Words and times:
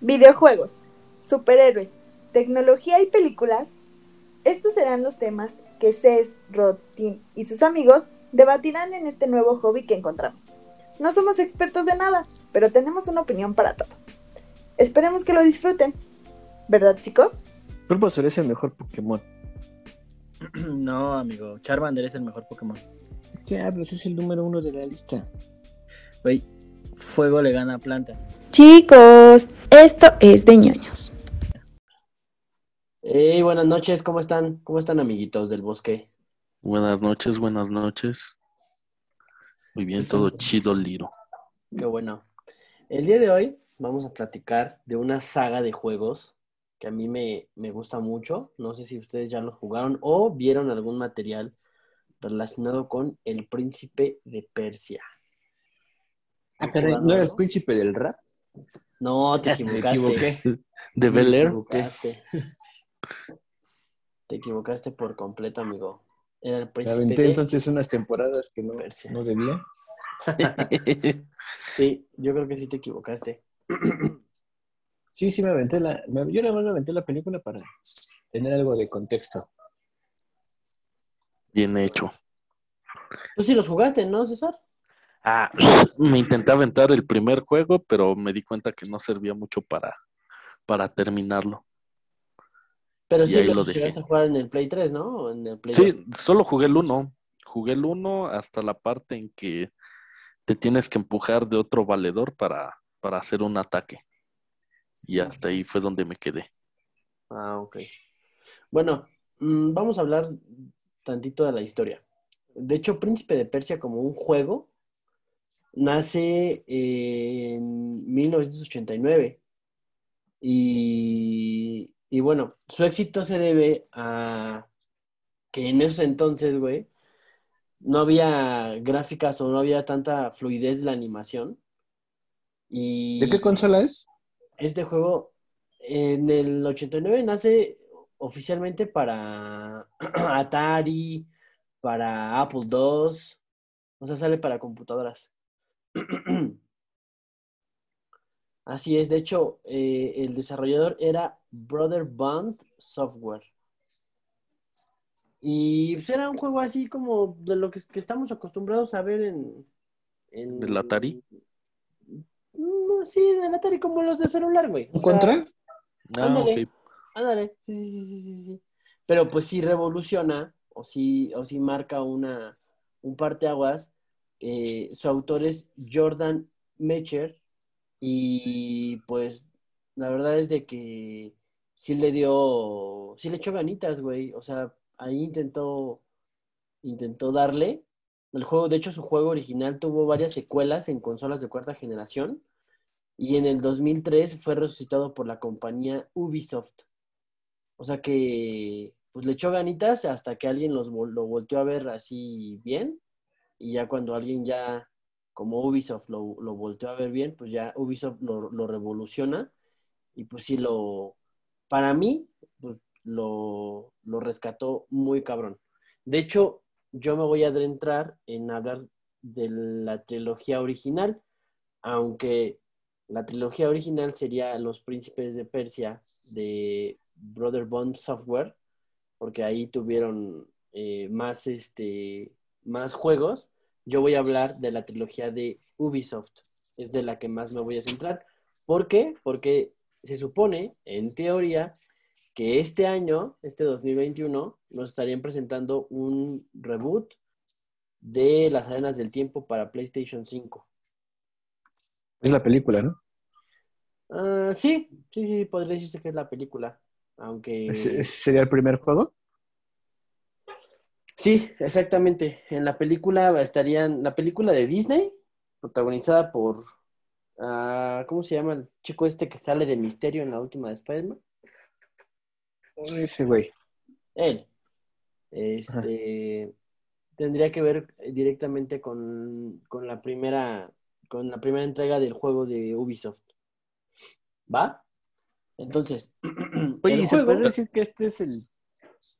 Videojuegos, 0.00 0.70
superhéroes, 1.28 1.88
tecnología 2.32 3.00
y 3.00 3.06
películas. 3.06 3.68
Estos 4.44 4.74
serán 4.74 5.02
los 5.02 5.18
temas 5.18 5.52
que 5.78 5.92
Cés, 5.92 6.36
Rod, 6.50 6.76
Tim 6.94 7.20
y 7.34 7.44
sus 7.44 7.62
amigos 7.62 8.04
debatirán 8.32 8.94
en 8.94 9.06
este 9.06 9.26
nuevo 9.26 9.58
hobby 9.58 9.86
que 9.86 9.94
encontramos. 9.94 10.40
No 10.98 11.12
somos 11.12 11.38
expertos 11.38 11.86
de 11.86 11.96
nada, 11.96 12.26
pero 12.52 12.70
tenemos 12.70 13.08
una 13.08 13.22
opinión 13.22 13.54
para 13.54 13.74
todo. 13.74 13.88
Esperemos 14.76 15.24
que 15.24 15.32
lo 15.32 15.42
disfruten. 15.42 15.94
¿Verdad, 16.68 16.98
chicos? 17.00 17.34
Bulbasaur 17.88 18.26
es 18.26 18.38
el 18.38 18.48
mejor 18.48 18.74
Pokémon. 18.74 19.20
No, 20.70 21.12
amigo. 21.14 21.58
Charmander 21.58 22.06
es 22.06 22.14
el 22.14 22.22
mejor 22.22 22.46
Pokémon. 22.48 22.76
¿Qué 23.46 23.60
hablas? 23.60 23.92
Es 23.92 24.06
el 24.06 24.16
número 24.16 24.44
uno 24.44 24.60
de 24.60 24.72
la 24.72 24.86
lista. 24.86 25.26
Güey, 26.22 26.44
fuego 26.94 27.42
le 27.42 27.52
gana 27.52 27.74
a 27.74 27.78
planta. 27.78 28.18
Chicos, 28.50 29.48
esto 29.70 30.06
es 30.18 30.44
de 30.44 30.56
ñoños. 30.56 31.12
Hey, 33.00 33.42
buenas 33.42 33.64
noches, 33.64 34.02
¿cómo 34.02 34.18
están? 34.18 34.56
¿Cómo 34.64 34.80
están, 34.80 34.98
amiguitos 34.98 35.48
del 35.48 35.62
bosque? 35.62 36.10
Buenas 36.60 37.00
noches, 37.00 37.38
buenas 37.38 37.70
noches. 37.70 38.36
Muy 39.76 39.84
bien, 39.84 40.04
todo 40.04 40.30
chido, 40.30 40.74
Liro. 40.74 41.12
Qué 41.76 41.84
bueno. 41.84 42.24
El 42.88 43.06
día 43.06 43.20
de 43.20 43.30
hoy 43.30 43.56
vamos 43.78 44.04
a 44.04 44.12
platicar 44.12 44.80
de 44.84 44.96
una 44.96 45.20
saga 45.20 45.62
de 45.62 45.70
juegos 45.70 46.34
que 46.80 46.88
a 46.88 46.90
mí 46.90 47.06
me, 47.06 47.48
me 47.54 47.70
gusta 47.70 48.00
mucho. 48.00 48.52
No 48.58 48.74
sé 48.74 48.84
si 48.84 48.98
ustedes 48.98 49.30
ya 49.30 49.40
lo 49.40 49.52
jugaron 49.52 49.96
o 50.00 50.34
vieron 50.34 50.70
algún 50.70 50.98
material 50.98 51.54
relacionado 52.20 52.88
con 52.88 53.16
El 53.24 53.46
Príncipe 53.46 54.18
de 54.24 54.48
Persia. 54.52 55.04
Ah, 56.58 56.68
caray, 56.72 56.94
¿no 57.00 57.14
era 57.14 57.22
el 57.22 57.30
príncipe 57.36 57.74
del 57.74 57.94
rap? 57.94 58.16
No, 59.00 59.40
te 59.40 59.50
Me 59.50 59.54
equivocaste. 59.54 59.88
equivoqué. 59.96 60.38
¿De 60.44 60.60
Te 60.94 61.08
Bel 61.10 61.34
Air? 61.34 61.46
equivocaste. 61.46 62.22
Te 64.28 64.36
equivocaste 64.36 64.92
por 64.92 65.16
completo, 65.16 65.60
amigo. 65.60 66.04
Era 66.40 66.58
el 66.58 66.64
Me 66.68 66.72
príncipe 66.72 66.94
aventé 66.94 67.22
de 67.22 67.28
entonces 67.28 67.66
unas 67.66 67.88
temporadas 67.88 68.50
que 68.54 68.62
no, 68.62 68.76
Persia. 68.76 69.10
no 69.10 69.24
debía. 69.24 69.60
Sí, 71.76 72.06
yo 72.16 72.32
creo 72.32 72.46
que 72.46 72.56
sí 72.56 72.66
te 72.68 72.76
equivocaste. 72.76 73.42
Sí, 75.12 75.30
sí, 75.30 75.42
me 75.42 75.50
aventé 75.50 75.80
la. 75.80 76.02
me- 76.08 76.32
yo 76.32 76.40
nada 76.40 76.54
más 76.54 76.64
me 76.64 76.70
aventé 76.70 76.92
la 76.94 77.04
película 77.04 77.38
para 77.40 77.60
tener 78.30 78.54
algo 78.54 78.74
de 78.76 78.88
contexto. 78.88 79.50
Bien 81.52 81.76
hecho. 81.76 82.10
Tú 83.36 83.42
sí 83.42 83.54
los 83.54 83.68
jugaste, 83.68 84.06
¿no, 84.06 84.24
César? 84.24 84.58
Ah, 85.22 85.50
me 85.98 86.18
intenté 86.18 86.50
aventar 86.50 86.90
el 86.92 87.06
primer 87.06 87.40
juego, 87.40 87.82
pero 87.82 88.16
me 88.16 88.32
di 88.32 88.42
cuenta 88.42 88.72
que 88.72 88.88
no 88.90 88.98
servía 88.98 89.34
mucho 89.34 89.60
para, 89.60 89.94
para 90.66 90.88
terminarlo. 90.88 91.64
Pero 93.08 93.24
Y 93.24 93.28
sí 93.28 93.36
ahí 93.36 93.46
lo 93.48 93.64
dejé. 93.64 93.80
llegaste 93.80 94.00
a 94.00 94.02
jugar 94.04 94.26
en 94.26 94.36
el 94.36 94.48
Play 94.48 94.68
3, 94.68 94.92
¿no? 94.92 95.16
O 95.16 95.32
en 95.32 95.46
el 95.46 95.58
Play 95.58 95.74
2. 95.74 95.84
Sí, 95.84 96.04
solo 96.16 96.44
jugué 96.44 96.66
el 96.66 96.76
1. 96.76 97.12
Jugué 97.44 97.72
el 97.72 97.84
1 97.84 98.28
hasta 98.28 98.62
la 98.62 98.74
parte 98.74 99.16
en 99.16 99.30
que 99.30 99.72
te 100.44 100.54
tienes 100.54 100.88
que 100.88 100.98
empujar 100.98 101.46
de 101.46 101.56
otro 101.56 101.84
valedor 101.84 102.34
para, 102.34 102.78
para 103.00 103.18
hacer 103.18 103.42
un 103.42 103.56
ataque. 103.56 104.00
Y 105.06 105.18
hasta 105.18 105.48
ahí 105.48 105.64
fue 105.64 105.80
donde 105.80 106.04
me 106.04 106.16
quedé. 106.16 106.50
Ah, 107.30 107.58
ok. 107.58 107.78
Bueno, 108.70 109.06
mm, 109.38 109.74
vamos 109.74 109.98
a 109.98 110.02
hablar 110.02 110.30
tantito 111.02 111.44
de 111.44 111.52
la 111.52 111.62
historia. 111.62 112.02
De 112.54 112.74
hecho, 112.76 113.00
Príncipe 113.00 113.34
de 113.34 113.44
Persia 113.44 113.80
como 113.80 114.00
un 114.00 114.14
juego 114.14 114.68
nace 115.72 116.64
en 116.66 118.04
1989. 118.12 119.40
Y, 120.40 121.90
y 122.10 122.20
bueno, 122.20 122.56
su 122.68 122.84
éxito 122.84 123.24
se 123.24 123.38
debe 123.38 123.88
a 123.92 124.66
que 125.50 125.68
en 125.68 125.82
esos 125.82 126.00
entonces, 126.00 126.58
güey, 126.58 126.88
no 127.80 128.00
había 128.00 128.76
gráficas 128.80 129.40
o 129.40 129.48
no 129.50 129.58
había 129.58 129.84
tanta 129.84 130.30
fluidez 130.32 130.80
de 130.80 130.86
la 130.86 130.92
animación. 130.92 131.58
Y 132.68 133.20
¿De 133.20 133.28
qué 133.28 133.40
consola 133.40 133.80
es? 133.80 134.06
este 134.58 134.84
juego 134.84 135.32
en 135.80 136.30
el 136.30 136.64
89 136.66 137.22
nace 137.24 137.78
oficialmente 138.18 138.86
para 138.86 139.86
Atari, 140.14 141.26
para 141.80 142.40
Apple 142.40 142.62
II, 142.70 143.36
o 143.98 144.06
sea, 144.06 144.16
sale 144.16 144.38
para 144.38 144.58
computadoras. 144.58 145.29
Así 148.64 148.96
es, 148.96 149.08
de 149.08 149.16
hecho, 149.16 149.60
eh, 149.64 150.14
el 150.18 150.34
desarrollador 150.34 150.96
era 151.00 151.38
Brother 151.50 152.04
Bond 152.04 152.60
Software. 152.78 153.42
Y 155.40 155.94
pues, 155.96 156.10
era 156.10 156.28
un 156.30 156.36
juego 156.36 156.60
así 156.60 156.86
como 156.86 157.36
de 157.40 157.56
lo 157.56 157.70
que, 157.70 157.80
que 157.80 157.98
estamos 157.98 158.30
acostumbrados 158.30 158.94
a 158.94 159.02
ver 159.02 159.22
en... 159.22 159.66
en 160.30 160.60
¿Del 160.60 160.76
Atari? 160.76 161.22
Mm, 162.52 163.04
Sí, 163.06 163.20
del 163.20 163.54
Atari, 163.54 163.80
como 163.80 164.02
los 164.02 164.18
de 164.18 164.28
celular, 164.28 164.68
güey. 164.68 164.90
¿Un 164.92 165.00
contra? 165.00 165.44
Ah, 166.18 166.26
Ándale. 166.26 166.64
ok. 166.64 166.70
Ándale, 167.14 167.56
sí, 167.66 167.82
sí, 167.84 167.90
sí, 167.90 168.06
sí, 168.06 168.22
sí, 168.22 168.44
sí. 168.44 168.62
Pero 169.06 169.26
pues 169.26 169.46
sí 169.46 169.60
revoluciona 169.60 170.54
o 170.74 170.84
sí, 170.84 171.32
o 171.34 171.44
sí 171.44 171.58
marca 171.58 172.02
una, 172.02 172.58
un 173.02 173.16
parteaguas. 173.16 173.90
Eh, 174.40 174.90
su 174.94 175.08
autor 175.08 175.44
es 175.44 175.68
Jordan 175.92 176.50
Mecher 176.78 177.38
y 178.00 178.96
pues 179.06 179.46
la 179.96 180.08
verdad 180.10 180.38
es 180.38 180.48
de 180.48 180.66
que 180.66 181.34
sí 181.74 181.94
le 181.94 182.12
dio, 182.12 183.14
sí 183.18 183.30
le 183.30 183.36
echó 183.36 183.52
ganitas, 183.52 184.00
güey. 184.00 184.32
O 184.34 184.42
sea, 184.42 184.74
ahí 184.98 185.24
intentó, 185.24 186.02
intentó 186.82 187.32
darle. 187.32 187.84
El 188.32 188.44
juego, 188.44 188.68
de 188.68 188.76
hecho, 188.76 188.92
su 188.92 189.02
juego 189.02 189.30
original 189.30 189.78
tuvo 189.80 190.06
varias 190.06 190.34
secuelas 190.34 190.88
en 190.88 191.00
consolas 191.00 191.40
de 191.40 191.48
cuarta 191.48 191.74
generación 191.74 192.42
y 193.16 193.36
en 193.36 193.46
el 193.46 193.60
2003 193.60 194.42
fue 194.42 194.54
resucitado 194.56 195.14
por 195.14 195.26
la 195.26 195.40
compañía 195.40 196.08
Ubisoft. 196.14 196.72
O 197.76 197.84
sea 197.84 198.00
que 198.02 198.94
pues 199.12 199.26
le 199.26 199.32
echó 199.32 199.50
ganitas 199.50 200.04
hasta 200.04 200.36
que 200.36 200.48
alguien 200.48 200.74
los, 200.74 200.88
lo 200.88 201.26
volteó 201.26 201.58
a 201.58 201.64
ver 201.64 201.88
así 201.88 202.60
bien 202.62 203.00
y 203.60 203.74
ya 203.74 203.86
cuando 203.86 204.14
alguien 204.14 204.44
ya 204.44 204.88
como 205.32 205.64
Ubisoft 205.64 206.08
lo, 206.08 206.36
lo 206.40 206.54
volteó 206.56 206.88
a 206.88 206.96
ver 206.96 207.10
bien, 207.12 207.36
pues 207.36 207.52
ya 207.52 207.72
Ubisoft 207.76 208.20
lo, 208.20 208.66
revoluciona 208.66 209.52
y 210.14 210.24
pues 210.24 210.44
sí 210.44 210.56
lo, 210.56 211.16
para 211.68 211.94
mí, 211.94 212.28
pues 212.60 212.78
lo, 213.04 213.92
lo 214.04 214.20
rescató 214.20 214.86
muy 214.90 215.22
cabrón. 215.22 215.58
De 216.04 216.18
hecho, 216.18 216.62
yo 216.90 217.16
me 217.16 217.22
voy 217.22 217.44
a 217.44 217.48
adentrar 217.48 218.16
en 218.26 218.50
hablar 218.50 218.86
de 219.22 219.48
la 219.50 220.02
trilogía 220.04 220.60
original, 220.60 221.20
aunque 221.82 222.58
la 223.08 223.26
trilogía 223.26 223.68
original 223.68 224.14
sería 224.14 224.58
Los 224.58 224.80
Príncipes 224.80 225.34
de 225.34 225.44
Persia 225.44 226.02
de 226.30 226.98
Brother 227.14 227.66
Bond 227.66 227.96
Software, 227.96 228.56
porque 229.18 229.44
ahí 229.44 229.66
tuvieron 229.66 230.48
eh, 230.72 231.08
más, 231.10 231.46
este, 231.46 232.32
más 232.64 232.92
juegos. 232.94 233.48
Yo 233.84 234.00
voy 234.00 234.14
a 234.14 234.20
hablar 234.20 234.56
de 234.58 234.70
la 234.70 234.84
trilogía 234.86 235.30
de 235.30 235.60
Ubisoft, 235.76 236.30
es 236.76 236.92
de 236.92 237.02
la 237.02 237.18
que 237.18 237.28
más 237.28 237.52
me 237.52 237.60
voy 237.60 237.76
a 237.76 237.80
centrar. 237.80 238.24
¿Por 238.66 238.88
qué? 238.88 239.04
Porque 239.22 239.72
se 240.04 240.16
supone, 240.16 240.74
en 240.84 241.14
teoría, 241.14 241.76
que 242.34 242.60
este 242.60 242.86
año, 242.86 243.36
este 243.42 243.64
2021, 243.64 244.58
nos 244.70 244.90
estarían 244.90 245.20
presentando 245.22 245.86
un 245.90 246.48
reboot 246.54 247.12
de 248.00 248.48
las 248.50 248.66
arenas 248.68 248.96
del 248.96 249.10
tiempo 249.10 249.46
para 249.46 249.72
PlayStation 249.72 250.24
5. 250.26 250.66
Es 252.20 252.30
la 252.30 252.42
película, 252.42 252.82
¿no? 252.82 253.00
Ah, 254.10 254.52
sí, 254.54 254.88
sí, 255.12 255.26
sí, 255.26 255.44
podría 255.44 255.74
decirse 255.74 256.00
que 256.00 256.08
es 256.08 256.14
la 256.14 256.28
película. 256.28 256.80
Aunque. 257.16 257.68
¿Ese- 257.68 258.00
ese 258.00 258.22
¿Sería 258.22 258.40
el 258.42 258.48
primer 258.48 258.80
juego? 258.80 259.14
Sí, 261.20 261.50
exactamente. 261.58 262.42
En 262.48 262.64
la 262.64 262.78
película 262.78 263.40
estarían. 263.42 264.02
La 264.02 264.14
película 264.14 264.52
de 264.52 264.66
Disney, 264.66 265.12
protagonizada 265.60 266.32
por. 266.32 266.64
ah, 267.38 268.04
¿Cómo 268.08 268.22
se 268.22 268.36
llama 268.36 268.54
el 268.54 268.68
chico 268.82 269.04
este 269.06 269.28
que 269.28 269.36
sale 269.38 269.66
de 269.66 269.76
misterio 269.76 270.22
en 270.22 270.30
la 270.30 270.40
última 270.40 270.68
de 270.68 270.74
Spider-Man? 270.74 271.20
Ese 272.76 273.24
güey. 273.26 273.50
Él. 274.14 274.46
Este. 275.30 276.54
Tendría 277.16 277.52
que 277.52 277.60
ver 277.60 277.94
directamente 278.12 278.80
con, 278.80 279.60
con 279.68 279.86
la 279.86 280.00
primera. 280.00 280.72
Con 281.08 281.28
la 281.28 281.38
primera 281.40 281.64
entrega 281.64 281.98
del 282.00 282.12
juego 282.14 282.46
de 282.46 282.74
Ubisoft. 282.76 283.20
¿Va? 284.52 284.82
Entonces. 285.58 286.14
Oye, 286.82 286.94
el 286.94 287.00
¿y 287.00 287.06
se 287.06 287.16
juego- 287.16 287.26
puede 287.26 287.40
decir 287.44 287.68
que 287.68 287.80
este 287.82 288.06
es 288.06 288.20
el. 288.22 288.30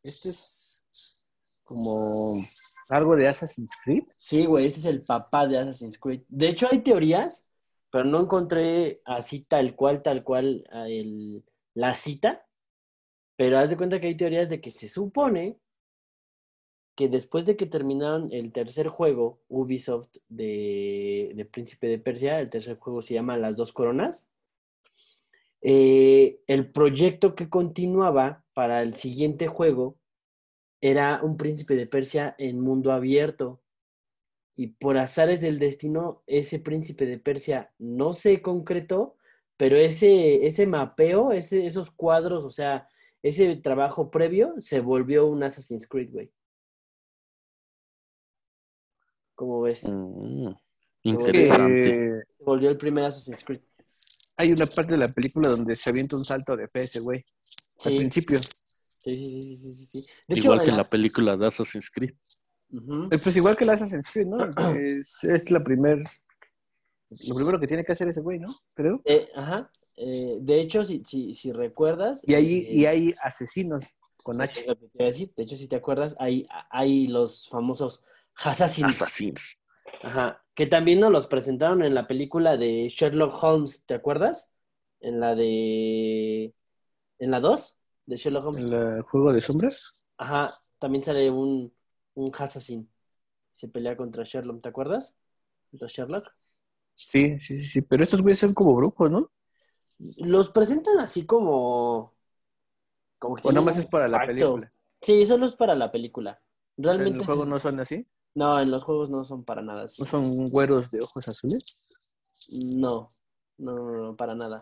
Este 0.03 0.29
es 0.31 0.80
como 1.71 2.35
algo 2.89 3.15
de 3.15 3.29
Assassin's 3.29 3.77
Creed? 3.85 4.03
Sí, 4.19 4.45
güey, 4.45 4.67
este 4.67 4.81
es 4.81 4.85
el 4.87 5.03
papá 5.07 5.47
de 5.47 5.59
Assassin's 5.59 5.99
Creed. 5.99 6.23
De 6.29 6.49
hecho, 6.49 6.67
hay 6.69 6.81
teorías 6.81 7.45
pero 7.91 8.05
no 8.05 8.21
encontré 8.21 9.03
así 9.05 9.45
tal 9.47 9.75
cual, 9.75 10.03
tal 10.03 10.23
cual 10.23 10.65
el- 10.87 11.45
la 11.75 11.95
cita. 11.95 12.47
Pero 13.37 13.59
haz 13.59 13.71
de 13.71 13.77
cuenta 13.77 14.01
que 14.01 14.07
hay 14.09 14.17
teorías 14.17 14.49
de 14.49 14.61
que 14.61 14.71
se 14.71 14.89
supone 14.89 15.59
que 16.95 17.09
después 17.09 17.47
de 17.47 17.57
que 17.57 17.67
terminaron 17.67 18.31
el 18.33 18.53
tercer 18.53 18.89
juego, 18.89 19.41
Ubisoft 19.49 20.11
de, 20.29 21.33
de 21.35 21.45
Príncipe 21.47 21.87
de 21.87 21.99
Persia, 21.99 22.41
el 22.41 22.51
tercer 22.51 22.79
juego 22.79 23.03
se 23.03 23.15
llama 23.15 23.39
Las 23.39 23.57
dos 23.57 23.73
Coronas, 23.73 24.29
eh, 25.63 26.41
el 26.47 26.71
proyecto 26.71 27.35
que 27.35 27.49
continuaba 27.49 28.45
para 28.55 28.83
el 28.83 28.95
siguiente 28.95 29.47
juego 29.49 29.97
era 30.81 31.21
un 31.23 31.37
Príncipe 31.37 31.75
de 31.75 31.87
Persia 31.87 32.35
en 32.39 32.61
mundo 32.61 32.93
abierto. 32.93 33.61
Y 34.57 34.69
por 34.69 34.99
azares 34.99 35.41
del 35.41 35.59
destino, 35.59 36.23
ese 36.27 36.59
Príncipe 36.59 37.07
de 37.07 37.19
Persia 37.19 37.73
no 37.79 38.13
se 38.13 38.43
concretó, 38.43 39.17
pero 39.57 39.77
ese, 39.77 40.47
ese 40.47 40.67
mapeo, 40.67 41.33
ese, 41.33 41.67
esos 41.67 41.91
cuadros, 41.91 42.45
o 42.45 42.51
sea, 42.51 42.89
ese 43.23 43.57
trabajo 43.57 44.11
previo 44.11 44.55
se 44.59 44.81
volvió 44.81 45.27
un 45.27 45.43
Assassin's 45.43 45.87
Creed, 45.87 46.11
güey. 46.11 46.33
¿Cómo 49.35 49.63
ves? 49.63 49.85
Mm, 49.87 50.51
interesante. 51.05 52.25
Se 52.39 52.45
volvió 52.45 52.69
el 52.71 52.77
primer 52.77 53.05
Assassin's 53.05 53.45
Creed. 53.45 53.61
hay 54.37 54.53
una 54.53 54.67
parte 54.67 54.93
de 54.93 54.99
la 54.99 55.09
película 55.09 55.51
donde 55.51 55.77
se 55.77 55.91
avienta 55.91 56.17
un 56.17 56.25
salto 56.25 56.57
de 56.57 56.69
fe 56.69 56.83
ese 56.83 57.01
güey. 57.01 57.25
Al 57.85 57.93
Sí, 57.93 57.99
principio. 57.99 58.39
Sí, 59.01 59.17
sí, 59.17 59.43
sí, 59.43 59.75
sí, 59.75 59.87
sí, 59.87 60.03
sí. 60.03 60.15
De 60.29 60.35
hecho, 60.35 60.45
Igual 60.45 60.63
que 60.63 60.71
en 60.71 60.77
la 60.77 60.89
película 60.89 61.37
de 61.37 61.47
Assassin's 61.47 61.91
Creed. 61.91 62.15
Eh, 62.73 63.19
Pues 63.23 63.37
igual 63.37 63.57
que 63.57 63.65
la 63.65 63.73
Assassin's 63.73 64.11
Creed, 64.11 64.27
¿no? 64.27 64.39
Es, 64.79 65.25
es 65.25 65.51
la 65.51 65.63
primer... 65.63 65.99
Lo 67.29 67.35
primero 67.35 67.59
que 67.59 67.67
tiene 67.67 67.85
que 67.85 67.93
hacer 67.93 68.07
ese 68.09 68.21
güey, 68.21 68.39
¿no? 68.39 68.49
Creo. 68.75 69.01
Eh, 69.05 69.29
ajá. 69.35 69.71
Eh, 69.97 70.39
de 70.41 70.61
hecho, 70.61 70.85
si, 70.85 71.03
si, 71.05 71.35
si 71.35 71.51
recuerdas. 71.51 72.21
Y 72.23 72.35
ahí, 72.35 72.59
eh, 72.59 72.73
y 72.73 72.87
hay 72.87 73.13
asesinos 73.23 73.85
con 74.23 74.41
es 74.41 74.51
H. 74.51 74.67
lo 74.69 74.77
que 74.79 74.87
te 74.87 74.93
iba 74.95 75.05
a 75.05 75.13
decir. 75.13 75.31
De 75.37 75.43
hecho, 75.43 75.57
si 75.57 75.67
te 75.67 75.77
acuerdas, 75.77 76.15
hay, 76.21 76.47
hay 76.71 77.09
los 77.09 77.49
famosos 77.49 78.03
Assassins. 78.37 78.89
Assassins. 78.89 79.61
Ajá. 80.03 80.45
Que 80.55 80.67
también 80.67 81.01
nos 81.01 81.11
los 81.11 81.27
presentaron 81.27 81.83
en 81.83 81.95
la 81.95 82.07
película 82.07 82.57
de 82.57 82.89
Sherlock 82.89 83.43
Holmes, 83.43 83.85
¿te 83.87 83.95
acuerdas? 83.95 84.57
En 85.01 85.19
la 85.19 85.35
de. 85.35 86.55
En 87.19 87.31
la 87.31 87.41
2 87.41 87.77
de 88.11 88.17
Sherlock 88.17 88.47
Holmes. 88.47 88.71
¿El 88.73 89.03
juego 89.03 89.33
de 89.33 89.41
sombras? 89.41 90.01
Ajá. 90.19 90.47
También 90.79 91.05
sale 91.05 91.31
un, 91.31 91.73
un 92.15 92.33
Assassin. 92.37 92.91
Se 93.55 93.69
pelea 93.69 93.97
contra 93.97 94.25
Sherlock, 94.25 94.63
¿te 94.63 94.69
acuerdas? 94.69 95.15
Contra 95.71 95.89
Sherlock. 95.89 96.25
Sí, 96.95 97.39
sí, 97.39 97.57
sí, 97.61 97.67
sí. 97.67 97.83
Pero 97.83 98.03
estos 98.03 98.21
güeyes 98.21 98.39
son 98.39 98.53
como 98.53 98.75
brujos, 98.75 99.11
¿no? 99.11 99.31
Los 100.19 100.51
presentan 100.51 100.99
así 100.99 101.25
como. 101.27 102.15
Como 103.19 103.37
que 103.37 103.47
O 103.49 103.53
nada 103.53 103.65
más 103.67 103.77
es 103.79 103.87
para 103.87 104.09
la 104.09 104.27
película. 104.27 104.69
Sí, 105.03 105.25
solo 105.27 105.47
es 105.47 105.55
para 105.55 105.75
la 105.75 105.91
película. 105.93 106.41
O 106.77 106.83
sea, 106.83 106.93
en 106.93 106.99
Realmente. 106.99 107.19
el 107.21 107.27
juego 107.27 107.45
sí- 107.45 107.51
no 107.51 107.59
son 107.59 107.81
así. 107.81 108.07
no, 108.35 108.61
en 108.61 108.71
los 108.71 108.83
juegos 108.83 109.11
no 109.11 109.25
son 109.25 109.45
para 109.45 109.63
nada. 109.63 109.85
así. 109.85 110.03
No 110.03 110.09
son 110.09 110.49
güeros 110.49 110.91
de 110.91 111.01
ojos 111.03 111.29
azules. 111.29 111.85
No, 112.51 113.13
no, 113.59 113.75
no, 113.75 113.93
no, 114.07 114.17
para 114.17 114.35
nada. 114.35 114.57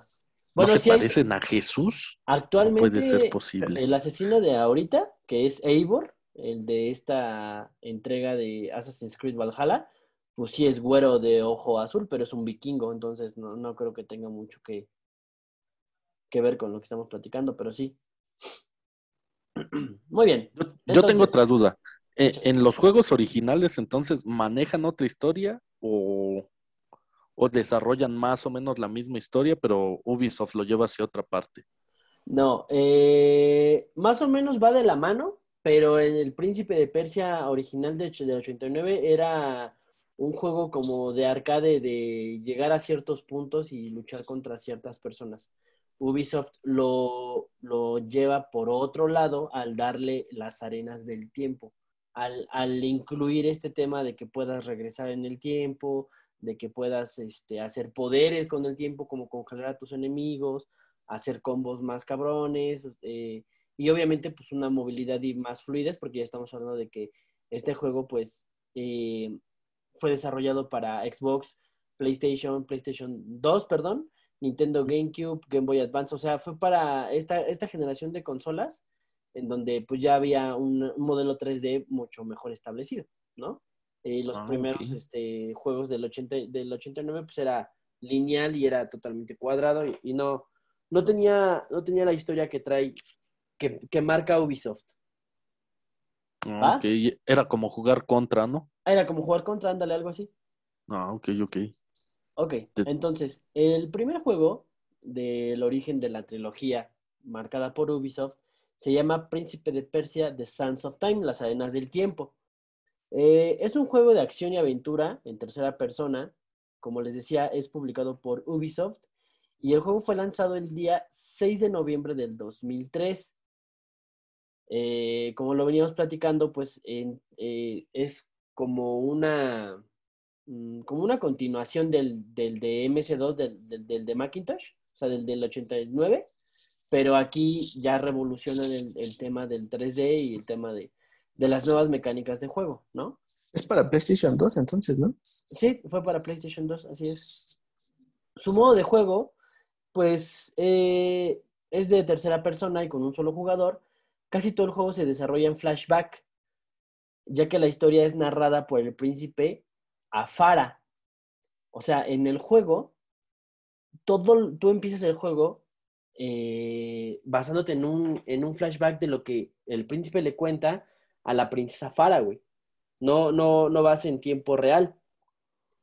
¿No 0.66 0.66
se 0.78 0.90
hay- 0.92 0.98
parecen 0.98 1.32
a 1.32 1.40
Jesús? 1.40 2.18
actualmente 2.26 2.80
Puede 2.90 3.02
ser 3.02 3.30
posible. 3.30 3.80
el 3.80 3.92
asesino 3.92 4.40
de 4.40 4.56
ahorita, 4.56 5.10
que 5.26 5.46
es 5.46 5.62
Eivor, 5.64 6.14
el 6.34 6.66
de 6.66 6.90
esta 6.90 7.72
entrega 7.80 8.36
de 8.36 8.70
Assassin's 8.72 9.16
Creed 9.16 9.36
Valhalla, 9.36 9.88
pues 10.34 10.52
sí 10.52 10.66
es 10.66 10.80
güero 10.80 11.18
de 11.18 11.42
ojo 11.42 11.80
azul, 11.80 12.06
pero 12.08 12.22
es 12.22 12.32
un 12.32 12.44
vikingo, 12.44 12.92
entonces 12.92 13.36
no, 13.36 13.56
no 13.56 13.74
creo 13.74 13.92
que 13.92 14.04
tenga 14.04 14.28
mucho 14.28 14.60
que, 14.64 14.88
que 16.30 16.40
ver 16.40 16.56
con 16.56 16.72
lo 16.72 16.78
que 16.80 16.84
estamos 16.84 17.08
platicando, 17.08 17.56
pero 17.56 17.72
sí. 17.72 17.96
Muy 20.08 20.26
bien. 20.26 20.50
Yo, 20.86 21.02
tengo 21.02 21.24
otra 21.24 21.44
duda. 21.44 21.76
Eh. 22.16 22.32
¿En 22.44 22.62
los 22.62 22.76
juegos 22.76 23.12
originales 23.12 23.78
entonces 23.78 24.24
manejan 24.26 24.84
otra 24.84 25.06
historia 25.06 25.60
o, 25.80 26.48
o 27.40 27.48
desarrollan 27.48 28.16
más 28.16 28.44
o 28.46 28.50
menos 28.50 28.78
la 28.78 28.88
misma 28.88 29.18
historia, 29.18 29.56
pero 29.56 30.00
Ubisoft 30.04 30.54
lo 30.56 30.64
lleva 30.64 30.86
hacia 30.86 31.04
otra 31.04 31.22
parte? 31.22 31.64
No, 32.26 32.66
eh, 32.68 33.90
más 33.94 34.20
o 34.22 34.28
menos 34.28 34.62
va 34.62 34.72
de 34.72 34.84
la 34.84 34.96
mano, 34.96 35.38
pero 35.62 35.98
en 35.98 36.14
el 36.16 36.34
Príncipe 36.34 36.74
de 36.74 36.86
Persia 36.86 37.48
original 37.48 37.96
de, 37.96 38.06
och- 38.08 38.26
del 38.26 38.36
89 38.38 39.12
era 39.12 39.74
un 40.16 40.32
juego 40.32 40.70
como 40.70 41.12
de 41.12 41.26
arcade 41.26 41.80
de 41.80 42.40
llegar 42.44 42.72
a 42.72 42.80
ciertos 42.80 43.22
puntos 43.22 43.72
y 43.72 43.88
luchar 43.90 44.24
contra 44.26 44.58
ciertas 44.58 44.98
personas. 44.98 45.46
Ubisoft 45.98 46.52
lo, 46.62 47.48
lo 47.60 47.98
lleva 47.98 48.50
por 48.50 48.68
otro 48.68 49.08
lado 49.08 49.50
al 49.54 49.76
darle 49.76 50.26
las 50.30 50.62
arenas 50.62 51.06
del 51.06 51.30
tiempo, 51.32 51.72
al, 52.12 52.46
al 52.50 52.84
incluir 52.84 53.46
este 53.46 53.70
tema 53.70 54.04
de 54.04 54.14
que 54.16 54.26
puedas 54.26 54.66
regresar 54.66 55.08
en 55.10 55.24
el 55.24 55.38
tiempo, 55.40 56.10
de 56.40 56.56
que 56.56 56.70
puedas 56.70 57.18
este, 57.18 57.60
hacer 57.60 57.92
poderes 57.92 58.46
con 58.46 58.64
el 58.64 58.76
tiempo, 58.76 59.08
como 59.08 59.28
congelar 59.28 59.66
a 59.66 59.78
tus 59.78 59.92
enemigos, 59.92 60.68
hacer 61.06 61.42
combos 61.42 61.82
más 61.82 62.04
cabrones 62.04 62.88
eh, 63.02 63.44
y 63.76 63.90
obviamente 63.90 64.30
pues 64.30 64.52
una 64.52 64.70
movilidad 64.70 65.20
y 65.22 65.34
más 65.34 65.62
fluidas 65.62 65.98
porque 65.98 66.18
ya 66.18 66.24
estamos 66.24 66.52
hablando 66.52 66.76
de 66.76 66.88
que 66.88 67.10
este 67.50 67.74
juego 67.74 68.06
pues 68.06 68.44
eh, 68.74 69.36
fue 69.94 70.10
desarrollado 70.10 70.68
para 70.68 71.02
Xbox, 71.04 71.58
PlayStation, 71.96 72.64
PlayStation 72.64 73.22
2, 73.40 73.66
perdón, 73.66 74.10
Nintendo 74.40 74.84
GameCube, 74.84 75.40
Game 75.48 75.66
Boy 75.66 75.80
Advance, 75.80 76.14
o 76.14 76.18
sea, 76.18 76.38
fue 76.38 76.56
para 76.58 77.12
esta, 77.12 77.40
esta 77.40 77.66
generación 77.66 78.12
de 78.12 78.22
consolas 78.22 78.82
en 79.34 79.48
donde 79.48 79.84
pues 79.86 80.00
ya 80.00 80.14
había 80.14 80.54
un, 80.54 80.82
un 80.82 81.02
modelo 81.02 81.38
3D 81.38 81.86
mucho 81.88 82.24
mejor 82.24 82.52
establecido, 82.52 83.06
¿no? 83.36 83.62
Eh, 84.04 84.22
los 84.22 84.36
Ah, 84.36 84.46
primeros 84.46 84.90
este, 84.90 85.52
juegos 85.54 85.88
del, 85.88 86.04
80, 86.04 86.36
del 86.48 86.72
89 86.72 87.22
pues 87.24 87.38
era 87.38 87.70
lineal 88.00 88.54
y 88.56 88.66
era 88.66 88.88
totalmente 88.88 89.36
cuadrado 89.36 89.84
y, 89.84 89.98
y 90.02 90.14
no, 90.14 90.46
no, 90.90 91.04
tenía, 91.04 91.66
no 91.70 91.82
tenía 91.82 92.04
la 92.04 92.12
historia 92.12 92.48
que 92.48 92.60
trae, 92.60 92.94
que, 93.58 93.80
que 93.90 94.00
marca 94.00 94.40
Ubisoft. 94.40 94.82
Ah, 96.46 96.76
ok. 96.76 96.84
Era 97.26 97.46
como 97.46 97.68
jugar 97.68 98.06
contra, 98.06 98.46
¿no? 98.46 98.70
Ah, 98.84 98.92
era 98.92 99.06
como 99.06 99.22
jugar 99.22 99.42
contra, 99.42 99.70
ándale, 99.70 99.94
algo 99.94 100.08
así. 100.08 100.30
Ah, 100.88 101.12
ok, 101.12 101.28
ok. 101.42 101.56
Ok, 102.34 102.54
entonces, 102.86 103.42
el 103.52 103.90
primer 103.90 104.20
juego 104.20 104.66
del 105.02 105.62
origen 105.64 105.98
de 105.98 106.08
la 106.08 106.22
trilogía 106.22 106.88
marcada 107.24 107.74
por 107.74 107.90
Ubisoft 107.90 108.36
se 108.76 108.92
llama 108.92 109.28
Príncipe 109.28 109.72
de 109.72 109.82
Persia 109.82 110.34
The 110.34 110.46
Sands 110.46 110.84
of 110.84 110.98
Time, 111.00 111.24
las 111.26 111.42
arenas 111.42 111.72
del 111.72 111.90
tiempo. 111.90 112.34
Eh, 113.10 113.58
es 113.60 113.76
un 113.76 113.86
juego 113.86 114.12
de 114.12 114.20
acción 114.20 114.52
y 114.52 114.58
aventura 114.58 115.20
en 115.24 115.38
tercera 115.38 115.76
persona. 115.76 116.32
Como 116.80 117.02
les 117.02 117.14
decía, 117.14 117.46
es 117.46 117.68
publicado 117.68 118.20
por 118.20 118.42
Ubisoft 118.46 118.98
y 119.60 119.72
el 119.72 119.80
juego 119.80 120.00
fue 120.00 120.14
lanzado 120.14 120.54
el 120.54 120.74
día 120.74 121.06
6 121.10 121.60
de 121.60 121.70
noviembre 121.70 122.14
del 122.14 122.36
2003. 122.36 123.34
Eh, 124.70 125.32
como 125.34 125.54
lo 125.54 125.64
veníamos 125.64 125.94
platicando, 125.94 126.52
pues 126.52 126.80
eh, 126.84 127.86
es 127.92 128.28
como 128.54 129.00
una, 129.00 129.82
mm, 130.46 130.80
como 130.80 131.02
una 131.02 131.18
continuación 131.18 131.90
del, 131.90 132.34
del 132.34 132.60
de 132.60 132.84
MS2, 132.88 133.34
del, 133.34 133.68
del, 133.68 133.86
del 133.86 134.04
de 134.04 134.14
Macintosh, 134.14 134.72
o 134.94 134.96
sea, 134.96 135.08
del 135.08 135.24
del 135.24 135.42
89, 135.42 136.28
pero 136.88 137.16
aquí 137.16 137.58
ya 137.80 137.98
revolucionan 137.98 138.66
el, 138.70 138.92
el 138.96 139.16
tema 139.16 139.46
del 139.46 139.70
3D 139.70 140.20
y 140.20 140.34
el 140.34 140.44
tema 140.44 140.72
de, 140.72 140.90
de 141.38 141.48
las 141.48 141.66
nuevas 141.66 141.88
mecánicas 141.88 142.40
de 142.40 142.48
juego, 142.48 142.84
¿no? 142.92 143.20
Es 143.52 143.66
para 143.66 143.88
PlayStation 143.88 144.36
2 144.36 144.56
entonces, 144.58 144.98
¿no? 144.98 145.14
Sí, 145.22 145.80
fue 145.88 146.02
para 146.02 146.22
PlayStation 146.22 146.66
2, 146.66 146.86
así 146.86 147.04
es. 147.04 147.62
Su 148.36 148.52
modo 148.52 148.74
de 148.74 148.82
juego, 148.82 149.32
pues, 149.92 150.52
eh, 150.56 151.42
es 151.70 151.88
de 151.88 152.02
tercera 152.02 152.42
persona 152.42 152.84
y 152.84 152.88
con 152.88 153.02
un 153.02 153.14
solo 153.14 153.32
jugador. 153.32 153.80
Casi 154.28 154.52
todo 154.52 154.66
el 154.66 154.72
juego 154.72 154.92
se 154.92 155.06
desarrolla 155.06 155.48
en 155.48 155.56
flashback, 155.56 156.24
ya 157.24 157.48
que 157.48 157.58
la 157.58 157.68
historia 157.68 158.04
es 158.04 158.14
narrada 158.14 158.66
por 158.66 158.80
el 158.80 158.94
príncipe 158.94 159.64
Afara. 160.10 160.82
O 161.70 161.80
sea, 161.80 162.06
en 162.06 162.26
el 162.26 162.38
juego, 162.38 162.94
todo, 164.04 164.56
tú 164.58 164.70
empiezas 164.70 165.02
el 165.04 165.14
juego 165.14 165.64
eh, 166.18 167.20
basándote 167.24 167.72
en 167.72 167.84
un, 167.84 168.22
en 168.26 168.44
un 168.44 168.56
flashback 168.56 168.98
de 168.98 169.06
lo 169.06 169.22
que 169.22 169.52
el 169.66 169.86
príncipe 169.86 170.20
le 170.20 170.34
cuenta 170.34 170.84
a 171.24 171.34
la 171.34 171.48
princesa 171.50 171.90
Farah, 171.90 172.20
güey. 172.20 172.40
No, 173.00 173.32
no, 173.32 173.68
no 173.68 173.82
vas 173.82 174.04
en 174.04 174.20
tiempo 174.20 174.56
real. 174.56 174.94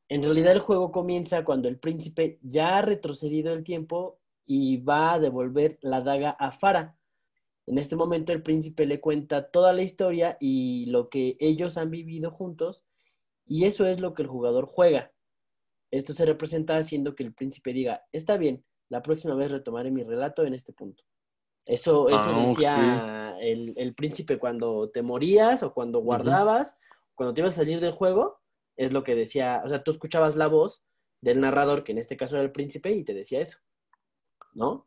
En 0.08 0.22
realidad 0.22 0.52
el 0.52 0.60
juego 0.60 0.92
comienza 0.92 1.44
cuando 1.44 1.68
el 1.68 1.78
príncipe 1.78 2.38
ya 2.42 2.78
ha 2.78 2.82
retrocedido 2.82 3.52
el 3.52 3.64
tiempo 3.64 4.18
y 4.44 4.76
va 4.78 5.14
a 5.14 5.18
devolver 5.18 5.78
la 5.82 6.00
daga 6.00 6.30
a 6.30 6.52
Farah. 6.52 6.96
En 7.66 7.78
este 7.78 7.96
momento 7.96 8.32
el 8.32 8.42
príncipe 8.42 8.86
le 8.86 9.00
cuenta 9.00 9.50
toda 9.50 9.72
la 9.72 9.82
historia 9.82 10.36
y 10.38 10.86
lo 10.86 11.08
que 11.08 11.36
ellos 11.40 11.76
han 11.78 11.90
vivido 11.90 12.30
juntos 12.30 12.84
y 13.46 13.64
eso 13.64 13.86
es 13.86 14.00
lo 14.00 14.14
que 14.14 14.22
el 14.22 14.28
jugador 14.28 14.66
juega. 14.66 15.12
esto 15.90 16.12
se 16.12 16.26
representa 16.26 16.76
haciendo 16.76 17.14
que 17.14 17.22
el 17.24 17.32
príncipe 17.32 17.72
diga, 17.72 18.04
está 18.12 18.36
bien, 18.36 18.64
la 18.88 19.02
próxima 19.02 19.34
vez 19.34 19.50
retomaré 19.52 19.90
mi 19.90 20.02
relato 20.02 20.44
en 20.44 20.52
este 20.54 20.72
punto. 20.72 21.02
Eso, 21.64 22.08
eso 22.08 22.30
Ah, 22.30 22.44
decía 22.46 23.25
el, 23.40 23.74
el 23.76 23.94
príncipe 23.94 24.38
cuando 24.38 24.90
te 24.90 25.02
morías 25.02 25.62
o 25.62 25.72
cuando 25.72 26.00
guardabas, 26.00 26.78
cuando 27.14 27.34
te 27.34 27.40
ibas 27.40 27.54
a 27.54 27.56
salir 27.56 27.80
del 27.80 27.92
juego, 27.92 28.40
es 28.76 28.92
lo 28.92 29.02
que 29.02 29.14
decía, 29.14 29.62
o 29.64 29.68
sea, 29.68 29.82
tú 29.82 29.90
escuchabas 29.90 30.36
la 30.36 30.48
voz 30.48 30.84
del 31.20 31.40
narrador, 31.40 31.82
que 31.82 31.92
en 31.92 31.98
este 31.98 32.16
caso 32.16 32.36
era 32.36 32.44
el 32.44 32.52
príncipe, 32.52 32.90
y 32.92 33.04
te 33.04 33.14
decía 33.14 33.40
eso, 33.40 33.58
¿no? 34.52 34.86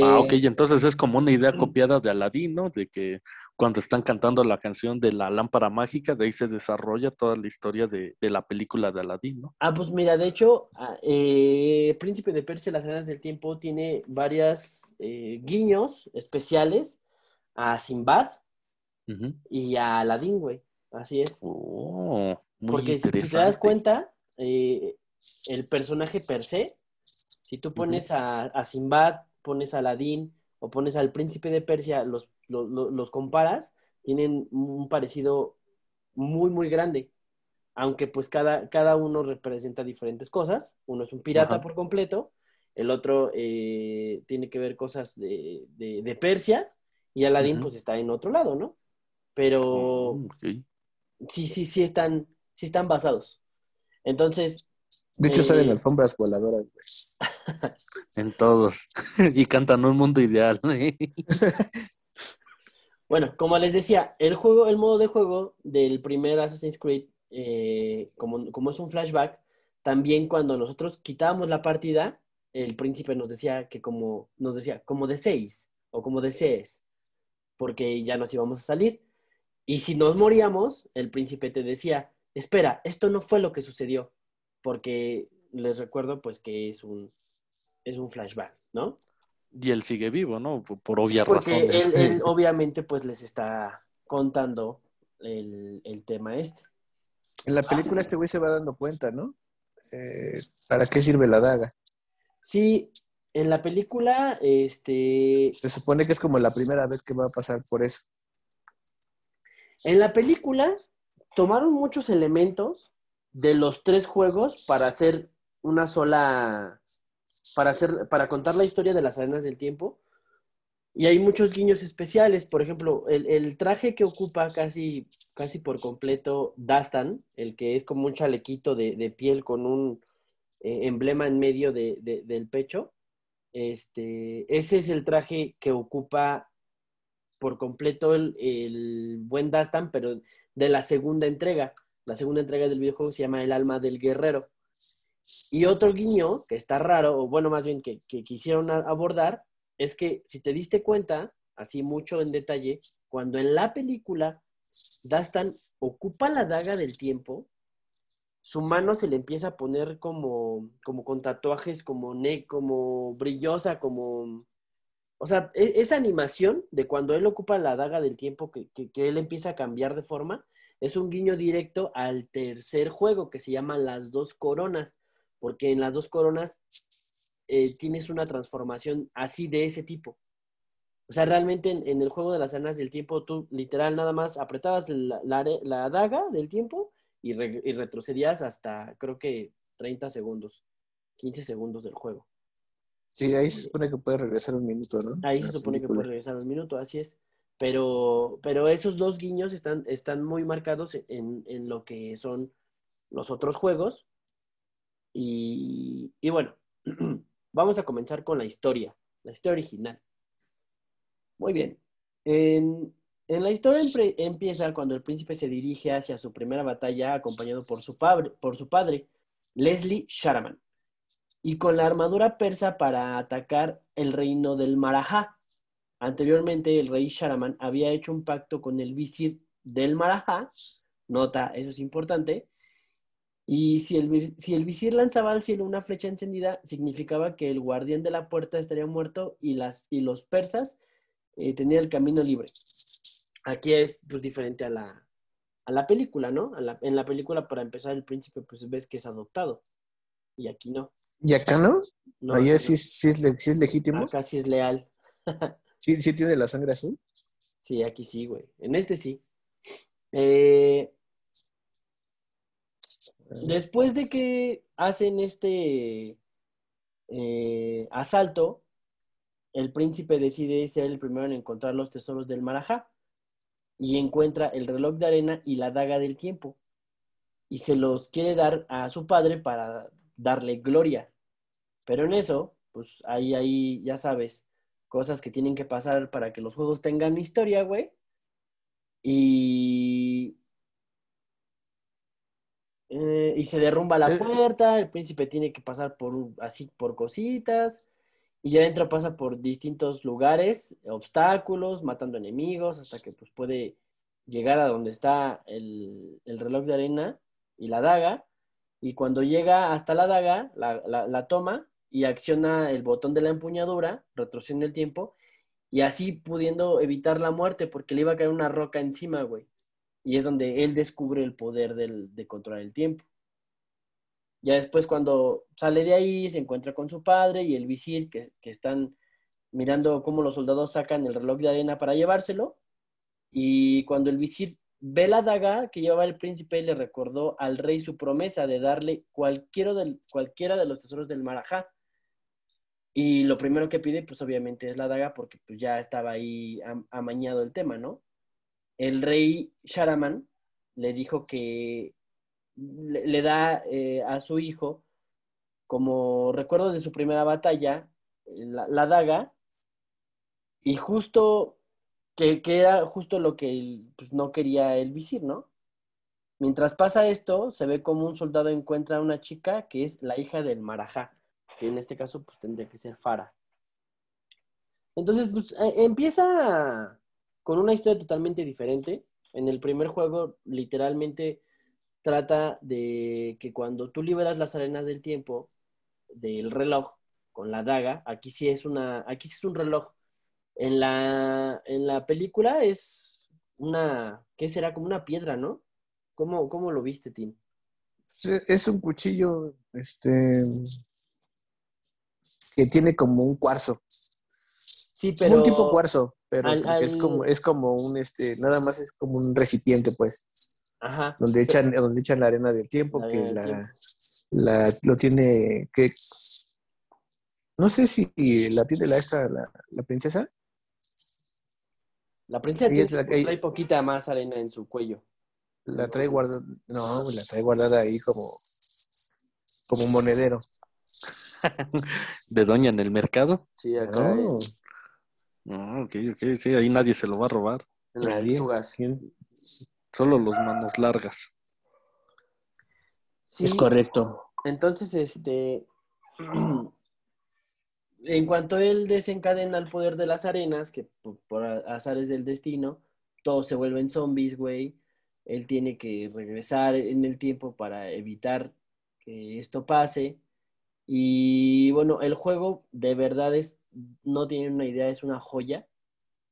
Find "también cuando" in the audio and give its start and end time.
69.82-70.56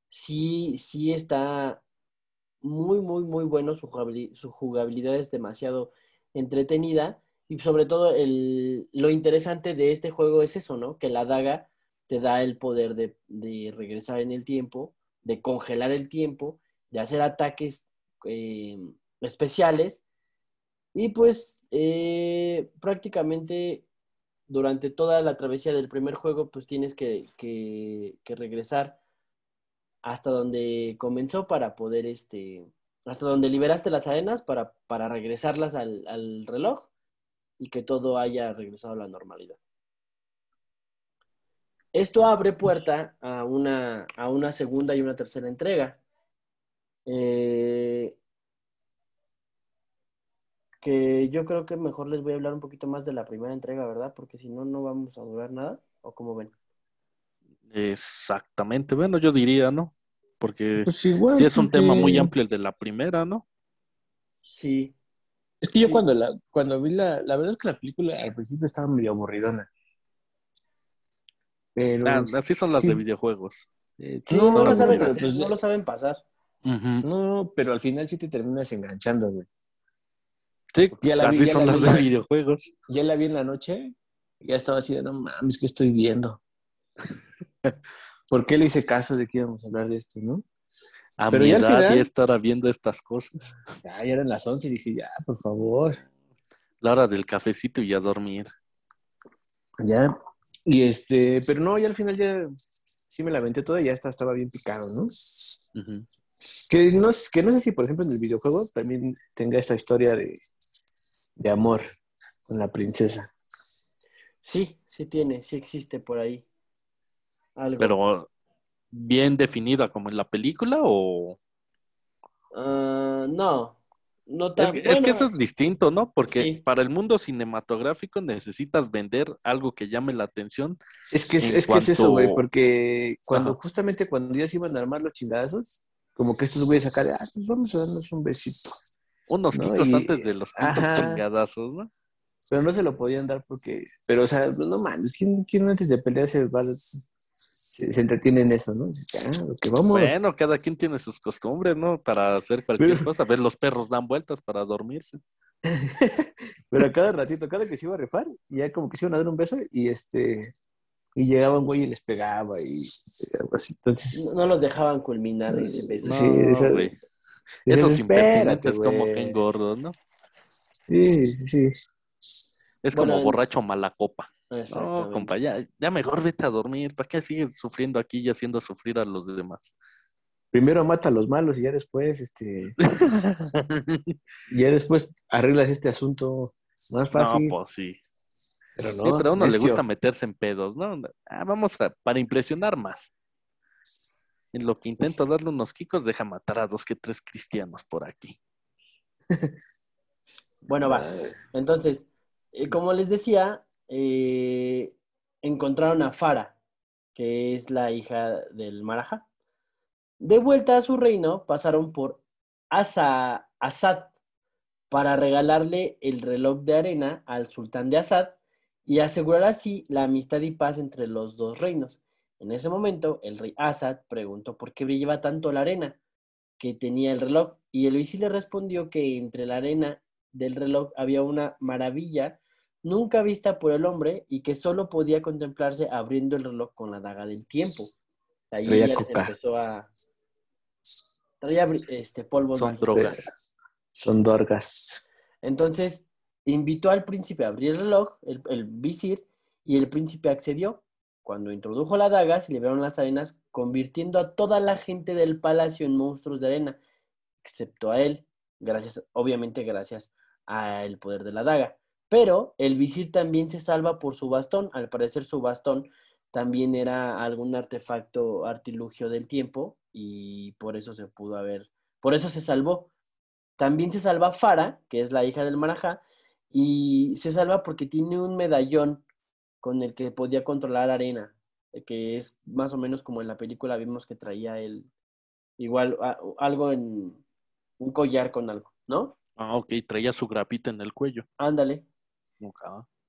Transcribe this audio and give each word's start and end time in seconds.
Sí, 0.08 0.76
sí 0.76 1.12
está 1.12 1.82
muy, 2.62 3.00
muy, 3.00 3.24
muy 3.24 3.44
bueno. 3.44 3.74
Su 3.74 3.88
jugabili- 3.88 4.34
su 4.34 4.50
jugabilidad 4.50 5.16
es 5.16 5.30
demasiado 5.30 5.92
entretenida. 6.34 7.22
Y 7.48 7.58
sobre 7.58 7.86
todo, 7.86 8.14
el, 8.14 8.88
lo 8.92 9.10
interesante 9.10 9.74
de 9.74 9.90
este 9.92 10.10
juego 10.10 10.42
es 10.42 10.56
eso, 10.56 10.76
¿no? 10.76 10.98
Que 10.98 11.08
la 11.08 11.24
daga 11.24 11.68
te 12.06 12.20
da 12.20 12.42
el 12.42 12.56
poder 12.56 12.94
de, 12.94 13.72
regresar 13.76 14.20
en 14.20 14.32
el 14.32 14.44
tiempo, 14.44 14.94
de 15.22 15.40
congelar 15.42 15.90
el 15.90 16.08
tiempo, 16.08 16.60
de 16.90 17.00
hacer 17.00 17.22
ataques 17.22 17.86
eh, 18.24 18.78
especiales. 19.20 20.04
Y 20.94 21.10
pues 21.10 21.60
eh, 21.70 22.70
prácticamente 22.80 23.84
durante 24.48 24.90
toda 24.90 25.22
la 25.22 25.36
travesía 25.36 25.72
del 25.72 25.88
primer 25.88 26.14
juego, 26.14 26.50
pues 26.50 26.66
tienes 26.66 26.94
que 26.94 27.26
regresar 28.26 28.99
hasta 30.02 30.30
donde 30.30 30.96
comenzó 30.98 31.46
para 31.46 31.76
poder, 31.76 32.06
este, 32.06 32.66
hasta 33.04 33.26
donde 33.26 33.48
liberaste 33.48 33.90
las 33.90 34.06
arenas 34.06 34.42
para, 34.42 34.72
para 34.86 35.08
regresarlas 35.08 35.74
al, 35.74 36.06
al 36.08 36.46
reloj 36.46 36.84
y 37.58 37.70
que 37.70 37.82
todo 37.82 38.18
haya 38.18 38.52
regresado 38.52 38.94
a 38.94 38.96
la 38.96 39.08
normalidad. 39.08 39.56
Esto 41.92 42.24
abre 42.24 42.52
puerta 42.52 43.16
a 43.20 43.44
una, 43.44 44.06
a 44.16 44.28
una 44.30 44.52
segunda 44.52 44.94
y 44.94 45.02
una 45.02 45.16
tercera 45.16 45.48
entrega. 45.48 45.98
Eh, 47.04 48.16
que 50.80 51.28
yo 51.30 51.44
creo 51.44 51.66
que 51.66 51.76
mejor 51.76 52.08
les 52.08 52.22
voy 52.22 52.32
a 52.32 52.36
hablar 52.36 52.54
un 52.54 52.60
poquito 52.60 52.86
más 52.86 53.04
de 53.04 53.12
la 53.12 53.24
primera 53.24 53.52
entrega, 53.52 53.86
¿verdad? 53.86 54.14
Porque 54.14 54.38
si 54.38 54.48
no, 54.48 54.64
no 54.64 54.82
vamos 54.82 55.16
a 55.18 55.22
durar 55.22 55.50
nada. 55.50 55.80
¿O 56.02 56.12
cómo 56.14 56.34
ven? 56.34 56.50
Exactamente. 57.72 58.94
Bueno, 58.94 59.18
yo 59.18 59.32
diría, 59.32 59.70
¿no? 59.70 59.94
Porque 60.38 60.82
Pues 60.84 61.04
igual. 61.04 61.36
sí 61.36 61.44
es 61.44 61.56
un 61.56 61.70
tema 61.70 61.94
muy 61.94 62.12
porque- 62.12 62.18
amplio 62.20 62.42
el 62.42 62.48
de 62.48 62.58
la 62.58 62.72
primera, 62.72 63.24
¿no? 63.24 63.46
Sí, 64.40 64.94
Es 65.62 65.68
que 65.68 65.78
yo 65.78 65.88
Sí. 65.88 65.92
cuando 65.92 66.14
la, 66.14 66.30
cuando 66.50 66.80
vi 66.80 66.92
la, 66.94 67.20
la 67.20 67.36
verdad 67.36 67.52
es 67.52 67.58
que 67.58 67.68
la 67.68 67.78
película 67.78 68.14
al 68.22 68.34
principio 68.34 68.64
estaba 68.64 68.88
medio 68.88 69.10
aburridona. 69.10 69.70
Pero 71.74 72.08
Ah, 72.08 72.24
así 72.34 72.54
son 72.54 72.72
las 72.72 72.80
sí. 72.80 72.88
de 72.88 72.94
videojuegos. 72.94 73.68
Eh, 73.98 74.22
sí, 74.24 74.36
No, 74.36 74.50
no, 74.50 74.64
lo 74.64 74.74
saben 74.74 75.02
hacer, 75.02 75.20
pues- 75.22 75.34
no 75.38 75.48
lo 75.50 75.56
saben 75.56 75.84
pasar. 75.84 76.16
Ujú. 76.64 77.06
No, 77.06 77.52
pero 77.54 77.74
al 77.74 77.80
final 77.80 78.08
sí 78.08 78.16
te 78.16 78.28
terminas 78.28 78.72
enganchando, 78.72 79.30
güey. 79.30 79.46
Sí, 80.74 80.90
Ya 81.02 81.16
la 81.16 81.24
vi- 81.28 81.36
así 81.36 81.44
ya 81.46 81.52
son 81.52 81.66
la 81.66 81.72
las 81.72 81.82
vi, 81.82 81.88
de 81.88 82.02
videojuegos. 82.02 82.72
Ya 82.88 83.04
la 83.04 83.16
vi 83.16 83.24
en 83.26 83.34
la 83.34 83.44
noche, 83.44 83.94
ya 84.40 84.56
estaba 84.56 84.78
así 84.78 84.94
de, 84.94 85.02
no 85.02 85.12
mames, 85.12 85.58
¿qué 85.58 85.66
estoy 85.66 85.90
viendo? 85.90 86.40
¿Por 88.28 88.46
qué 88.46 88.58
le 88.58 88.66
hice 88.66 88.84
caso 88.84 89.16
de 89.16 89.26
que 89.26 89.38
íbamos 89.38 89.62
a 89.64 89.66
hablar 89.68 89.88
de 89.88 89.96
esto, 89.96 90.20
no? 90.22 90.42
A 91.16 91.30
Pero 91.30 91.44
mi 91.44 91.50
ya 91.50 91.56
al 91.56 91.62
edad 91.64 91.76
final- 91.78 91.94
ya 91.96 92.00
estará 92.00 92.38
viendo 92.38 92.68
estas 92.68 93.02
cosas. 93.02 93.54
Ya, 93.84 94.04
ya 94.04 94.12
eran 94.14 94.28
las 94.28 94.46
11 94.46 94.68
y 94.68 94.70
dije, 94.70 94.94
ya, 94.94 95.08
por 95.26 95.36
favor. 95.36 95.96
La 96.80 96.92
hora 96.92 97.06
del 97.08 97.26
cafecito 97.26 97.82
y 97.82 97.92
a 97.92 98.00
dormir. 98.00 98.46
Ya. 99.78 100.16
Y 100.64 100.82
este, 100.82 101.40
pero 101.46 101.60
no, 101.60 101.76
ya 101.78 101.88
al 101.88 101.94
final 101.94 102.16
ya 102.16 102.48
sí 103.08 103.22
me 103.22 103.30
la 103.30 103.38
aventé 103.38 103.62
toda 103.62 103.80
y 103.80 103.84
ya 103.86 103.92
está, 103.92 104.08
estaba 104.10 104.32
bien 104.32 104.48
picado, 104.48 104.92
¿no? 104.94 105.06
Que 106.70 106.90
no, 106.92 107.10
que 107.32 107.42
no 107.42 107.52
sé 107.52 107.60
si, 107.60 107.72
por 107.72 107.84
ejemplo, 107.84 108.04
en 108.06 108.12
el 108.12 108.18
videojuego 108.18 108.66
también 108.72 109.14
tenga 109.34 109.58
esta 109.58 109.74
historia 109.74 110.14
de, 110.16 110.38
de 111.34 111.50
amor 111.50 111.82
con 112.46 112.58
la 112.58 112.70
princesa. 112.70 113.34
Sí, 114.40 114.78
sí 114.88 115.06
tiene, 115.06 115.42
sí 115.42 115.56
existe 115.56 116.00
por 116.00 116.18
ahí. 116.18 116.46
Algo. 117.54 117.78
Pero 117.78 118.30
bien 118.90 119.36
definida 119.36 119.90
como 119.90 120.08
en 120.08 120.16
la 120.16 120.28
película 120.28 120.78
o... 120.82 121.38
Ah, 122.54 123.26
no, 123.28 123.76
no 124.26 124.54
tan 124.54 124.66
Es 124.66 124.72
que, 124.72 124.78
es 124.78 124.84
que 124.84 124.90
bueno, 125.02 125.06
eso 125.14 125.24
es 125.26 125.38
distinto, 125.38 125.90
¿no? 125.90 126.12
Porque 126.12 126.42
Sí. 126.42 126.52
para 126.64 126.82
el 126.82 126.90
mundo 126.90 127.18
cinematográfico 127.18 128.20
necesitas 128.20 128.90
vender 128.90 129.36
algo 129.44 129.72
que 129.72 129.88
llame 129.88 130.12
la 130.12 130.24
atención. 130.24 130.78
Es 131.12 131.28
que 131.28 131.36
es, 131.36 131.54
es 131.54 131.66
que 131.66 131.78
es 131.78 131.88
eso, 131.90 132.10
güey, 132.10 132.28
porque 132.34 133.16
cuando 133.24 133.52
Ajá. 133.52 133.60
justamente 133.62 134.08
cuando 134.08 134.36
ya 134.36 134.48
se 134.48 134.56
iban 134.56 134.76
a 134.76 134.80
armar 134.80 135.00
los 135.02 135.12
chingazos, 135.12 135.82
como 136.14 136.36
que 136.36 136.44
estos 136.46 136.64
güeyes 136.64 136.86
acá 136.86 137.04
de, 137.04 137.12
ah, 137.12 137.18
pues 137.34 137.46
vamos 137.46 137.74
a 137.74 137.78
darnos 137.78 138.12
un 138.12 138.24
besito. 138.24 138.70
Unos 139.28 139.56
No, 139.58 139.64
quitos 139.64 139.88
y- 139.88 139.94
antes 139.94 140.24
de 140.24 140.34
los 140.34 140.52
chingadazos, 140.52 141.72
¿no? 141.72 141.90
Pero 142.48 142.62
no 142.62 142.72
se 142.72 142.82
lo 142.82 142.96
podían 142.96 143.28
dar 143.28 143.44
porque, 143.46 143.84
pero 144.08 144.24
o 144.24 144.26
sea, 144.26 144.48
no 144.48 144.76
mames, 144.80 145.12
¿quién, 145.12 145.44
quién 145.44 145.68
antes 145.70 145.88
de 145.88 145.98
pelear 145.98 146.26
se 146.26 146.46
va 146.46 146.64
se, 147.86 147.92
se 147.92 148.00
entretiene 148.00 148.42
en 148.42 148.52
eso, 148.52 148.74
¿no? 148.74 148.86
Dice, 148.86 149.18
ah, 149.26 149.44
lo 149.46 149.56
que 149.56 149.70
vamos. 149.70 149.90
Bueno, 149.90 150.34
cada 150.36 150.56
quien 150.58 150.76
tiene 150.76 150.98
sus 150.98 151.18
costumbres, 151.18 151.76
¿no? 151.76 152.00
Para 152.00 152.34
hacer 152.36 152.64
cualquier 152.64 152.92
Pero- 152.92 153.04
cosa. 153.04 153.24
Ver 153.24 153.38
los 153.40 153.56
perros 153.56 153.88
dan 153.88 154.06
vueltas 154.06 154.40
para 154.40 154.64
dormirse. 154.64 155.18
Pero 156.70 156.86
a 156.86 156.92
cada 156.92 157.12
ratito, 157.12 157.48
cada 157.48 157.66
que 157.66 157.76
se 157.76 157.86
iba 157.86 157.94
a 157.94 157.98
refar, 157.98 158.26
ya 158.48 158.70
como 158.72 158.88
que 158.88 158.96
se 158.96 159.04
iban 159.06 159.14
a 159.14 159.18
dar 159.18 159.28
un 159.28 159.36
beso 159.36 159.56
y 159.70 159.88
este 159.88 160.52
y 161.14 161.26
llegaba 161.26 161.58
un 161.58 161.66
güey 161.66 161.82
y 161.82 161.86
les 161.88 162.00
pegaba 162.00 162.60
y 162.60 162.82
algo 163.38 163.54
así. 163.54 163.74
Entonces, 163.74 164.26
no, 164.26 164.34
no 164.34 164.46
los 164.46 164.60
dejaban 164.60 165.00
culminar 165.00 165.58
ese 165.58 165.86
beso. 165.88 166.06
No, 166.08 166.14
Sí, 166.14 166.30
esa- 166.50 166.70
güey. 166.70 166.92
Esos 167.66 167.92
"Espérate, 167.98 168.00
impertinentes 168.68 168.76
como 168.78 168.98
güey". 169.00 169.14
Ken 169.14 169.32
Gordo, 169.32 169.76
¿no? 169.76 169.90
Sí, 170.86 171.26
sí, 171.26 171.46
sí. 171.46 171.66
Es 172.82 172.94
Bueno, 172.94 173.12
como 173.14 173.24
borracho 173.24 173.60
mala 173.60 173.90
copa. 173.90 174.30
No, 174.50 175.10
compa, 175.12 175.38
ya, 175.38 175.64
ya 175.78 175.90
mejor 175.90 176.22
vete 176.22 176.44
a 176.44 176.50
dormir. 176.50 176.94
¿Para 176.96 177.08
qué 177.08 177.22
sigues 177.22 177.56
sufriendo 177.56 178.00
aquí 178.00 178.18
y 178.18 178.28
haciendo 178.30 178.60
sufrir 178.60 178.98
a 178.98 179.04
los 179.04 179.26
demás? 179.26 179.76
Primero 180.50 180.84
mata 180.84 181.08
a 181.08 181.12
los 181.12 181.28
malos 181.28 181.58
y 181.58 181.62
ya 181.62 181.70
después, 181.70 182.20
este, 182.20 182.74
y 182.76 182.76
ya 184.62 184.70
después 184.70 185.08
arreglas 185.28 185.68
este 185.68 185.88
asunto 185.88 186.50
más 186.90 186.92
No, 186.92 187.06
fácil. 187.06 187.48
pues 187.48 187.68
sí. 187.68 187.96
pero 188.74 188.88
no, 188.94 189.04
Sí, 189.04 189.10
pero 189.16 189.30
a 189.30 189.32
uno 189.34 189.46
le 189.46 189.58
gusta 189.58 189.84
meterse 189.84 190.24
en 190.24 190.34
pedos, 190.34 190.74
¿no? 190.74 191.00
Ah, 191.26 191.44
vamos 191.44 191.80
a, 191.80 191.94
para 192.02 192.18
impresionar 192.18 192.76
más. 192.76 193.14
En 194.52 194.66
lo 194.66 194.80
que 194.80 194.88
intento 194.88 195.24
darle 195.26 195.50
unos 195.50 195.72
quicos, 195.72 196.04
deja 196.04 196.24
matar 196.24 196.58
a 196.58 196.66
dos 196.66 196.84
que 196.84 196.96
tres 196.96 197.22
cristianos 197.22 197.84
por 197.84 198.04
aquí. 198.04 198.40
Bueno, 200.60 200.88
va. 200.88 201.00
Entonces, 201.52 202.08
eh, 202.50 202.68
como 202.68 202.92
les 202.92 203.08
decía, 203.08 203.64
eh, 203.90 204.94
encontraron 205.42 206.00
a 206.02 206.12
Farah, 206.12 206.56
que 207.12 207.54
es 207.54 207.70
la 207.70 207.90
hija 207.90 208.40
del 208.52 208.84
Maraja. 208.84 209.26
De 210.18 210.38
vuelta 210.38 210.76
a 210.76 210.80
su 210.80 210.96
reino, 210.96 211.44
pasaron 211.44 211.92
por 211.92 212.22
Asa, 212.68 213.48
Asad 213.58 214.04
para 214.88 215.16
regalarle 215.16 215.98
el 216.00 216.20
reloj 216.20 216.62
de 216.62 216.74
arena 216.74 217.22
al 217.26 217.48
sultán 217.48 217.90
de 217.90 217.98
Asad 217.98 218.28
y 218.84 219.00
asegurar 219.00 219.42
así 219.44 219.86
la 219.88 220.04
amistad 220.04 220.40
y 220.40 220.52
paz 220.52 220.78
entre 220.78 221.08
los 221.08 221.36
dos 221.36 221.60
reinos. 221.60 222.00
En 222.38 222.52
ese 222.52 222.68
momento, 222.68 223.18
el 223.22 223.38
rey 223.38 223.54
Asad 223.56 224.00
preguntó 224.08 224.56
por 224.56 224.72
qué 224.72 224.84
brillaba 224.84 225.20
tanto 225.20 225.52
la 225.52 225.62
arena 225.62 226.00
que 226.58 226.74
tenía 226.74 227.12
el 227.12 227.20
reloj 227.20 227.54
y 227.72 227.86
el 227.86 227.96
visir 227.96 228.20
le 228.20 228.28
respondió 228.28 228.88
que 228.88 229.16
entre 229.16 229.46
la 229.46 229.56
arena 229.56 230.00
del 230.32 230.54
reloj 230.54 230.92
había 230.96 231.22
una 231.22 231.56
maravilla 231.58 232.40
nunca 232.82 233.22
vista 233.22 233.58
por 233.58 233.72
el 233.72 233.84
hombre 233.86 234.26
y 234.28 234.42
que 234.42 234.54
solo 234.54 234.88
podía 234.88 235.22
contemplarse 235.22 235.88
abriendo 235.90 236.36
el 236.36 236.44
reloj 236.44 236.72
con 236.74 236.90
la 236.90 237.00
daga 237.00 237.26
del 237.26 237.46
tiempo. 237.46 237.82
Ahí 238.50 238.66
Traía 238.66 238.86
ya 238.86 238.96
se 238.96 239.12
empezó 239.12 239.56
a... 239.56 239.90
Traía 241.38 241.64
este, 241.64 242.24
polvo 242.24 242.56
Son 242.56 242.68
mágico. 242.68 242.86
drogas. 242.86 243.54
Son 243.92 244.22
dorgas. 244.22 245.08
Entonces 245.40 246.04
invitó 246.44 246.90
al 246.90 247.04
príncipe 247.04 247.44
a 247.44 247.48
abrir 247.48 247.72
el 247.72 247.78
reloj, 247.78 248.16
el, 248.22 248.42
el 248.48 248.64
visir, 248.64 249.26
y 249.64 249.76
el 249.76 249.88
príncipe 249.88 250.30
accedió. 250.30 250.82
Cuando 251.22 251.52
introdujo 251.52 251.96
la 251.96 252.08
daga, 252.08 252.40
se 252.40 252.52
liberaron 252.52 252.80
las 252.80 252.98
arenas, 252.98 253.40
convirtiendo 253.50 254.18
a 254.18 254.34
toda 254.34 254.58
la 254.58 254.76
gente 254.76 255.14
del 255.14 255.38
palacio 255.38 255.86
en 255.86 255.96
monstruos 255.96 256.40
de 256.40 256.48
arena, 256.48 256.80
excepto 257.44 257.90
a 257.90 258.00
él, 258.00 258.26
gracias, 258.58 259.04
obviamente 259.12 259.62
gracias 259.62 260.12
al 260.46 260.98
poder 260.98 261.22
de 261.22 261.32
la 261.32 261.44
daga. 261.44 261.76
Pero 262.10 262.54
el 262.58 262.76
visir 262.76 263.12
también 263.12 263.48
se 263.48 263.60
salva 263.60 263.98
por 263.98 264.16
su 264.16 264.28
bastón. 264.28 264.68
Al 264.74 264.90
parecer 264.90 265.24
su 265.24 265.40
bastón 265.40 265.88
también 266.32 266.74
era 266.74 267.22
algún 267.24 267.54
artefacto, 267.54 268.44
artilugio 268.46 269.08
del 269.08 269.26
tiempo, 269.28 269.78
y 269.92 270.52
por 270.52 270.76
eso 270.76 270.92
se 270.92 271.06
pudo 271.06 271.36
haber, 271.36 271.70
por 272.00 272.12
eso 272.14 272.28
se 272.28 272.40
salvó. 272.40 272.90
También 273.56 273.92
se 273.92 274.00
salva 274.00 274.32
Farah, 274.32 274.80
que 274.88 275.00
es 275.00 275.12
la 275.12 275.24
hija 275.24 275.44
del 275.44 275.56
Marajá, 275.56 276.02
y 276.50 277.14
se 277.16 277.30
salva 277.30 277.62
porque 277.62 277.86
tiene 277.86 278.20
un 278.20 278.36
medallón 278.36 279.04
con 279.60 279.82
el 279.82 279.94
que 279.94 280.10
podía 280.10 280.42
controlar 280.42 280.90
arena, 280.90 281.32
que 281.86 282.16
es 282.16 282.36
más 282.44 282.74
o 282.74 282.78
menos 282.78 283.02
como 283.04 283.20
en 283.20 283.28
la 283.28 283.36
película 283.36 283.76
vimos 283.76 284.06
que 284.06 284.16
traía 284.16 284.58
el 284.58 284.84
igual 285.58 285.96
a- 286.02 286.18
algo 286.38 286.72
en 286.72 287.14
un 287.78 287.92
collar 287.92 288.32
con 288.32 288.50
algo, 288.50 288.72
¿no? 288.88 289.16
Ah, 289.36 289.56
ok, 289.56 289.72
traía 289.86 290.12
su 290.12 290.26
grapita 290.26 290.70
en 290.70 290.80
el 290.80 290.92
cuello. 290.92 291.24
Ándale. 291.38 291.84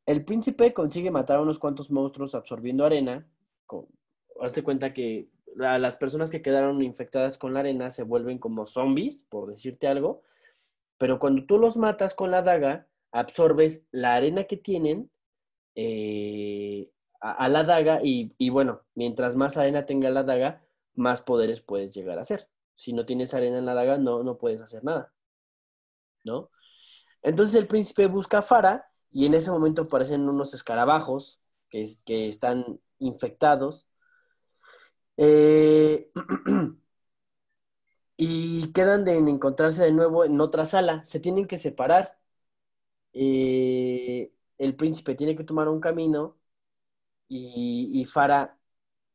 El 0.05 0.25
príncipe 0.25 0.73
consigue 0.73 1.11
matar 1.11 1.37
a 1.37 1.41
unos 1.41 1.59
cuantos 1.59 1.89
monstruos 1.91 2.35
absorbiendo 2.35 2.85
arena. 2.85 3.27
Con, 3.65 3.87
hazte 4.41 4.63
cuenta 4.63 4.93
que 4.93 5.29
la- 5.55 5.79
las 5.79 5.97
personas 5.97 6.29
que 6.31 6.41
quedaron 6.41 6.81
infectadas 6.81 7.37
con 7.37 7.53
la 7.53 7.61
arena 7.61 7.91
se 7.91 8.03
vuelven 8.03 8.39
como 8.39 8.65
zombies, 8.65 9.23
por 9.29 9.49
decirte 9.49 9.87
algo. 9.87 10.23
Pero 10.97 11.19
cuando 11.19 11.45
tú 11.45 11.57
los 11.57 11.77
matas 11.77 12.13
con 12.15 12.31
la 12.31 12.41
daga, 12.41 12.87
absorbes 13.11 13.85
la 13.91 14.15
arena 14.15 14.45
que 14.45 14.57
tienen 14.57 15.11
eh, 15.75 16.91
a, 17.21 17.31
a 17.45 17.49
la 17.49 17.63
daga 17.63 17.99
y, 18.03 18.49
bueno, 18.49 18.81
mientras 18.95 19.35
más 19.35 19.57
arena 19.57 19.85
tenga 19.85 20.09
la 20.09 20.23
daga, 20.23 20.61
más 20.95 21.21
poderes 21.21 21.61
puedes 21.61 21.93
llegar 21.93 22.17
a 22.17 22.21
hacer. 22.21 22.49
Si 22.75 22.93
no 22.93 23.05
tienes 23.05 23.33
arena 23.33 23.59
en 23.59 23.65
la 23.65 23.73
daga, 23.73 23.97
no, 23.97 24.23
no 24.23 24.37
puedes 24.37 24.61
hacer 24.61 24.83
nada. 24.83 25.13
¿No? 26.23 26.49
Entonces 27.23 27.55
el 27.55 27.67
príncipe 27.67 28.07
busca 28.07 28.39
a 28.39 28.41
Farah 28.41 28.90
y 29.11 29.25
en 29.25 29.33
ese 29.35 29.51
momento 29.51 29.83
aparecen 29.83 30.27
unos 30.29 30.53
escarabajos 30.53 31.39
que, 31.69 31.83
es- 31.83 32.01
que 32.05 32.27
están 32.29 32.79
infectados. 32.99 33.87
Eh, 35.17 36.09
y 38.17 38.71
quedan 38.73 39.03
de 39.05 39.17
encontrarse 39.17 39.83
de 39.83 39.91
nuevo 39.93 40.23
en 40.25 40.39
otra 40.41 40.65
sala. 40.65 41.03
Se 41.05 41.19
tienen 41.19 41.47
que 41.47 41.57
separar. 41.57 42.17
Eh, 43.13 44.31
el 44.57 44.75
príncipe 44.75 45.15
tiene 45.15 45.35
que 45.35 45.43
tomar 45.43 45.69
un 45.69 45.81
camino 45.81 46.37
y, 47.29 47.91
y 48.01 48.05
Farah, 48.05 48.59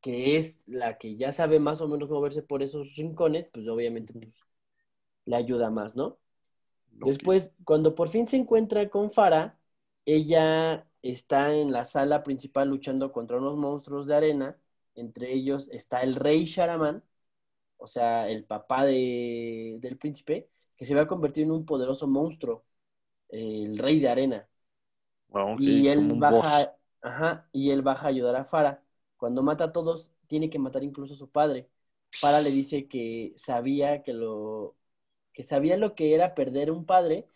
que 0.01 0.37
es 0.37 0.63
la 0.67 0.97
que 0.97 1.17
ya 1.17 1.31
sabe 1.33 1.59
más 1.59 1.81
o 1.81 1.87
menos 1.89 2.09
moverse 2.09 2.43
por 2.43 2.63
esos 2.63 2.95
rincones, 2.97 3.47
pues 3.53 3.67
obviamente 3.69 4.13
pues, 4.13 4.29
le 5.25 5.35
ayuda 5.35 5.69
más, 5.69 5.95
¿no? 5.95 6.19
Después, 6.91 7.53
cuando 7.65 7.95
por 7.95 8.09
fin 8.09 8.27
se 8.27 8.37
encuentra 8.37 8.89
con 8.89 9.11
Farah, 9.11 9.56
ella 10.07 10.87
está 11.03 11.55
en 11.55 11.73
la 11.73 11.85
sala 11.85 12.23
principal 12.23 12.69
luchando 12.69 13.13
contra 13.13 13.37
unos 13.39 13.57
monstruos 13.57 14.07
de 14.07 14.15
arena. 14.17 14.59
Entre 14.95 15.33
ellos 15.33 15.69
está 15.73 16.01
el 16.03 16.15
rey 16.15 16.45
Sharaman, 16.45 17.03
o 17.77 17.87
sea, 17.87 18.29
el 18.29 18.45
papá 18.45 18.85
de- 18.85 19.77
del 19.81 19.97
príncipe, 19.97 20.49
que 20.77 20.85
se 20.85 20.95
va 20.95 21.03
a 21.03 21.07
convertir 21.07 21.43
en 21.45 21.51
un 21.51 21.65
poderoso 21.65 22.07
monstruo, 22.07 22.65
el 23.29 23.77
rey 23.79 23.99
de 23.99 24.09
arena. 24.09 24.49
Y 25.55 25.87
él 25.87 26.13
baja, 26.15 26.77
ajá, 27.01 27.49
y 27.51 27.71
él 27.71 27.81
baja 27.81 28.05
a 28.07 28.09
ayudar 28.09 28.35
a 28.35 28.45
Farah. 28.45 28.83
Cuando 29.17 29.41
mata 29.43 29.65
a 29.65 29.71
todos, 29.71 30.11
tiene 30.27 30.49
que 30.49 30.59
matar 30.59 30.83
incluso 30.83 31.13
a 31.15 31.17
su 31.17 31.29
padre. 31.31 31.69
Farah 32.19 32.41
le 32.41 32.51
dice 32.51 32.87
que 32.87 33.33
sabía 33.37 34.03
que 34.03 34.13
lo 34.13 34.75
que 35.33 35.43
sabía 35.43 35.77
lo 35.77 35.95
que 35.95 36.15
era 36.15 36.35
perder 36.35 36.71
un 36.71 36.85
padre 36.85 37.27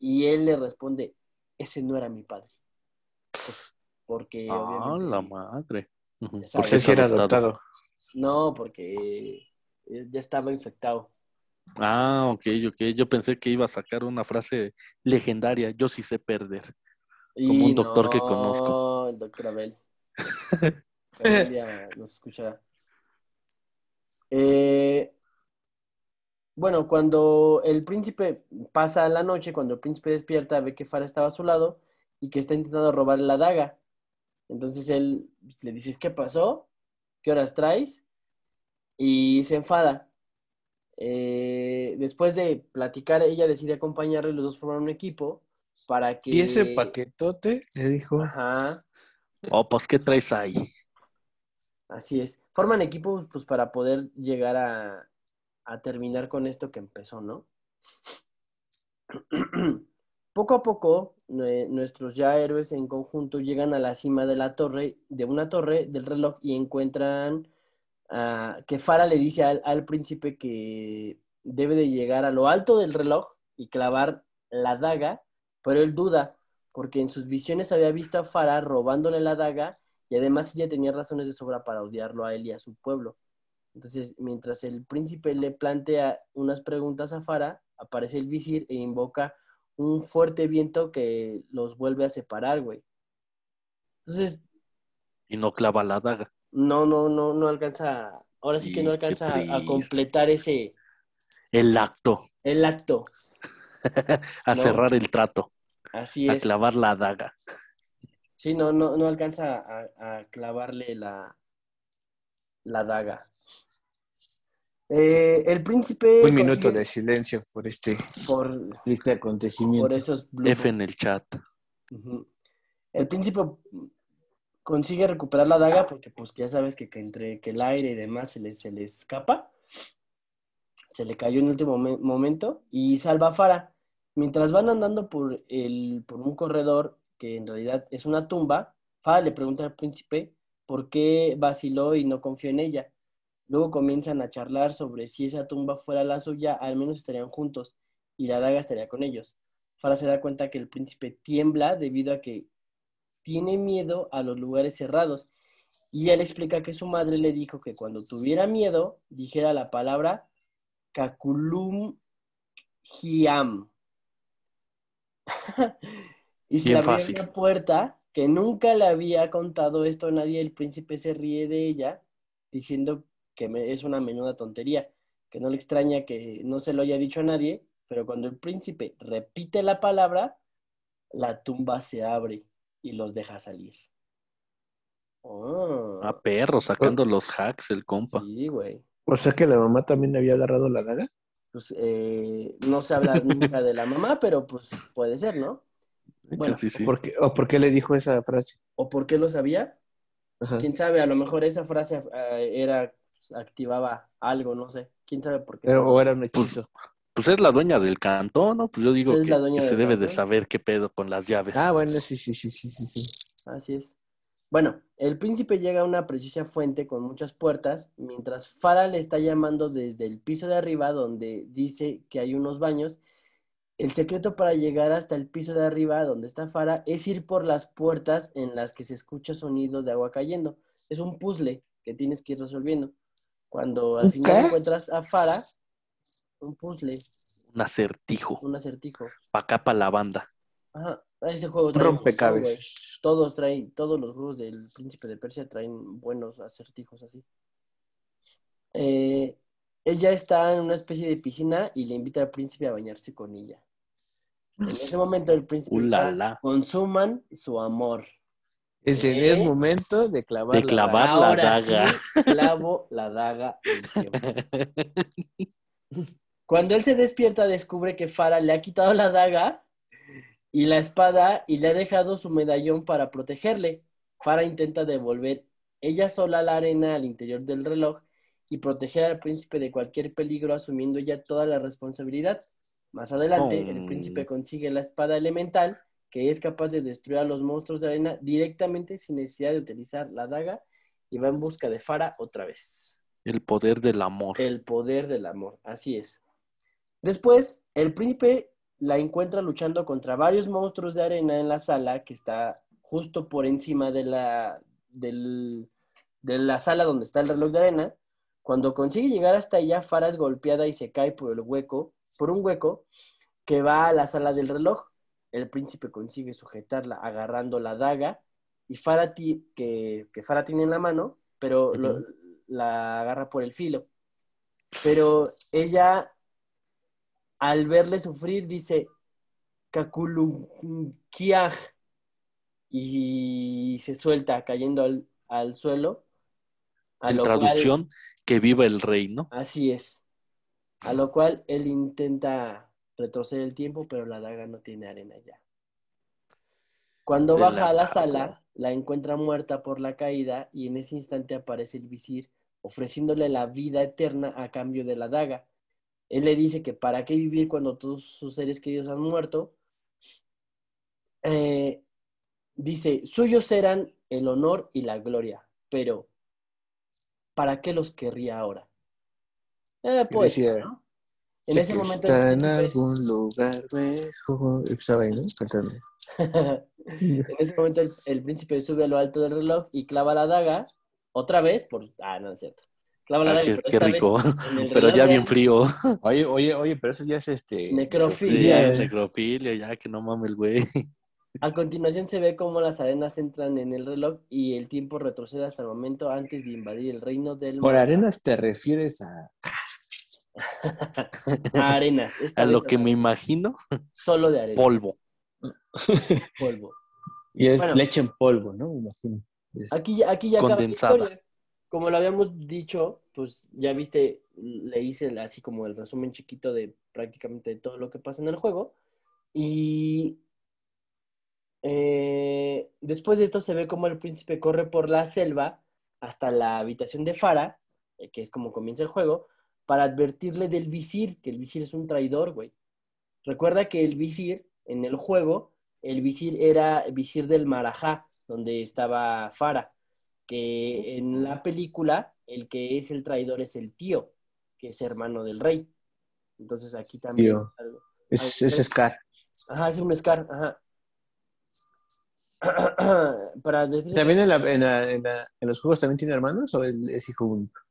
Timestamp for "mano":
320.78-321.18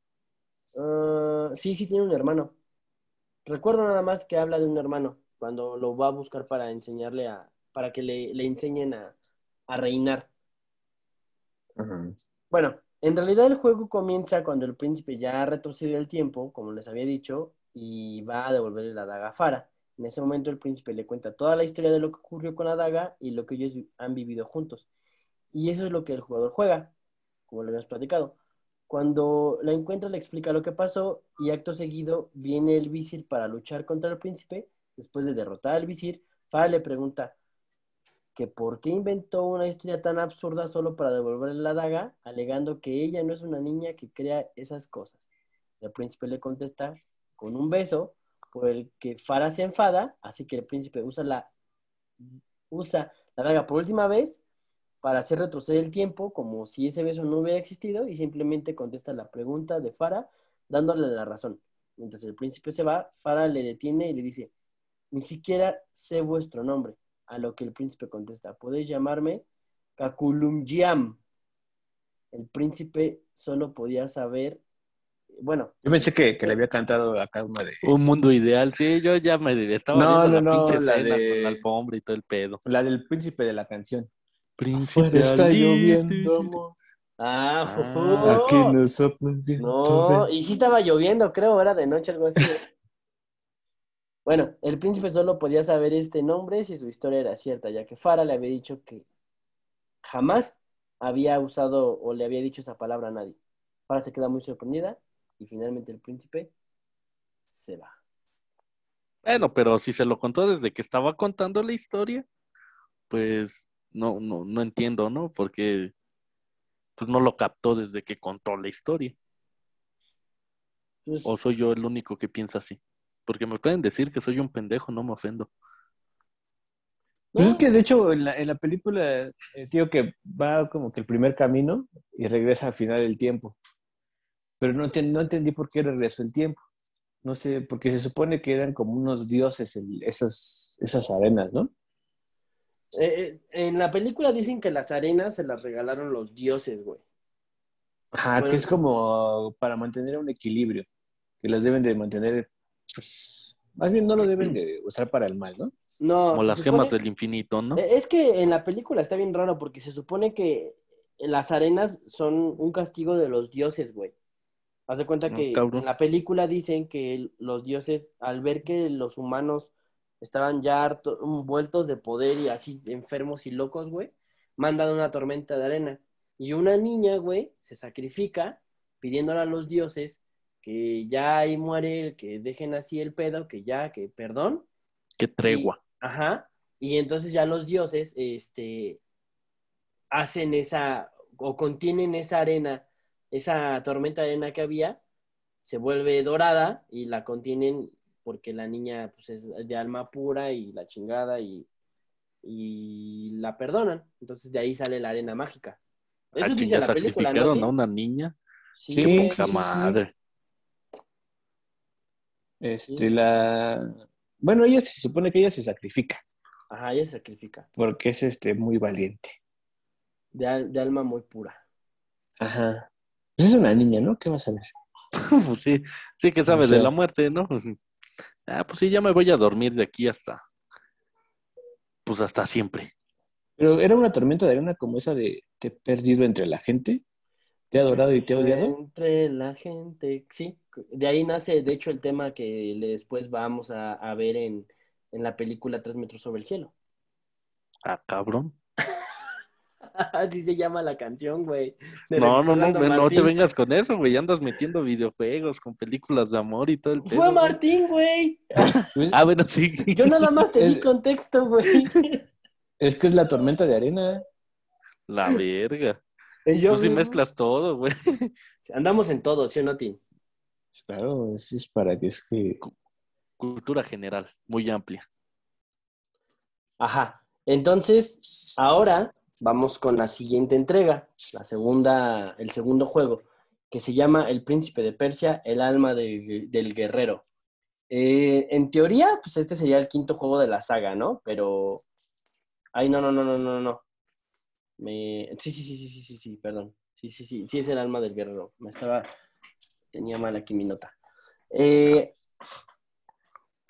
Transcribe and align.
Ah, 0.76 1.52
sí, 1.56 1.76
sí 1.76 1.88
tiene 1.88 2.04
un 2.06 2.12
hermano. 2.14 2.56
Recuerdo 3.46 3.86
nada 3.86 4.02
más 4.02 4.26
que 4.26 4.38
habla 4.38 4.60
de 4.60 4.66
un 4.68 4.78
hermano 4.78 5.20
cuando 5.40 5.78
lo 5.78 5.98
va 5.98 6.08
a 6.10 6.12
buscar 6.12 6.48
para 6.48 6.72
enseñarle 6.72 7.28
a, 7.28 7.50
para 7.74 7.94
que 7.94 8.04
le, 8.04 8.34
le 8.34 8.46
enseñen 8.46 8.94
a, 8.94 9.16
a 9.68 9.78
reinar. 9.78 10.30
Bueno, 12.50 12.76
en 13.02 13.16
realidad 13.16 13.48
el 13.48 13.56
juego 13.56 13.90
comienza 13.90 14.44
cuando 14.44 14.66
el 14.66 14.76
príncipe 14.76 15.18
ya 15.18 15.42
ha 15.42 15.46
retrocedido 15.46 15.98
el 16.00 16.08
tiempo, 16.08 16.52
como 16.54 16.72
les 16.72 16.88
había 16.88 17.06
dicho, 17.06 17.54
y 17.74 18.22
va 18.24 18.48
a 18.48 18.54
devolverle 18.54 18.94
la 18.94 19.06
daga 19.06 19.30
a 19.30 19.34
Farah. 19.34 19.70
En 19.98 20.06
ese 20.06 20.22
momento 20.22 20.50
el 20.50 20.60
príncipe 20.60 20.94
le 20.94 21.06
cuenta 21.06 21.34
toda 21.34 21.56
la 21.56 21.64
historia 21.64 21.92
de 21.92 22.00
lo 22.00 22.12
que 22.12 22.20
ocurrió 22.20 22.56
con 22.56 22.68
la 22.68 22.76
daga 22.76 23.16
y 23.20 23.32
lo 23.32 23.46
que 23.46 23.56
ellos 23.56 23.74
han 23.98 24.14
vivido 24.14 24.46
juntos. 24.46 24.88
Y 25.54 25.70
eso 25.72 25.86
es 25.88 25.92
lo 25.92 26.04
que 26.06 26.14
el 26.14 26.22
jugador 26.22 26.52
juega, 26.52 26.94
como 27.48 27.64
lo 27.64 27.70
habíamos 27.70 27.88
platicado. 27.88 28.38
Cuando 28.88 29.60
la 29.64 29.74
encuentra 29.74 30.10
le 30.10 30.18
explica 30.18 30.54
lo 30.54 30.62
que 30.62 30.72
pasó 30.72 31.24
y 31.40 31.52
acto 31.52 31.74
seguido 31.74 32.32
viene 32.34 32.78
el 32.78 32.90
visir 32.90 33.28
para 33.28 33.48
luchar 33.48 33.86
contra 33.86 34.10
el 34.10 34.18
príncipe. 34.18 34.70
Después 34.96 35.26
de 35.26 35.34
derrotar 35.34 35.76
al 35.76 35.86
visir, 35.86 36.24
Farah 36.50 36.70
le 36.70 36.80
pregunta 36.80 37.36
que 38.34 38.48
por 38.48 38.80
qué 38.80 38.90
inventó 38.90 39.46
una 39.46 39.68
historia 39.68 40.02
tan 40.02 40.20
absurda 40.20 40.68
solo 40.68 40.96
para 40.96 41.12
devolverle 41.12 41.62
la 41.62 41.74
daga, 41.74 42.16
alegando 42.24 42.80
que 42.80 43.04
ella 43.04 43.24
no 43.24 43.34
es 43.34 43.42
una 43.42 43.60
niña 43.60 43.94
que 43.94 44.10
crea 44.10 44.48
esas 44.56 44.88
cosas. 44.88 45.20
El 45.82 45.92
príncipe 45.92 46.28
le 46.28 46.40
contesta 46.40 46.96
con 47.36 47.56
un 47.56 47.70
beso, 47.70 48.14
por 48.52 48.70
el 48.70 48.92
que 49.00 49.18
Farah 49.18 49.50
se 49.50 49.64
enfada, 49.64 50.16
así 50.22 50.46
que 50.46 50.56
el 50.56 50.66
príncipe 50.66 51.04
usa 51.04 51.24
la, 51.24 51.50
usa 52.70 53.12
la 53.36 53.44
daga 53.44 53.68
por 53.68 53.80
última 53.80 54.08
vez 54.08 54.42
para 55.02 55.20
hacer 55.20 55.40
retroceder 55.40 55.84
el 55.86 55.92
tiempo, 55.92 56.34
como 56.34 56.66
si 56.66 56.88
ese 56.88 57.04
beso 57.04 57.24
no 57.24 57.40
hubiera 57.40 57.60
existido, 57.60 58.08
y 58.08 58.16
simplemente 58.18 58.76
contesta 58.76 59.14
la 59.14 59.30
pregunta 59.32 59.80
de 59.80 59.94
Farah, 59.94 60.30
dándole 60.70 61.08
la 61.08 61.26
razón. 61.26 61.60
Mientras 61.98 62.24
el 62.24 62.36
príncipe 62.36 62.72
se 62.72 62.84
va, 62.84 63.12
Farah 63.18 63.48
le 63.48 63.64
detiene 63.64 64.10
y 64.10 64.14
le 64.14 64.22
dice, 64.22 64.52
ni 65.12 65.22
siquiera 65.22 65.78
sé 65.94 66.22
vuestro 66.22 66.64
nombre. 66.64 66.96
A 67.28 67.38
lo 67.40 67.56
que 67.56 67.64
el 67.66 67.74
príncipe 67.74 68.10
contesta, 68.10 68.54
podéis 68.56 68.88
llamarme 68.88 69.44
Kakulumjiam. 69.96 71.18
El 72.32 72.48
príncipe 72.48 73.22
solo 73.34 73.74
podía 73.74 74.08
saber, 74.08 74.62
bueno, 75.42 75.74
Yo 75.84 75.92
pensé 75.92 76.14
que, 76.14 76.38
que 76.38 76.46
le 76.48 76.54
había 76.54 76.68
cantado 76.68 77.20
acá 77.20 77.44
una 77.44 77.64
de. 77.64 77.74
Un 77.84 78.04
mundo 78.04 78.32
ideal, 78.32 78.74
sí, 78.74 79.02
yo 79.02 79.16
ya 79.18 79.38
me 79.38 79.74
estaba 79.74 80.00
No, 80.00 80.06
viendo 80.06 80.30
no, 80.30 80.42
la 80.42 80.42
no, 80.42 80.52
pinche 80.52 80.78
la 80.80 80.94
escena 80.94 81.16
de- 81.16 81.28
con 81.30 81.42
la 81.42 81.50
alfombra 81.50 81.98
y 81.98 82.02
todo 82.02 82.16
el 82.16 82.24
pedo. 82.24 82.62
La 82.66 82.84
del 82.84 83.04
príncipe 83.08 83.44
de 83.46 83.54
la 83.54 83.66
canción. 83.66 84.10
Príncipe 84.58 85.20
está 85.20 85.50
lloviendo, 85.52 86.38
amor. 86.38 86.76
ah, 87.18 87.66
Ah, 87.76 88.34
Aquí 88.34 88.66
no 88.66 88.88
sopla 88.88 90.30
y 90.32 90.44
sí 90.44 90.54
estaba 90.54 90.80
lloviendo, 90.82 91.34
creo, 91.34 91.62
era 91.62 91.74
de 91.76 91.88
noche, 91.88 92.12
algo 92.12 92.28
así. 92.28 92.44
bueno, 94.26 94.54
el 94.62 94.78
príncipe 94.80 95.10
solo 95.10 95.40
podía 95.40 95.64
saber 95.64 95.94
este 95.94 96.22
nombre 96.24 96.64
si 96.66 96.76
su 96.78 96.88
historia 96.90 97.20
era 97.22 97.36
cierta, 97.36 97.70
ya 97.70 97.86
que 97.86 97.96
Farah 97.96 98.26
le 98.26 98.34
había 98.34 98.50
dicho 98.50 98.84
que 98.84 99.06
jamás 100.04 100.60
había 101.00 101.40
usado 101.40 102.00
o 102.02 102.14
le 102.14 102.26
había 102.26 102.42
dicho 102.42 102.62
esa 102.62 102.78
palabra 102.78 103.10
a 103.10 103.12
nadie. 103.12 103.36
Farah 103.88 104.02
se 104.02 104.12
queda 104.14 104.30
muy 104.30 104.42
sorprendida 104.42 104.98
y 105.40 105.48
finalmente 105.48 105.92
el 105.92 106.00
príncipe 106.00 106.52
se 107.50 107.78
va. 107.78 107.92
Bueno, 109.24 109.54
pero 109.54 109.78
si 109.80 109.92
se 109.94 110.06
lo 110.06 110.20
contó 110.20 110.48
desde 110.48 110.72
que 110.74 110.82
estaba 110.82 111.18
contando 111.18 111.62
la 111.64 111.74
historia, 111.74 112.26
pues 113.10 113.70
no, 113.98 114.20
no, 114.20 114.46
no 114.46 114.62
entiendo, 114.62 115.10
¿no? 115.10 115.32
Porque 115.34 115.94
pues 116.96 117.10
no 117.10 117.20
lo 117.20 117.38
captó 117.38 117.76
desde 117.76 118.04
que 118.04 118.20
contó 118.20 118.58
la 118.58 118.68
historia. 118.70 119.16
Pues, 121.06 121.24
O 121.26 121.38
soy 121.38 121.56
yo 121.56 121.72
el 121.72 121.86
único 121.86 122.18
que 122.18 122.28
piensa 122.28 122.58
así. 122.58 122.82
Porque 123.26 123.46
me 123.46 123.60
pueden 123.60 123.82
decir 123.82 124.12
que 124.12 124.22
soy 124.22 124.40
un 124.40 124.50
pendejo, 124.50 124.92
no 124.92 125.04
me 125.04 125.12
ofendo. 125.14 125.50
Pues 127.32 127.48
es 127.48 127.54
que 127.56 127.70
de 127.70 127.80
hecho 127.80 128.12
en 128.12 128.24
la, 128.24 128.36
en 128.36 128.48
la 128.48 128.56
película, 128.56 129.32
eh, 129.54 129.68
tío, 129.70 129.90
que 129.90 130.14
va 130.26 130.70
como 130.70 130.92
que 130.92 131.02
el 131.02 131.06
primer 131.06 131.36
camino 131.36 131.88
y 132.18 132.28
regresa 132.28 132.68
al 132.68 132.74
final 132.74 133.00
del 133.02 133.18
tiempo. 133.18 133.56
Pero 134.60 134.74
no, 134.74 134.90
te- 134.90 135.04
no 135.04 135.22
entendí 135.22 135.52
por 135.52 135.70
qué 135.70 135.84
regresó 135.84 136.24
el 136.24 136.32
tiempo. 136.32 136.62
No 137.24 137.36
sé, 137.36 137.62
porque 137.62 137.92
se 137.92 138.00
supone 138.00 138.42
que 138.42 138.54
eran 138.54 138.74
como 138.74 138.94
unos 138.94 139.28
dioses 139.28 139.76
el- 139.76 140.02
esas, 140.04 140.76
esas 140.80 141.12
arenas, 141.12 141.52
¿no? 141.54 141.70
Eh, 143.00 143.06
eh, 143.10 143.40
en 143.52 143.78
la 143.80 143.92
película 143.92 144.32
dicen 144.32 144.62
que 144.62 144.72
las 144.72 144.92
arenas 144.92 145.36
se 145.36 145.44
las 145.44 145.62
regalaron 145.64 146.12
los 146.14 146.34
dioses, 146.34 146.84
güey. 146.84 147.00
Ajá, 148.12 148.36
Bueno. 148.40 148.50
que 148.50 148.56
es 148.56 148.68
como 148.68 149.56
para 149.60 149.76
mantener 149.76 150.18
un 150.18 150.30
equilibrio, 150.30 150.84
que 151.42 151.50
las 151.50 151.62
deben 151.62 151.84
de 151.84 151.94
mantener, 151.96 152.50
pues, 152.96 153.58
más 153.76 153.92
bien 153.92 154.08
no 154.08 154.16
lo 154.16 154.26
deben 154.26 154.54
de 154.54 154.82
usar 154.86 155.10
para 155.10 155.26
el 155.28 155.36
mal, 155.36 155.56
¿no? 155.58 155.72
No, 156.00 156.32
Como 156.32 156.44
las 156.44 156.60
supone- 156.60 156.78
gemas 156.78 156.92
del 156.92 157.08
infinito, 157.08 157.62
¿no? 157.62 157.78
Eh, 157.78 157.96
Es 157.98 158.08
que 158.08 158.42
en 158.42 158.50
la 158.52 158.64
película 158.64 159.02
está 159.02 159.16
bien 159.16 159.34
raro 159.34 159.58
porque 159.58 159.82
se 159.82 159.92
supone 159.92 160.34
que 160.34 160.76
las 161.20 161.52
arenas 161.52 162.00
son 162.08 162.56
un 162.58 162.72
castigo 162.72 163.18
de 163.18 163.28
los 163.30 163.50
dioses, 163.50 163.94
güey. 163.94 164.14
Haz 164.86 165.00
de 165.00 165.06
cuenta 165.06 165.28
Ah, 165.28 165.34
que 165.34 165.52
cabrón. 165.54 165.80
en 165.80 165.86
la 165.86 165.98
película 165.98 166.48
dicen 166.48 166.88
que 166.88 167.32
los 167.40 167.66
dioses, 167.66 168.10
al 168.20 168.42
ver 168.42 168.64
que 168.64 168.90
los 168.90 169.18
humanos 169.18 169.72
estaban 170.20 170.62
ya 170.62 170.84
harto- 170.84 171.18
vueltos 171.44 171.88
de 171.88 171.98
poder 171.98 172.38
y 172.38 172.50
así 172.50 172.82
enfermos 172.86 173.46
y 173.46 173.52
locos, 173.52 173.90
güey, 173.90 174.12
mandan 174.56 174.92
una 174.92 175.12
tormenta 175.12 175.58
de 175.58 175.66
arena. 175.66 176.00
Y 176.38 176.54
una 176.54 176.78
niña, 176.78 177.18
güey, 177.18 177.54
se 177.62 177.76
sacrifica 177.76 178.62
pidiéndole 179.00 179.40
a 179.40 179.46
los 179.46 179.68
dioses 179.68 180.22
que 180.62 181.08
ya 181.08 181.38
ahí 181.38 181.58
muere, 181.58 182.16
que 182.16 182.40
dejen 182.40 182.74
así 182.74 183.00
el 183.00 183.14
pedo, 183.14 183.48
que 183.48 183.64
ya, 183.64 183.92
que 183.92 184.10
perdón. 184.10 184.66
Qué 185.18 185.28
tregua. 185.28 185.84
Ajá. 186.00 186.50
Y 186.80 186.98
entonces 186.98 187.34
ya 187.34 187.46
los 187.46 187.66
dioses, 187.66 188.14
este, 188.18 189.00
hacen 190.10 190.54
esa, 190.54 191.12
o 191.38 191.56
contienen 191.56 192.16
esa 192.16 192.40
arena, 192.40 192.86
esa 193.32 193.82
tormenta 193.84 194.22
de 194.22 194.30
arena 194.32 194.54
que 194.54 194.62
había, 194.62 195.02
se 195.62 195.78
vuelve 195.78 196.22
dorada 196.24 196.86
y 196.90 197.06
la 197.06 197.24
contienen 197.24 197.92
porque 198.28 198.52
la 198.52 198.68
niña 198.68 199.10
pues, 199.16 199.30
es 199.30 199.42
de 199.70 199.76
alma 199.78 200.12
pura 200.12 200.52
y 200.52 200.74
la 200.74 200.86
chingada 200.86 201.40
y, 201.40 201.66
y 202.44 203.32
la 203.38 203.58
perdonan. 203.58 204.04
Entonces 204.20 204.52
de 204.52 204.60
ahí 204.60 204.76
sale 204.76 205.00
la 205.00 205.12
arena 205.12 205.34
mágica. 205.34 205.80
Ah, 206.34 206.40
Eso 206.42 206.50
dice 206.50 206.66
chinga, 206.66 206.80
la 206.80 206.88
película, 206.94 207.30
sacrificaron 207.30 207.62
¿no? 207.62 207.68
a 207.68 207.70
una 207.70 207.88
niña. 207.88 208.36
Sí, 208.80 209.02
güey. 209.02 209.30
Poca 209.30 209.46
sí, 209.46 209.50
sí. 209.52 209.56
madre. 209.56 210.16
Este, 212.60 213.10
la... 213.10 213.96
Bueno, 214.40 214.66
ella 214.66 214.82
se 214.82 215.00
supone 215.00 215.32
que 215.32 215.40
ella 215.40 215.52
se 215.52 215.64
sacrifica, 215.64 216.20
Ajá, 216.70 216.92
ella 216.92 217.06
se 217.06 217.14
sacrifica. 217.14 217.70
porque 217.76 218.10
es 218.10 218.24
este, 218.24 218.54
muy 218.54 218.78
valiente. 218.78 219.42
De, 220.34 220.48
al- 220.48 220.74
de 220.74 220.82
alma 220.82 221.02
muy 221.02 221.22
pura. 221.22 221.56
Ajá. 222.42 222.92
Pues 223.38 223.48
es 223.48 223.56
una 223.56 223.74
niña, 223.74 224.02
¿no? 224.02 224.20
¿Qué 224.20 224.28
vas 224.28 224.46
a 224.50 224.52
ver? 224.52 224.64
Pues 225.48 225.62
sí, 225.62 225.82
sí 226.18 226.34
que 226.34 226.44
sabe 226.44 226.66
O 226.66 226.68
sea- 226.68 226.78
de 226.78 226.84
la 226.84 226.90
muerte, 226.90 227.30
¿no? 227.30 227.48
Ah, 228.48 228.66
pues 228.66 228.80
sí, 228.80 228.90
ya 228.90 229.02
me 229.02 229.12
voy 229.12 229.30
a 229.30 229.38
dormir 229.38 229.74
de 229.74 229.84
aquí 229.84 230.08
hasta, 230.08 230.42
pues 232.04 232.22
hasta 232.22 232.46
siempre. 232.46 232.94
Pero 233.58 233.80
era 233.80 233.96
una 233.96 234.12
tormenta 234.12 234.46
de 234.46 234.54
arena 234.54 234.76
como 234.76 234.98
esa 234.98 235.14
de 235.14 235.44
te 235.60 235.68
he 235.68 235.72
perdido 235.72 236.24
entre 236.24 236.46
la 236.46 236.58
gente, 236.58 237.04
te 237.70 237.78
he 237.78 237.82
adorado 237.82 238.14
y 238.14 238.22
te 238.22 238.34
he 238.34 238.38
odiado. 238.38 238.78
Entre 238.80 239.30
la 239.30 239.54
gente, 239.56 240.26
sí. 240.32 240.58
De 240.92 241.08
ahí 241.08 241.26
nace, 241.26 241.62
de 241.62 241.74
hecho, 241.74 241.90
el 241.90 242.00
tema 242.00 242.34
que 242.34 242.78
después 242.80 243.30
vamos 243.30 243.72
a, 243.72 243.94
a 243.94 244.16
ver 244.16 244.38
en, 244.38 244.66
en 245.12 245.24
la 245.24 245.36
película 245.36 245.82
Tres 245.82 245.96
metros 245.96 246.22
sobre 246.22 246.40
el 246.40 246.48
cielo. 246.48 246.74
Ah, 247.84 248.02
cabrón. 248.06 248.54
Así 250.14 250.42
se 250.42 250.56
llama 250.56 250.82
la 250.82 250.98
canción, 250.98 251.44
güey. 251.44 251.76
No, 252.10 252.44
no, 252.44 252.56
no, 252.56 252.74
Fernando 252.74 253.04
no 253.04 253.10
te 253.10 253.22
vengas 253.22 253.54
con 253.54 253.72
eso, 253.72 253.98
güey. 253.98 254.16
Andas 254.18 254.42
metiendo 254.42 254.84
videojuegos 254.84 255.60
con 255.60 255.76
películas 255.76 256.32
de 256.32 256.38
amor 256.38 256.70
y 256.70 256.78
todo 256.78 256.94
el 256.94 257.02
Fue 257.06 257.18
pedo. 257.18 257.32
Martín, 257.32 257.88
güey. 257.88 258.40
Pues, 258.94 259.12
Ah, 259.14 259.24
bueno, 259.24 259.44
sí. 259.48 259.76
Yo 259.96 260.06
nada 260.06 260.32
más 260.32 260.52
te 260.52 260.68
di 260.68 260.80
contexto, 260.80 261.46
güey. 261.46 261.84
Es 262.80 262.96
que 262.98 263.08
es 263.08 263.14
la 263.14 263.28
tormenta 263.28 263.66
de 263.66 263.76
arena. 263.76 264.24
La 265.08 265.30
verga. 265.30 266.02
Yo 266.46 266.74
Tú 266.74 266.78
sí 266.78 266.90
mezclas 266.90 267.36
todo, 267.36 267.78
güey. 267.78 267.94
Andamos 268.74 269.10
en 269.10 269.22
todo, 269.22 269.48
¿sí 269.50 269.60
o 269.60 269.64
no, 269.64 269.76
Tim? 269.78 269.98
Pues 269.98 270.84
Claro, 270.84 271.34
eso 271.36 271.56
es 271.56 271.68
para 271.68 272.00
que 272.00 272.08
es 272.08 272.26
que... 272.26 272.58
Cultura 273.36 273.84
general, 273.84 274.28
muy 274.48 274.70
amplia. 274.70 275.08
Ajá. 276.80 277.22
Entonces, 277.46 278.56
ahora 278.58 279.12
vamos 279.40 279.80
con 279.80 279.98
la 279.98 280.08
siguiente 280.08 280.56
entrega, 280.56 281.10
la 281.34 281.44
segunda, 281.44 282.36
el 282.38 282.52
segundo 282.52 282.86
juego, 282.86 283.24
que 283.70 283.80
se 283.80 283.94
llama 283.94 284.30
El 284.30 284.44
Príncipe 284.44 284.82
de 284.82 284.94
Persia, 284.94 285.42
el 285.46 285.62
alma 285.62 285.94
de- 285.96 286.46
del 286.50 286.74
guerrero. 286.74 287.24
Eh, 287.90 288.48
en 288.52 288.72
teoría, 288.72 289.20
pues 289.24 289.38
este 289.38 289.56
sería 289.56 289.78
el 289.80 289.88
quinto 289.90 290.16
juego 290.16 290.40
de 290.40 290.48
la 290.48 290.62
saga, 290.62 290.96
¿no? 290.96 291.22
Pero. 291.26 291.86
Ay, 292.74 292.90
no, 292.90 293.02
no, 293.02 293.12
no, 293.12 293.24
no, 293.24 293.38
no, 293.38 293.60
no. 293.62 293.82
Me... 294.78 295.30
Sí, 295.40 295.52
sí, 295.52 295.64
sí, 295.64 295.78
sí, 295.78 295.90
sí, 295.90 296.02
sí, 296.04 296.18
sí, 296.18 296.38
perdón. 296.38 296.76
Sí, 296.94 297.10
sí, 297.12 297.26
sí, 297.26 297.48
sí 297.48 297.60
es 297.60 297.68
el 297.68 297.78
alma 297.78 298.02
del 298.02 298.16
guerrero. 298.16 298.54
Me 298.60 298.72
estaba. 298.72 299.04
Tenía 299.92 300.18
mal 300.18 300.36
aquí 300.36 300.54
mi 300.54 300.66
nota. 300.66 300.94
Eh, 301.52 302.16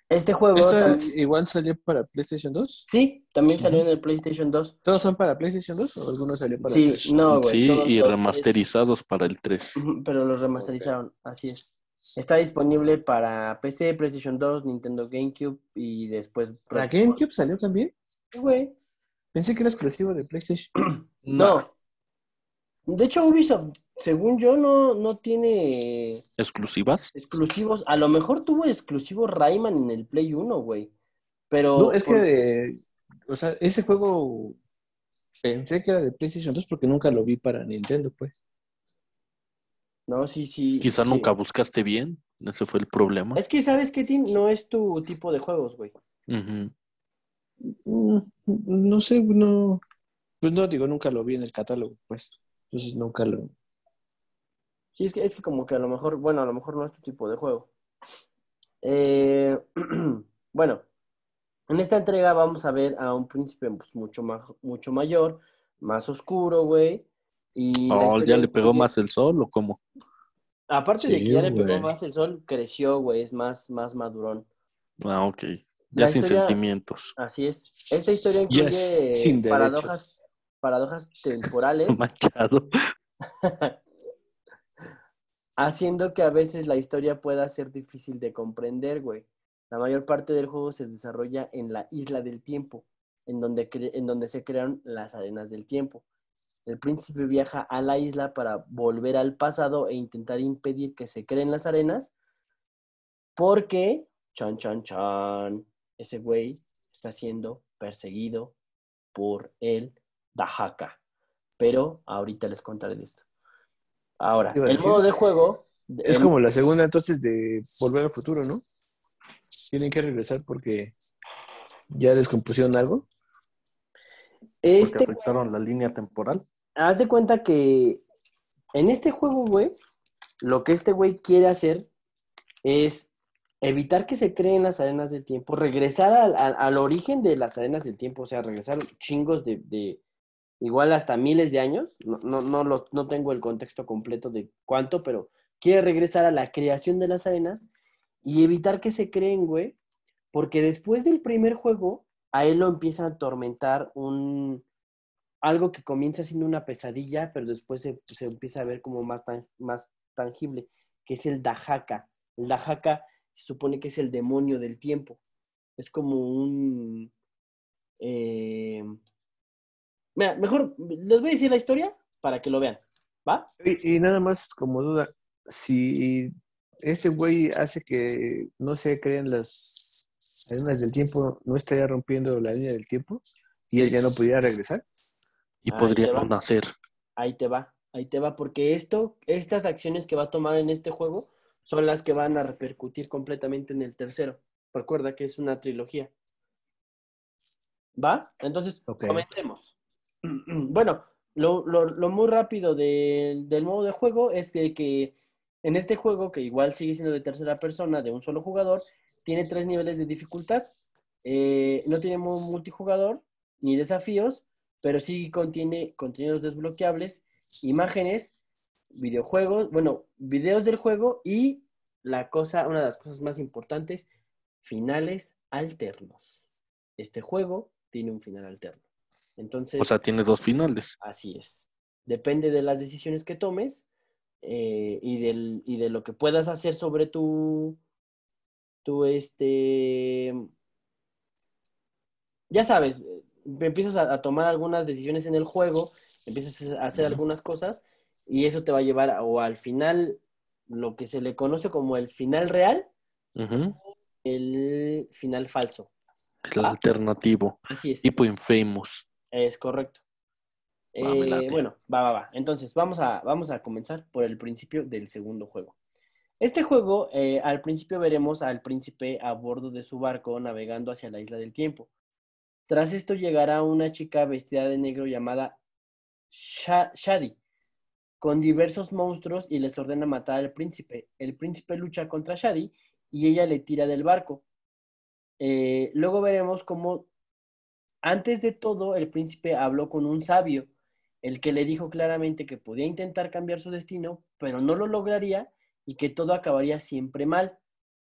Este 0.10 0.32
juego. 0.34 0.58
¿Esta 0.58 0.96
tam- 0.96 1.12
igual 1.16 1.46
salió 1.46 1.76
para 1.84 2.06
PlayStation 2.06 2.54
2? 2.54 2.88
Sí, 2.90 3.26
también 3.34 3.60
salió 3.60 3.82
en 3.82 3.88
el 3.88 4.00
PlayStation 4.00 4.50
2. 4.50 4.80
¿Todos 4.82 5.02
son 5.02 5.16
para 5.16 5.38
PlayStation 5.38 5.78
2 5.78 5.98
o 5.98 6.10
algunos 6.10 6.40
salió 6.40 6.62
para 6.62 6.74
Sí, 6.74 6.84
PlayStation? 6.86 7.18
no, 7.18 7.42
güey. 7.42 7.52
sí, 7.52 7.72
y 7.88 8.02
remasterizados 8.02 9.04
para 9.04 9.26
el 9.26 9.42
3. 9.42 9.72
tres. 9.74 9.84
Ujú, 9.84 10.04
Pero 10.04 10.26
los 10.26 10.40
remasterizaron, 10.40 11.14
así 11.24 11.50
es. 11.50 11.74
Está 12.16 12.36
disponible 12.38 13.00
para 13.00 13.60
PC, 13.62 13.94
PlayStation 13.96 14.40
2, 14.40 14.66
Nintendo 14.66 15.10
GameCube 15.10 15.60
y 15.76 16.08
después. 16.08 16.52
¿Para 16.70 16.88
GameCube 16.88 17.32
salió 17.32 17.58
también? 17.58 17.94
Sí, 18.32 18.40
güey. 18.40 18.74
Pensé 19.34 19.54
que 19.54 19.62
era 19.64 19.70
exclusivo 19.70 20.14
de 20.14 20.24
PlayStation. 20.24 20.72
No. 21.24 21.77
De 22.88 23.06
hecho, 23.06 23.26
Ubisoft, 23.26 23.74
según 23.98 24.40
yo, 24.40 24.56
no, 24.56 24.94
no 24.94 25.18
tiene 25.18 26.24
¿Exclusivas? 26.38 27.12
exclusivos. 27.14 27.84
A 27.86 27.98
lo 27.98 28.08
mejor 28.08 28.46
tuvo 28.46 28.66
exclusivo 28.66 29.28
Rayman 29.28 29.78
en 29.78 29.92
el 29.92 30.06
Play 30.06 30.34
1, 30.34 30.60
güey. 30.62 30.92
Pero. 31.50 31.78
No, 31.78 31.92
es 31.92 32.04
por- 32.04 32.16
que, 32.16 32.72
o 33.28 33.36
sea, 33.36 33.58
ese 33.60 33.84
juego 33.84 34.56
pensé 35.42 35.84
que 35.84 35.92
era 35.92 36.02
de 36.02 36.12
PlayStation 36.14 36.54
2 36.56 36.66
porque 36.66 36.88
nunca 36.88 37.12
lo 37.12 37.24
vi 37.24 37.36
para 37.38 37.64
Nintendo, 37.66 38.10
pues. 38.12 38.42
No, 40.08 40.26
sí, 40.26 40.46
sí. 40.48 40.80
Quizá 40.80 41.04
sí. 41.04 41.10
nunca 41.10 41.32
buscaste 41.32 41.84
bien. 41.84 42.22
Ese 42.40 42.66
fue 42.66 42.80
el 42.80 42.88
problema. 42.88 43.38
Es 43.38 43.48
que, 43.48 43.62
¿sabes 43.62 43.92
qué, 43.92 44.04
Tim? 44.06 44.32
No 44.32 44.48
es 44.48 44.70
tu 44.70 45.02
tipo 45.04 45.34
de 45.34 45.40
juegos, 45.40 45.76
güey. 45.76 45.92
Ujú. 46.28 46.72
Mm, 47.84 48.20
No 48.46 49.02
sé, 49.02 49.22
no. 49.22 49.82
Pues 50.40 50.54
no, 50.54 50.68
digo, 50.68 50.88
nunca 50.88 51.12
lo 51.12 51.24
vi 51.24 51.36
en 51.36 51.44
el 51.44 51.52
catálogo, 51.52 51.98
pues. 52.08 52.30
Entonces 52.72 52.96
nunca 52.96 53.26
lo. 53.26 53.50
Sí, 54.94 55.06
es 55.06 55.14
que, 55.14 55.24
es 55.24 55.36
que 55.36 55.42
como 55.42 55.66
que 55.66 55.76
a 55.76 55.80
lo 55.80 55.88
mejor, 55.88 56.16
bueno, 56.18 56.42
a 56.42 56.46
lo 56.46 56.54
mejor 56.54 56.76
no 56.76 56.86
es 56.86 56.92
tu 56.92 57.02
tipo 57.02 57.30
de 57.30 57.38
juego. 57.38 57.70
Eh, 58.82 59.58
bueno, 60.54 60.82
en 61.70 61.80
esta 61.80 61.98
entrega 61.98 62.34
vamos 62.34 62.66
a 62.66 62.72
ver 62.72 62.96
a 63.00 63.14
un 63.14 63.28
príncipe 63.28 63.70
pues, 63.72 63.94
mucho, 63.96 64.24
más, 64.24 64.42
mucho 64.62 64.92
mayor, 64.92 65.40
más 65.80 66.10
oscuro, 66.10 66.64
güey. 66.64 67.06
Y 67.54 67.90
Oh, 67.92 68.22
¿Ya 68.24 68.38
le 68.38 68.48
pegó 68.48 68.74
más 68.74 68.98
el 68.98 69.10
sol 69.10 69.42
o 69.42 69.50
cómo? 69.50 69.82
Aparte 70.68 71.08
de 71.08 71.20
que 71.20 71.32
ya 71.32 71.42
le 71.42 71.52
pegó 71.52 71.80
más 71.80 72.04
el 72.04 72.12
sol, 72.14 72.44
creció, 72.46 73.00
güey, 73.00 73.22
es 73.22 73.32
más, 73.34 73.70
más 73.70 73.96
madurón. 73.96 74.46
Ah, 75.06 75.26
ok. 75.26 75.44
La 75.44 76.06
Ya 76.06 76.08
sin 76.08 76.22
historia- 76.22 76.42
sentimientos. 76.48 77.14
Así 77.16 77.48
es. 77.48 77.72
Esta 77.92 78.12
historia 78.12 78.42
incluye 78.42 79.14
sin 79.14 79.42
paradojas, 79.42 80.32
paradojas 80.68 81.10
temporales. 81.24 81.98
Machado. 81.98 82.68
haciendo 85.56 86.14
que 86.14 86.24
a 86.24 86.30
veces 86.30 86.68
la 86.68 86.76
historia 86.76 87.22
pueda 87.22 87.48
ser 87.48 87.72
difícil 87.72 88.20
de 88.20 88.34
comprender, 88.34 89.02
güey. 89.02 89.26
La 89.70 89.80
mayor 89.80 90.06
parte 90.06 90.34
del 90.34 90.46
juego 90.46 90.74
se 90.74 90.88
desarrolla 90.88 91.50
en 91.54 91.72
la 91.72 91.88
isla 91.90 92.22
del 92.22 92.42
tiempo, 92.42 92.86
en 93.26 93.40
donde, 93.40 93.70
en 93.72 94.06
donde 94.06 94.28
se 94.28 94.44
crearon 94.44 94.82
las 94.84 95.16
arenas 95.16 95.50
del 95.50 95.66
tiempo. 95.66 96.04
El 96.66 96.80
príncipe 96.80 97.26
viaja 97.26 97.62
a 97.62 97.82
la 97.82 97.98
isla 97.98 98.34
para 98.34 98.66
volver 98.68 99.16
al 99.16 99.36
pasado 99.36 99.88
e 99.88 99.94
intentar 99.94 100.42
impedir 100.42 100.96
que 100.96 101.08
se 101.08 101.26
creen 101.26 101.50
las 101.50 101.66
arenas, 101.66 102.12
porque, 103.36 104.08
chan, 104.34 104.58
chan, 104.58 104.84
chan, 104.84 105.66
ese 105.98 106.20
güey 106.20 106.62
está 106.92 107.14
siendo 107.14 107.64
perseguido 107.78 108.54
por 109.14 109.54
el 109.60 109.94
Dahaka. 110.38 110.98
Pero 111.58 112.02
ahorita 112.06 112.48
les 112.48 112.62
contaré 112.62 112.96
de 112.96 113.04
esto. 113.04 113.24
Ahora, 114.20 114.54
el 114.56 114.62
decir- 114.64 114.80
modo 114.88 115.02
de 115.02 115.12
juego. 115.12 115.68
Es 116.00 116.18
el- 116.18 116.24
como 116.24 116.40
la 116.40 116.52
segunda 116.52 116.84
entonces 116.84 117.20
de 117.22 117.62
Volver 117.80 118.04
al 118.06 118.12
Futuro, 118.12 118.44
¿no? 118.44 118.62
Tienen 119.70 119.90
que 119.90 120.02
regresar 120.02 120.42
porque 120.46 120.94
ya 121.90 122.14
descompusieron 122.14 122.76
algo. 122.76 123.08
Porque 124.62 124.82
Este, 124.82 125.04
afectaron 125.04 125.52
la 125.52 125.60
línea 125.60 125.94
temporal. 125.94 126.46
haz 126.76 126.98
de 126.98 127.08
cuenta 127.08 127.42
que 127.44 128.02
en 128.74 128.90
este 128.90 129.12
juego, 129.12 129.46
güey, 129.48 129.72
lo 130.42 130.64
que 130.64 130.74
este 130.74 130.92
güey 130.92 131.20
quiere 131.22 131.48
hacer 131.48 131.90
es 132.64 133.12
evitar 133.62 134.06
que 134.06 134.16
se 134.16 134.34
creen 134.36 134.62
las 134.64 134.80
arenas 134.80 135.10
del 135.10 135.26
tiempo, 135.26 135.56
regresar 135.56 136.14
al, 136.14 136.36
al- 136.36 136.56
al 136.60 136.78
origen 136.78 137.24
de 137.24 137.36
las 137.36 137.58
arenas 137.58 137.84
del 137.86 137.98
tiempo, 137.98 138.24
o 138.24 138.28
sea, 138.28 138.42
regresar 138.44 138.78
chingos 139.00 139.44
de, 139.46 139.58
de 139.64 140.02
igual 140.60 140.92
hasta 140.94 141.18
miles 141.18 141.52
de 141.52 141.60
años, 141.60 141.90
no, 142.06 142.18
no, 142.20 142.42
no, 142.42 142.64
lo- 142.64 142.86
no 142.92 143.08
tengo 143.08 143.32
el 143.32 143.40
contexto 143.40 143.86
completo 143.86 144.30
de 144.30 144.50
cuánto, 144.66 145.04
pero 145.04 145.30
quiere 145.60 145.82
regresar 145.82 146.26
a 146.26 146.32
la 146.32 146.52
creación 146.52 147.00
de 147.00 147.08
las 147.08 147.28
arenas 147.28 147.68
y 148.24 148.44
evitar 148.44 148.82
que 148.82 148.92
se 148.92 149.10
creen, 149.10 149.46
güey, 149.46 149.78
porque 150.32 150.62
después 150.62 151.04
del 151.04 151.22
primer 151.22 151.54
juego, 151.54 152.06
a 152.32 152.46
él 152.46 152.60
lo 152.60 152.68
empieza 152.68 153.06
a 153.06 153.10
atormentar 153.10 153.92
un, 153.96 154.64
algo 155.42 155.72
que 155.72 155.84
comienza 155.84 156.24
siendo 156.24 156.46
una 156.46 156.66
pesadilla, 156.66 157.32
pero 157.34 157.46
después 157.46 157.82
se, 157.82 158.02
se 158.06 158.26
empieza 158.26 158.62
a 158.62 158.66
ver 158.66 158.82
como 158.82 159.04
más, 159.04 159.24
tan- 159.26 159.48
más 159.60 159.92
tangible, 160.16 160.68
que 161.06 161.14
es 161.16 161.26
el 161.26 161.42
Dahaka. 161.42 162.10
El 162.36 162.48
Dahaka 162.48 163.04
se 163.34 163.46
supone 163.46 163.80
que 163.80 163.88
es 163.90 163.98
el 163.98 164.12
demonio 164.12 164.60
del 164.60 164.80
tiempo. 164.80 165.20
Es 165.78 165.90
como 165.90 166.20
un... 166.20 167.12
eh, 168.00 168.84
Mira, 170.18 170.34
mejor 170.34 170.74
les 170.80 171.22
voy 171.22 171.30
a 171.30 171.34
decir 171.34 171.52
la 171.52 171.58
historia 171.58 171.96
para 172.22 172.42
que 172.42 172.50
lo 172.50 172.60
vean. 172.60 172.80
¿Va? 173.28 173.54
Y, 173.64 173.96
y 173.96 174.00
nada 174.00 174.20
más 174.20 174.52
como 174.56 174.82
duda, 174.82 175.08
si 175.48 176.34
este 176.80 177.10
güey 177.10 177.52
hace 177.52 177.82
que 177.82 178.50
no 178.58 178.76
se 178.76 179.00
creen 179.00 179.30
las 179.30 180.08
líneas 180.50 180.82
del 180.82 180.92
tiempo, 180.92 181.40
¿no 181.46 181.56
estaría 181.56 181.86
rompiendo 181.86 182.40
la 182.40 182.52
línea 182.52 182.72
del 182.72 182.88
tiempo? 182.88 183.22
Y 183.70 183.82
él 183.82 183.92
ya 183.92 184.02
no 184.02 184.10
pudiera 184.10 184.42
regresar. 184.42 184.84
Y 185.62 185.72
Ahí 185.72 185.80
podría 185.80 186.12
nacer. 186.24 186.64
Ahí 187.16 187.36
te 187.36 187.48
va, 187.48 187.76
ahí 187.94 188.08
te 188.08 188.20
va, 188.20 188.36
porque 188.36 188.74
esto, 188.74 189.20
estas 189.28 189.66
acciones 189.66 190.08
que 190.08 190.16
va 190.16 190.24
a 190.24 190.32
tomar 190.32 190.56
en 190.58 190.72
este 190.72 190.90
juego 190.90 191.26
son 191.62 191.86
las 191.86 192.02
que 192.02 192.14
van 192.14 192.38
a 192.38 192.44
repercutir 192.44 193.08
completamente 193.08 193.74
en 193.74 193.84
el 193.84 193.96
tercero. 193.96 194.40
Recuerda 194.74 195.16
que 195.16 195.26
es 195.26 195.38
una 195.38 195.62
trilogía. 195.62 196.10
¿Va? 198.04 198.28
Entonces, 198.40 198.82
comencemos. 198.84 199.77
Bueno, 200.48 201.04
lo, 201.36 201.64
muy 202.10 202.28
rápido 202.28 202.76
del- 202.76 203.48
modo 203.64 203.84
de 203.84 203.92
juego 203.92 204.32
es 204.32 204.54
de 204.54 204.74
que 204.74 205.16
en 205.64 205.76
este 205.76 205.96
juego, 205.96 206.32
que 206.32 206.42
igual 206.42 206.74
sigue 206.74 206.96
siendo 206.96 207.12
de 207.14 207.22
tercera 207.22 207.60
persona, 207.60 208.02
de 208.02 208.12
un 208.12 208.22
solo 208.22 208.42
jugador, 208.42 208.80
tiene 209.24 209.44
tres 209.44 209.66
niveles 209.66 209.98
de 209.98 210.06
dificultad. 210.06 210.64
Eh, 211.26 211.80
no 211.88 212.00
tiene 212.00 212.18
mu- 212.18 212.40
multijugador 212.52 213.22
ni 213.60 213.76
desafíos, 213.76 214.44
pero 214.82 215.00
sí 215.00 215.30
contiene 215.32 215.94
contenidos 215.96 216.42
desbloqueables, 216.42 217.24
imágenes, 217.64 218.34
videojuegos, 218.90 219.70
bueno, 219.72 220.06
videos 220.18 220.64
del 220.66 220.78
juego 220.78 221.22
y 221.26 221.64
la 222.04 222.30
cosa, 222.30 222.68
una 222.68 222.80
de 222.82 222.86
las 222.88 222.98
cosas 222.98 223.20
más 223.22 223.40
importantes, 223.40 224.08
finales 224.62 225.36
alternos. 225.50 226.48
Este 226.98 227.22
juego 227.22 227.72
tiene 227.90 228.12
un 228.12 228.22
final 228.22 228.46
alterno. 228.46 228.82
Entonces, 229.38 229.80
O 229.80 229.86
sea, 229.86 230.00
tiene 230.00 230.24
dos 230.24 230.42
finales. 230.42 230.98
así 231.00 231.38
es. 231.38 231.66
Depende 232.06 232.52
de 232.52 232.62
las 232.62 232.80
decisiones 232.80 233.24
que 233.24 233.36
tomes 233.36 233.86
eh, 234.42 235.00
y, 235.02 235.20
del, 235.22 235.62
y 235.66 235.78
de 235.78 235.90
lo 235.90 236.04
que 236.04 236.14
puedas 236.14 236.48
hacer 236.48 236.74
sobre 236.76 237.06
tu, 237.08 237.78
tu 238.84 239.06
este, 239.06 240.34
ya 242.50 242.64
sabes, 242.64 243.02
eh, 243.02 243.24
empiezas 243.62 243.96
a, 243.98 244.14
a 244.14 244.22
tomar 244.22 244.46
algunas 244.46 244.86
decisiones 244.86 245.26
en 245.26 245.36
el 245.36 245.44
juego, 245.44 245.92
empiezas 246.26 246.74
a 246.74 246.86
hacer 246.86 247.06
algunas 247.06 247.42
cosas 247.42 247.84
y 248.26 248.46
eso 248.46 248.64
te 248.64 248.72
va 248.72 248.80
a 248.80 248.84
llevar 248.84 249.10
a- 249.10 249.24
o 249.24 249.40
al 249.40 249.58
final, 249.58 250.20
lo 250.68 250.96
que 250.96 251.08
se 251.08 251.22
le 251.22 251.36
conoce 251.36 251.70
como 251.70 251.98
el 251.98 252.10
final 252.10 252.50
real, 252.50 252.86
Ujú. 253.36 253.74
el 254.24 255.08
final 255.12 255.48
falso. 255.50 255.92
El 256.44 256.66
alternativo. 256.66 257.60
Así 257.64 257.92
es. 257.92 258.02
Tipo 258.02 258.24
Infamous. 258.26 259.08
Es 259.32 259.58
correcto. 259.58 260.02
Va, 261.04 261.14
Eh, 261.16 261.48
bueno, 261.52 261.76
va, 261.94 262.02
va, 262.04 262.12
va. 262.12 262.30
Entonces, 262.34 262.74
vamos 262.74 263.00
a, 263.00 263.22
vamos 263.22 263.52
a 263.52 263.62
comenzar 263.62 264.06
por 264.12 264.24
el 264.24 264.38
principio 264.38 264.84
del 264.86 265.08
segundo 265.10 265.48
juego. 265.48 265.76
Este 266.40 266.64
juego, 266.64 267.10
eh, 267.14 267.42
al 267.44 267.62
principio 267.62 268.00
veremos 268.00 268.42
al 268.44 268.62
príncipe 268.62 269.20
a 269.22 269.34
bordo 269.34 269.72
de 269.72 269.84
su 269.84 270.00
barco 270.00 270.40
navegando 270.40 270.92
hacia 270.92 271.12
la 271.12 271.20
isla 271.22 271.38
del 271.38 271.54
tiempo. 271.54 271.90
Tras 272.68 272.94
esto 272.94 273.16
llegará 273.16 273.64
una 273.64 273.92
chica 273.92 274.26
vestida 274.26 274.68
de 274.70 274.78
negro 274.78 275.08
llamada 275.08 275.60
Sha- 276.32 276.92
Shadi, 276.96 277.38
con 278.20 278.42
diversos 278.42 278.94
monstruos 278.94 279.48
y 279.50 279.60
les 279.60 279.78
ordena 279.80 280.06
matar 280.08 280.40
al 280.40 280.54
príncipe. 280.54 281.08
El 281.20 281.36
príncipe 281.38 281.78
lucha 281.78 282.08
contra 282.10 282.36
Shadi 282.36 282.72
y 283.12 283.28
ella 283.28 283.46
le 283.48 283.60
tira 283.60 283.88
del 283.88 284.04
barco. 284.04 284.44
Eh, 285.40 285.92
luego 285.94 286.22
veremos 286.22 286.64
cómo 286.64 287.06
antes 288.02 288.42
de 288.42 288.52
todo, 288.52 288.96
el 288.96 289.10
príncipe 289.10 289.56
habló 289.56 289.90
con 289.90 290.06
un 290.06 290.22
sabio, 290.22 290.68
el 291.22 291.40
que 291.40 291.52
le 291.52 291.66
dijo 291.66 291.90
claramente 291.90 292.46
que 292.46 292.58
podía 292.58 292.86
intentar 292.86 293.32
cambiar 293.32 293.60
su 293.60 293.72
destino, 293.72 294.24
pero 294.38 294.62
no 294.62 294.76
lo 294.76 294.88
lograría 294.88 295.52
y 295.86 295.96
que 295.96 296.10
todo 296.10 296.34
acabaría 296.34 296.80
siempre 296.80 297.26
mal. 297.26 297.58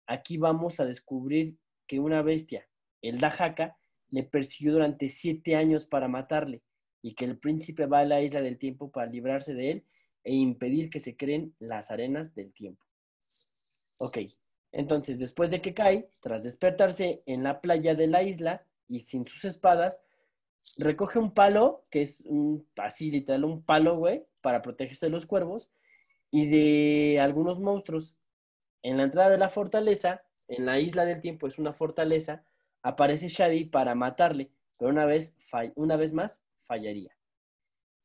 Aquí 0.05 0.37
vamos 0.37 0.79
a 0.79 0.85
descubrir 0.85 1.57
que 1.87 1.99
una 1.99 2.21
bestia, 2.21 2.67
el 3.01 3.19
Dajaka, 3.19 3.77
le 4.09 4.23
persiguió 4.23 4.73
durante 4.73 5.09
siete 5.09 5.55
años 5.55 5.85
para 5.85 6.07
matarle 6.07 6.61
y 7.01 7.13
que 7.13 7.25
el 7.25 7.37
príncipe 7.37 7.85
va 7.85 7.99
a 7.99 8.05
la 8.05 8.21
isla 8.21 8.41
del 8.41 8.57
tiempo 8.57 8.91
para 8.91 9.09
librarse 9.09 9.53
de 9.53 9.71
él 9.71 9.85
e 10.23 10.33
impedir 10.33 10.89
que 10.89 10.99
se 10.99 11.15
creen 11.15 11.55
las 11.59 11.91
arenas 11.91 12.35
del 12.35 12.51
tiempo. 12.51 12.85
Ok, 13.99 14.17
entonces 14.71 15.19
después 15.19 15.49
de 15.49 15.61
que 15.61 15.73
cae, 15.73 16.09
tras 16.19 16.43
despertarse 16.43 17.23
en 17.25 17.43
la 17.43 17.61
playa 17.61 17.95
de 17.95 18.07
la 18.07 18.23
isla 18.23 18.65
y 18.89 19.01
sin 19.01 19.25
sus 19.25 19.45
espadas, 19.45 20.01
recoge 20.77 21.19
un 21.19 21.33
palo, 21.33 21.85
que 21.89 22.01
es 22.01 22.21
un, 22.25 22.67
así 22.75 23.11
literal 23.11 23.45
un 23.45 23.63
palo, 23.63 23.97
güey, 23.97 24.25
para 24.41 24.61
protegerse 24.61 25.05
de 25.05 25.11
los 25.11 25.25
cuervos 25.25 25.69
y 26.31 26.47
de 26.47 27.19
algunos 27.19 27.59
monstruos. 27.59 28.15
En 28.81 28.97
la 28.97 29.03
entrada 29.03 29.29
de 29.29 29.37
la 29.37 29.49
fortaleza, 29.49 30.23
en 30.47 30.65
la 30.65 30.79
isla 30.79 31.05
del 31.05 31.21
tiempo 31.21 31.47
es 31.47 31.59
una 31.59 31.73
fortaleza, 31.73 32.43
aparece 32.81 33.27
Shadi 33.27 33.65
para 33.65 33.95
matarle, 33.95 34.51
pero 34.77 34.91
una 34.91 35.05
vez, 35.05 35.35
una 35.75 35.95
vez 35.95 36.13
más 36.13 36.43
fallaría. 36.65 37.15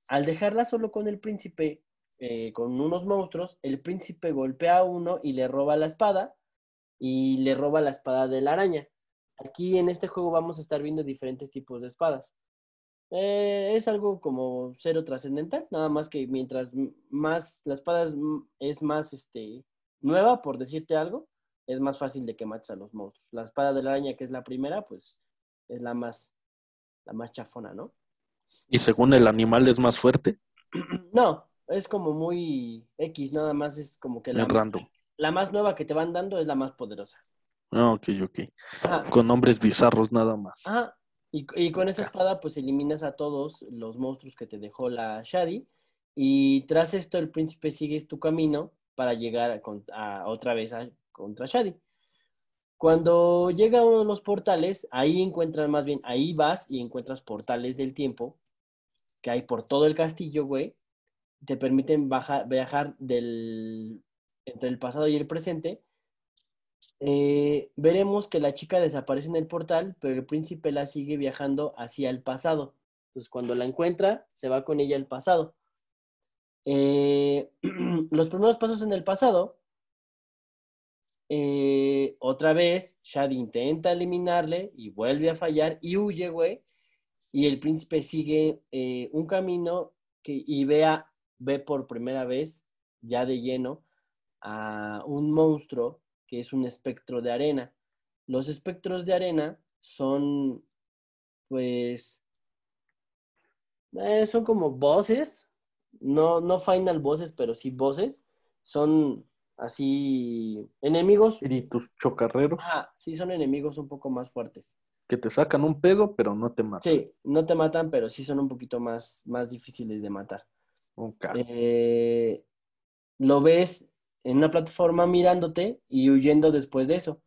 Al 0.09 0.26
dejarla 0.26 0.64
solo 0.64 0.91
con 0.91 1.09
el 1.09 1.18
príncipe, 1.18 1.82
eh, 2.18 2.53
con 2.53 2.80
unos 2.80 3.07
monstruos, 3.07 3.59
el 3.62 3.80
príncipe 3.80 4.32
golpea 4.32 4.78
a 4.78 4.85
uno 4.85 5.20
y 5.22 5.32
le 5.32 5.49
roba 5.49 5.76
la 5.76 5.87
espada 5.87 6.35
y 6.99 7.39
le 7.39 7.55
roba 7.55 7.80
la 7.80 7.91
espada 7.91 8.28
de 8.28 8.41
la 8.41 8.53
araña. 8.53 8.89
Aquí 9.39 9.78
en 9.78 9.89
este 9.89 10.09
juego 10.09 10.30
vamos 10.30 10.59
a 10.59 10.62
estar 10.62 10.82
viendo 10.82 11.03
diferentes 11.03 11.51
tipos 11.51 11.82
de 11.82 11.89
espadas. 11.89 12.35
Eh, 13.11 13.72
es 13.76 13.87
algo 13.89 14.20
como 14.20 14.74
cero 14.78 15.05
trascendental, 15.05 15.66
nada 15.70 15.89
más 15.89 16.09
que 16.09 16.26
mientras 16.26 16.72
más 17.11 17.61
la 17.64 17.74
espada 17.74 18.12
es, 18.59 18.82
más 18.82 19.12
este, 19.12 19.64
nueva, 20.01 20.43
por 20.43 20.59
decirte 20.59 20.97
algo, 20.97 21.28
es 21.66 21.80
más 21.80 21.99
fácil 21.99 22.26
de 22.26 22.37
que 22.37 22.47
mates 22.47 22.70
a 22.70 22.76
los 22.76 22.93
monstruos. 22.95 23.28
La 23.32 23.43
espada 23.43 23.72
de 23.72 23.82
la 23.82 23.91
araña, 23.91 24.16
que 24.16 24.24
es 24.24 24.30
la 24.30 24.43
primera, 24.43 24.82
pues 24.82 25.20
es 25.68 25.80
la 25.80 25.95
más, 25.95 26.35
la 27.05 27.12
más 27.12 27.32
chafona, 27.32 27.72
¿no? 27.74 27.93
Y 28.68 28.78
según 28.78 29.14
el 29.14 29.26
animal 29.26 29.68
es 29.68 29.78
más 29.78 29.99
fuerte, 29.99 30.41
No, 31.12 31.45
es 31.68 31.89
como 31.89 32.12
muy 32.12 32.87
X, 32.99 33.32
nada 33.35 33.53
más 33.53 33.78
es 33.78 33.97
como 33.97 34.22
que 34.22 34.32
la 34.32 35.30
más 35.30 35.53
nueva 35.53 35.74
que 35.74 35.85
te 35.85 35.95
van 35.95 36.12
dando 36.12 36.39
es 36.39 36.47
la 36.47 36.55
más 36.55 36.72
poderosa. 36.72 37.24
Ah, 37.75 37.93
ok, 37.93 38.09
ok. 38.22 38.39
Ajá. 38.83 39.11
Con 39.11 39.27
nombres 39.27 39.59
bizarros 39.59 40.12
nada 40.12 40.37
más. 40.37 40.62
Ajá. 40.66 40.97
Y, 41.33 41.47
y 41.57 41.72
con 41.72 41.89
esta 41.89 42.03
espada, 42.03 42.41
pues 42.41 42.57
eliminas 42.57 43.03
a 43.03 43.16
todos 43.16 43.64
los 43.70 43.99
monstruos 43.99 44.37
que 44.37 44.47
te 44.47 44.59
dejó 44.59 44.89
la 44.89 45.22
Shadi. 45.25 45.66
Y 46.14 46.62
tras 46.66 46.95
esto, 46.95 47.18
el 47.18 47.31
príncipe 47.31 47.72
sigue 47.72 48.01
tu 48.03 48.20
camino 48.20 48.72
para 48.95 49.14
llegar 49.14 49.61
a, 49.93 50.29
otra 50.29 50.55
vez 50.55 50.72
a- 50.72 50.89
contra 51.11 51.47
Shadi. 51.47 51.75
Cuando 52.77 53.51
llega 53.51 53.81
a 53.81 53.85
uno 53.85 54.01
de 54.01 54.05
los 54.05 54.20
portales, 54.20 54.87
ahí 54.91 55.22
encuentras, 55.22 55.68
más 55.68 55.85
bien, 55.85 56.01
ahí 56.05 56.35
vas 56.35 56.66
y 56.68 56.81
encuentras 56.81 57.22
portales 57.22 57.77
del 57.77 57.95
tiempo 57.95 58.39
que 59.22 59.31
hay 59.31 59.43
por 59.43 59.62
todo 59.62 59.87
el 59.87 59.95
castillo, 59.95 60.45
güey. 60.45 60.77
Te 61.47 61.57
permiten 61.57 62.09
viajar 62.09 62.95
del, 62.99 64.03
entre 64.45 64.68
el 64.68 64.79
pasado 64.79 65.09
y 65.09 65.16
el 65.16 65.27
presente 65.27 65.83
eh, 67.01 67.70
veremos 67.76 68.28
que 68.28 68.41
la 68.41 68.55
chica 68.55 68.80
desaparece 68.80 69.28
en 69.28 69.37
el 69.37 69.47
portal, 69.47 69.97
pero 70.01 70.14
el 70.14 70.26
príncipe 70.26 70.72
la 70.72 70.87
sigue 70.87 71.16
viajando 71.16 71.74
hacia 71.76 72.11
el 72.11 72.22
pasado. 72.22 72.74
Entonces, 73.09 73.28
cuando 73.30 73.55
la 73.55 73.64
encuentra, 73.64 74.26
se 74.32 74.49
va 74.49 74.64
con 74.64 74.80
ella 74.80 74.97
al 74.97 75.07
pasado. 75.07 75.55
Eh, 76.64 77.51
los 78.11 78.28
primeros 78.28 78.57
pasos 78.57 78.82
en 78.82 78.93
el 78.93 79.05
pasado, 79.05 79.59
eh, 81.28 82.16
otra 82.18 82.53
vez, 82.53 82.99
Shad 83.03 83.30
intenta 83.30 83.93
eliminarle 83.93 84.72
y 84.76 84.91
vuelve 84.91 85.30
a 85.30 85.37
fallar 85.37 85.78
y 85.80 85.97
huye, 85.97 86.28
güey. 86.28 86.62
Y 87.32 87.47
el 87.47 87.59
príncipe 87.59 88.03
sigue 88.03 88.61
un 89.12 89.26
camino 89.26 89.93
que, 90.22 90.45
y 90.47 90.64
ve 90.64 91.59
por 91.59 91.89
primera 91.89 92.24
vez, 92.24 92.62
ya 93.01 93.26
de 93.26 93.41
lleno, 93.41 93.82
a 94.41 95.03
un 95.07 95.32
monstruo 95.32 96.03
que 96.35 96.41
es 96.41 96.53
un 96.53 96.64
espectro 96.64 97.22
de 97.22 97.30
arena. 97.30 97.72
Los 98.26 98.49
espectros 98.49 99.05
de 99.05 99.14
arena 99.14 99.61
son, 99.80 100.64
pues, 101.47 102.20
eh, 103.93 104.26
son 104.26 104.43
como 104.43 104.70
voces, 104.70 105.49
no, 106.01 106.41
no 106.41 106.59
final 106.59 106.99
voces, 106.99 107.30
pero 107.32 107.55
sí 107.55 107.70
voces. 107.70 108.24
Son 108.64 109.24
así 109.57 110.68
enemigos. 110.80 111.35
Espíritus 111.35 111.89
chocarreros 112.01 112.59
Ah, 112.62 112.93
sí, 112.97 113.16
son 113.16 113.30
enemigos 113.30 113.78
un 113.78 113.87
poco 113.87 114.11
más 114.11 114.32
fuertes. 114.32 114.76
que 115.07 115.16
te 115.16 115.30
sacan 115.30 115.62
un 115.62 115.80
pedo, 115.80 116.16
pero 116.16 116.35
no 116.35 116.53
te 116.53 116.64
matan. 116.64 116.93
Sí, 116.93 117.12
no 117.22 117.47
te 117.47 117.55
matan, 117.55 117.91
pero 117.91 118.09
sí 118.09 118.24
son 118.24 118.41
un 118.41 118.49
poquito 118.49 118.80
más, 118.80 119.22
más 119.24 119.51
difíciles 119.51 120.03
de 120.03 120.11
matar. 120.11 120.45
Eh, 121.35 122.45
lo 123.18 123.41
ves 123.41 123.93
en 124.25 124.39
una 124.39 124.51
plataforma 124.51 125.07
mirándote 125.07 125.81
y 125.89 126.11
huyendo 126.11 126.51
después 126.51 126.89
de 126.89 126.97
eso. 126.97 127.22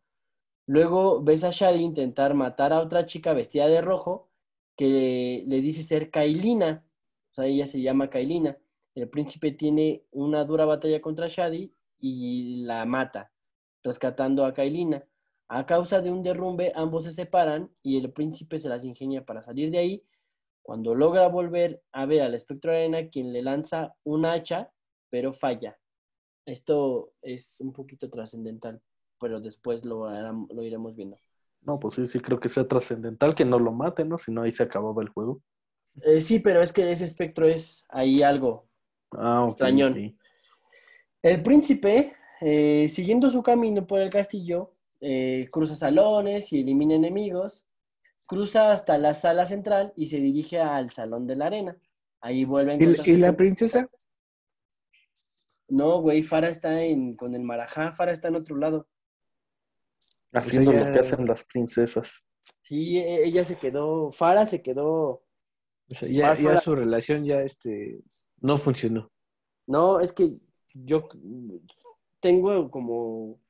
Luego 0.66 1.22
ves 1.22 1.44
a 1.44 1.50
Shadi 1.50 1.80
intentar 1.80 2.34
matar 2.34 2.72
a 2.72 2.80
otra 2.80 3.06
chica 3.06 3.32
vestida 3.32 3.68
de 3.68 3.80
rojo 3.80 4.28
que 4.76 5.44
le 5.46 5.60
dice 5.60 5.82
ser 5.82 6.10
Kailina, 6.10 6.84
o 7.30 7.34
sea, 7.34 7.46
ella 7.46 7.66
se 7.66 7.80
llama 7.80 8.10
Kailina. 8.10 8.58
El 8.94 9.08
príncipe 9.08 9.52
tiene 9.52 10.04
una 10.10 10.44
dura 10.44 10.64
batalla 10.64 11.00
contra 11.00 11.28
Shadi 11.28 11.72
y 12.00 12.64
la 12.64 12.84
mata, 12.84 13.32
rescatando 13.82 14.44
a 14.44 14.52
Kailina. 14.52 15.04
A 15.48 15.64
causa 15.66 16.00
de 16.00 16.10
un 16.10 16.22
derrumbe, 16.22 16.72
ambos 16.74 17.04
se 17.04 17.12
separan 17.12 17.70
y 17.82 17.96
el 17.96 18.12
príncipe 18.12 18.58
se 18.58 18.68
las 18.68 18.84
ingenia 18.84 19.24
para 19.24 19.42
salir 19.42 19.70
de 19.70 19.78
ahí. 19.78 20.04
Cuando 20.62 20.94
logra 20.94 21.28
volver 21.28 21.82
a 21.92 22.04
ver 22.04 22.22
al 22.22 22.34
espectro 22.34 22.72
arena, 22.72 23.08
quien 23.08 23.32
le 23.32 23.42
lanza 23.42 23.94
un 24.04 24.26
hacha, 24.26 24.70
pero 25.08 25.32
falla. 25.32 25.78
Esto 26.48 27.12
es 27.20 27.60
un 27.60 27.74
poquito 27.74 28.08
trascendental, 28.08 28.80
pero 29.20 29.38
después 29.38 29.84
lo, 29.84 30.06
harán- 30.06 30.46
lo 30.50 30.62
iremos 30.62 30.96
viendo. 30.96 31.18
No, 31.60 31.78
pues 31.78 31.96
sí, 31.96 32.06
sí 32.06 32.20
creo 32.20 32.40
que 32.40 32.48
sea 32.48 32.66
trascendental 32.66 33.34
que 33.34 33.44
no 33.44 33.58
lo 33.58 33.70
mate, 33.70 34.02
¿no? 34.04 34.16
Si 34.18 34.32
no, 34.32 34.42
ahí 34.42 34.50
se 34.50 34.62
acababa 34.62 35.02
el 35.02 35.10
juego. 35.10 35.42
Eh, 36.04 36.22
sí, 36.22 36.38
pero 36.38 36.62
es 36.62 36.72
que 36.72 36.90
ese 36.90 37.04
espectro 37.04 37.46
es 37.46 37.84
ahí 37.90 38.22
algo. 38.22 38.66
Ah, 39.12 39.42
ok. 39.42 39.50
Extrañón. 39.50 40.16
El 41.22 41.42
príncipe, 41.42 42.14
eh, 42.40 42.88
siguiendo 42.88 43.28
su 43.28 43.42
camino 43.42 43.86
por 43.86 44.00
el 44.00 44.08
castillo, 44.08 44.72
eh, 45.02 45.46
cruza 45.52 45.74
salones 45.74 46.50
y 46.54 46.60
elimina 46.60 46.94
enemigos, 46.94 47.66
cruza 48.24 48.72
hasta 48.72 48.96
la 48.96 49.12
sala 49.12 49.44
central 49.44 49.92
y 49.96 50.06
se 50.06 50.16
dirige 50.16 50.60
al 50.60 50.88
salón 50.90 51.26
de 51.26 51.36
la 51.36 51.46
arena. 51.46 51.76
Ahí 52.22 52.46
vuelve 52.46 52.72
a 52.72 52.74
¿Y, 52.76 52.78
encontrarse 52.78 53.10
y 53.12 53.16
la 53.16 53.36
princesa? 53.36 53.90
No, 55.68 56.00
güey, 56.00 56.22
Fara 56.22 56.48
está 56.48 56.82
en, 56.82 57.14
con 57.14 57.34
el 57.34 57.42
marajá, 57.42 57.92
Fara 57.92 58.12
está 58.12 58.28
en 58.28 58.36
otro 58.36 58.56
lado. 58.56 58.88
Haciendo 60.32 60.72
lo 60.72 60.92
que 60.92 60.98
hacen 60.98 61.26
las 61.26 61.44
princesas. 61.44 62.22
Sí, 62.62 62.98
e- 62.98 63.24
ella 63.26 63.44
se 63.44 63.56
quedó, 63.58 64.10
Fara 64.12 64.44
se 64.46 64.62
quedó. 64.62 65.22
O 65.90 65.94
sea, 65.94 66.08
ya, 66.08 66.34
ya 66.34 66.60
su 66.60 66.74
relación 66.74 67.24
ya 67.24 67.40
este 67.42 68.02
no 68.40 68.58
funcionó. 68.58 69.10
No, 69.66 70.00
es 70.00 70.12
que 70.12 70.34
yo 70.74 71.08
tengo 72.20 72.70
como 72.70 73.40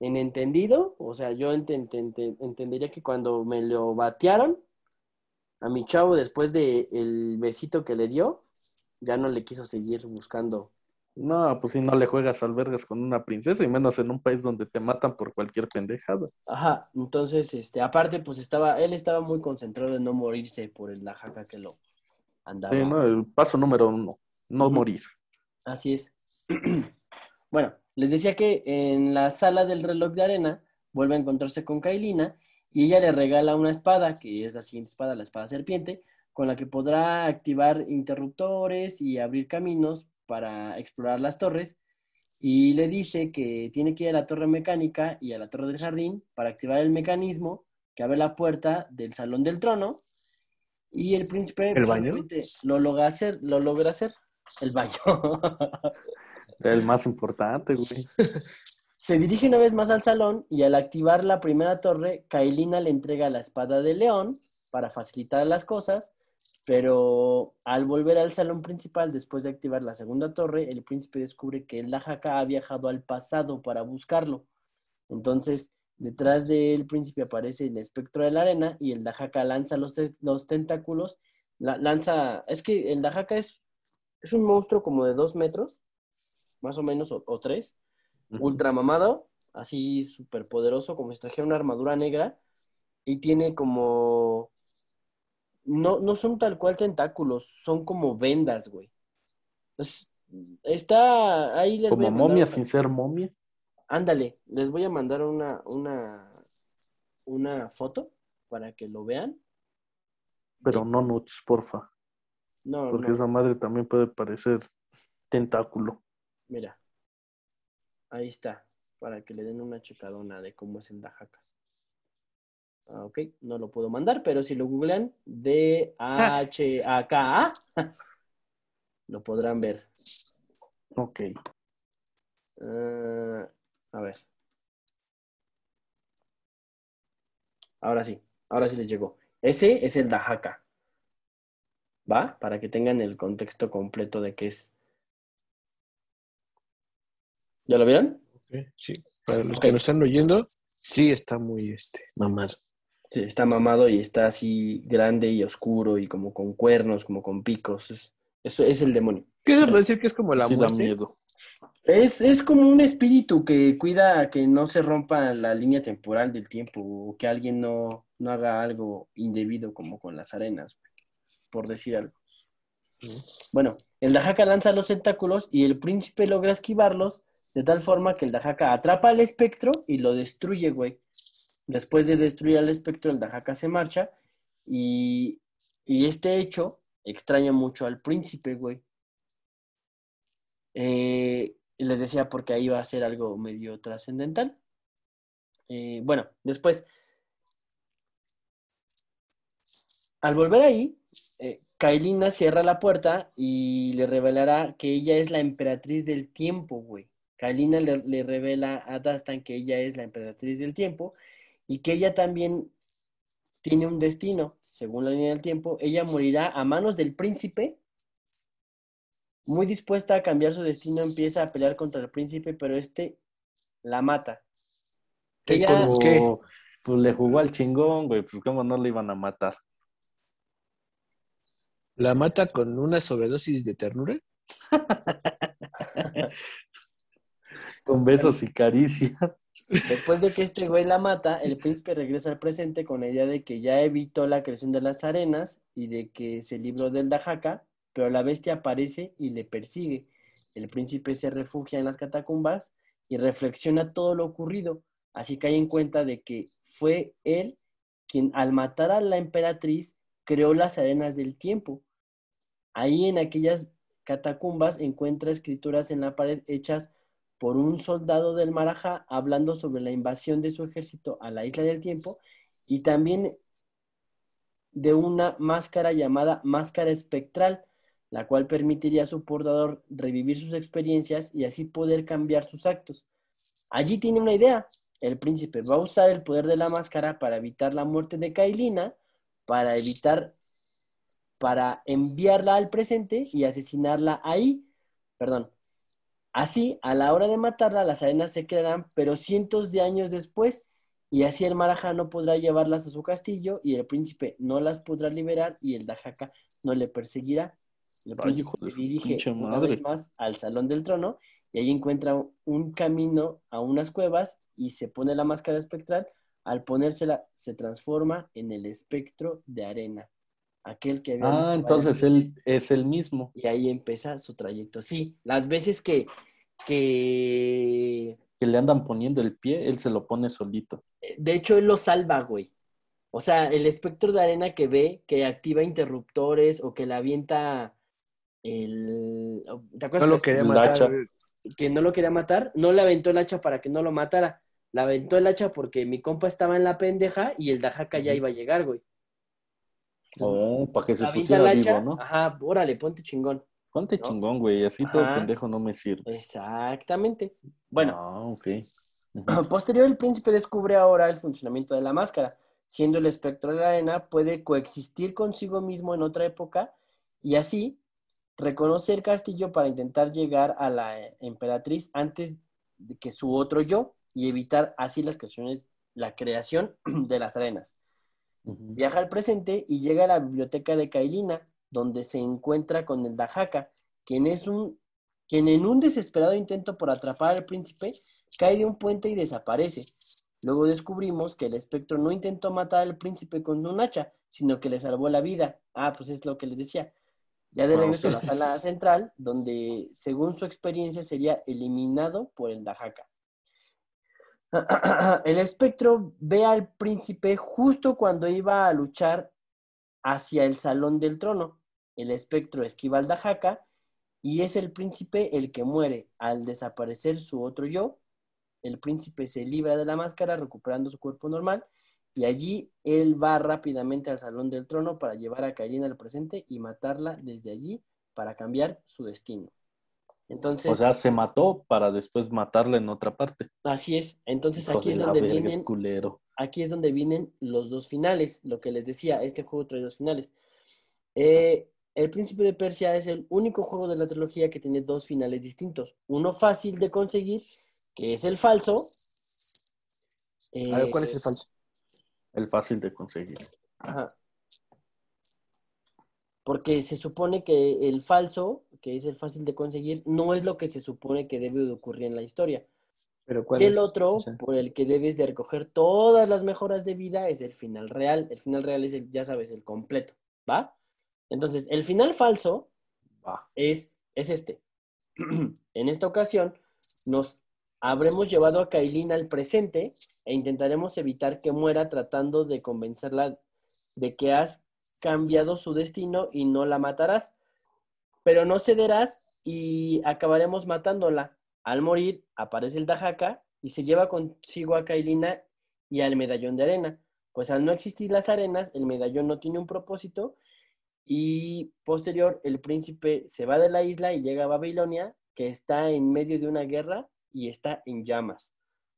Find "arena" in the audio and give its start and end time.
30.22-30.62, 78.42-78.76, 319.66-320.08, 334.22-334.54, 363.68-364.06, 496.62-497.00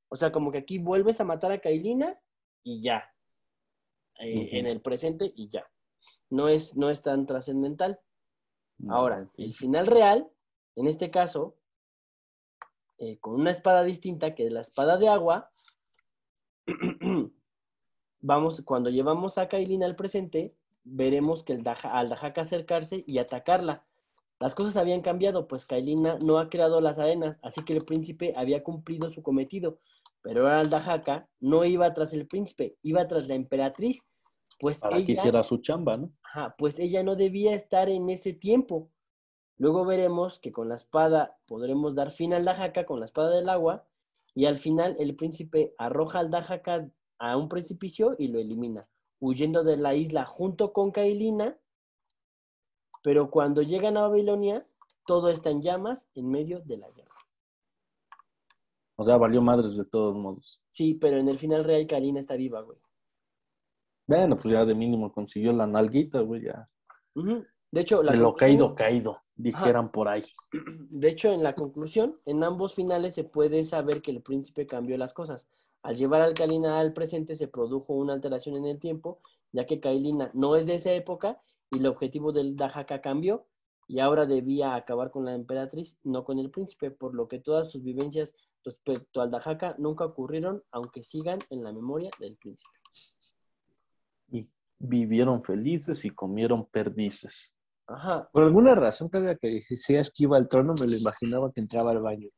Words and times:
O 0.09 0.17
sea, 0.17 0.33
como 0.33 0.53
que 0.53 0.59
aquí 0.59 0.79
vuelves 0.79 1.21
a 1.21 1.25
matar 1.25 1.53
a 1.53 1.61
Kailina 1.61 2.19
y 2.63 2.83
ya. 2.83 3.11
Eh. 4.21 4.59
En 4.59 4.67
el 4.67 4.81
presente 4.81 5.33
y 5.35 5.49
ya. 5.49 5.67
No 6.35 6.49
es, 6.49 6.76
no 6.76 6.91
es 6.91 7.01
tan 7.03 7.26
trascendental. 7.26 8.01
Ahora, 8.89 9.30
el 9.37 9.55
final 9.55 9.87
real, 9.87 10.28
en 10.74 10.89
este 10.89 11.11
caso, 11.11 11.57
eh, 12.99 13.18
con 13.20 13.35
una 13.35 13.53
espada 13.53 13.85
distinta 13.85 14.35
que 14.35 14.47
es 14.47 14.53
la 14.53 14.62
espada 14.62 14.97
de 14.99 15.09
agua, 15.09 15.51
vamos, 18.20 18.62
cuando 18.62 18.91
llevamos 18.91 19.39
a 19.39 19.49
Kailina 19.49 19.87
al 19.87 19.97
presente, 19.97 20.55
veremos 20.82 21.45
que 21.45 21.53
el 21.53 21.62
Daja- 21.62 21.97
al 21.97 22.09
Dajaka 22.09 22.41
acercarse 22.43 23.05
y 23.07 23.18
atacarla. 23.18 23.85
Las 24.41 24.55
cosas 24.55 24.76
habían 24.76 25.01
cambiado, 25.03 25.47
pues 25.47 25.64
Kailina 25.66 26.18
no 26.24 26.39
ha 26.39 26.49
creado 26.51 26.80
las 26.80 26.99
arenas, 26.99 27.39
así 27.43 27.62
que 27.64 27.74
el 27.74 27.85
príncipe 27.85 28.35
había 28.37 28.62
cumplido 28.64 29.11
su 29.11 29.22
cometido. 29.22 29.78
Pero 30.22 30.43
ahora 30.43 30.62
el 30.62 30.70
Dajaka 30.70 31.28
no 31.41 31.64
iba 31.64 31.93
tras 31.95 32.12
el 32.12 32.26
príncipe, 32.26 32.76
iba 32.82 33.07
tras 33.07 33.28
la 33.28 33.35
emperatriz, 33.35 34.09
pues 34.59 34.78
Para 34.80 34.97
que 35.07 35.12
hiciera 35.12 35.43
su 35.43 35.59
chamba, 35.59 35.97
¿no? 35.97 36.11
Ajá, 36.35 36.57
pues 36.59 36.80
ella 36.80 37.03
no 37.05 37.14
debía 37.14 37.55
estar 37.55 37.89
en 37.89 38.11
ese 38.11 38.32
tiempo. 38.32 38.91
Luego 39.57 39.85
veremos 39.85 40.41
que 40.41 40.51
con 40.51 40.68
la 40.68 40.74
espada 40.74 41.39
podremos 41.47 41.95
dar 41.95 42.11
fin 42.11 42.35
al 42.35 42.45
Dajaka 42.45 42.87
con 42.87 42.99
la 42.99 43.07
espada 43.07 43.30
del 43.30 43.49
agua 43.49 43.87
y 44.35 44.47
al 44.47 44.59
final 44.59 44.97
el 44.99 45.14
príncipe 45.14 45.74
arroja 45.78 46.18
al 46.18 46.30
Dajaka 46.30 46.91
a 47.18 47.37
un 47.37 47.49
precipicio 47.49 48.16
y 48.18 48.28
lo 48.28 48.41
elimina, 48.41 48.89
huyendo 49.20 49.62
de 49.62 49.76
la 49.76 49.95
isla 49.95 50.24
junto 50.24 50.72
con 50.72 50.91
Kailina. 50.91 51.57
Pero 53.05 53.30
cuando 53.30 53.62
llegan 53.62 53.97
a 53.97 54.09
Babilonia, 54.09 54.66
todo 55.07 55.28
está 55.28 55.51
en 55.51 55.62
llamas 55.62 56.09
en 56.16 56.28
medio 56.28 56.61
de 56.61 56.78
la 56.78 56.91
guerra. 56.91 57.14
O 58.97 59.05
sea, 59.05 59.16
valió 59.18 59.41
madres 59.41 59.76
de 59.76 59.85
todos 59.85 60.16
modos. 60.16 60.61
Sí, 60.70 60.95
pero 60.95 61.18
en 61.18 61.28
el 61.28 61.39
final 61.39 61.62
real 61.64 61.87
Kailina 61.87 62.18
está 62.18 62.35
viva, 62.35 62.61
güey. 62.62 62.78
Bueno, 64.07 64.37
pues 64.37 64.53
ya 64.53 64.65
de 64.65 64.75
mínimo 64.75 65.13
consiguió 65.13 65.53
la 65.53 65.67
nalguita, 65.67 66.21
güey, 66.21 66.43
ya. 66.43 66.69
De 67.15 67.81
hecho, 67.81 68.03
la 68.03 68.13
De 68.13 68.19
lo 68.19 68.35
caído, 68.35 68.75
caído, 68.75 69.23
dijeran 69.35 69.91
por 69.91 70.09
ahí. 70.09 70.25
De 70.91 71.09
hecho, 71.09 71.33
en 71.33 71.43
la 71.43 71.55
conclusión, 71.55 72.21
en 72.25 72.45
ambos 72.45 72.75
finales 72.75 73.15
se 73.15 73.25
puede 73.25 73.65
saber 73.65 74.03
que 74.03 74.11
el 74.11 74.23
príncipe 74.23 74.67
cambió 74.67 74.97
las 74.97 75.13
cosas. 75.13 75.49
Al 75.83 75.97
llevar 75.97 76.23
a 76.23 76.33
Kailina 76.33 76.79
al 76.81 76.93
presente 76.93 77.35
se 77.35 77.49
produjo 77.49 77.95
una 77.95 78.15
alteración 78.15 78.57
en 78.57 78.65
el 78.67 78.79
tiempo, 78.79 79.21
ya 79.53 79.67
que 79.67 79.81
Kailina 79.81 80.31
no 80.35 80.57
es 80.57 80.67
de 80.67 80.75
esa 80.75 80.93
época 80.93 81.41
y 81.71 81.79
el 81.79 81.87
objetivo 81.87 82.33
del 82.33 82.57
Dajaka 82.57 83.01
cambió 83.01 83.47
y 83.87 84.01
ahora 84.01 84.25
debía 84.25 84.77
acabar 84.77 85.11
con 85.11 85.25
la 85.25 85.35
emperatriz, 85.35 85.99
no 86.03 86.25
con 86.25 86.39
el 86.39 86.51
príncipe, 86.51 86.91
por 86.91 87.15
lo 87.15 87.29
que 87.29 87.39
todas 87.39 87.71
sus 87.71 87.83
vivencias 87.83 88.35
respecto 88.65 89.21
al 89.21 89.31
Dajaka 89.31 89.75
nunca 89.79 90.07
ocurrieron, 90.07 90.63
aunque 90.71 91.05
sigan 91.05 91.39
en 91.51 91.63
la 91.63 91.73
memoria 91.73 92.11
del 92.19 92.37
príncipe. 92.37 92.71
Vivieron 94.87 95.43
felices 95.43 96.05
y 96.05 96.11
comieron 96.11 96.66
perdices. 96.66 97.55
Ajá, 97.87 98.28
Por 98.32 98.45
alguna 98.45 98.74
razón, 98.74 99.09
cada 99.09 99.35
que 99.35 99.49
decías 99.68 100.11
que 100.14 100.24
iba 100.24 100.37
al 100.37 100.47
trono, 100.49 100.74
me 100.78 100.87
lo 100.87 100.97
imaginaba 100.97 101.51
que 101.53 101.61
entraba 101.61 101.91
al 101.91 102.01
baño. 102.01 102.28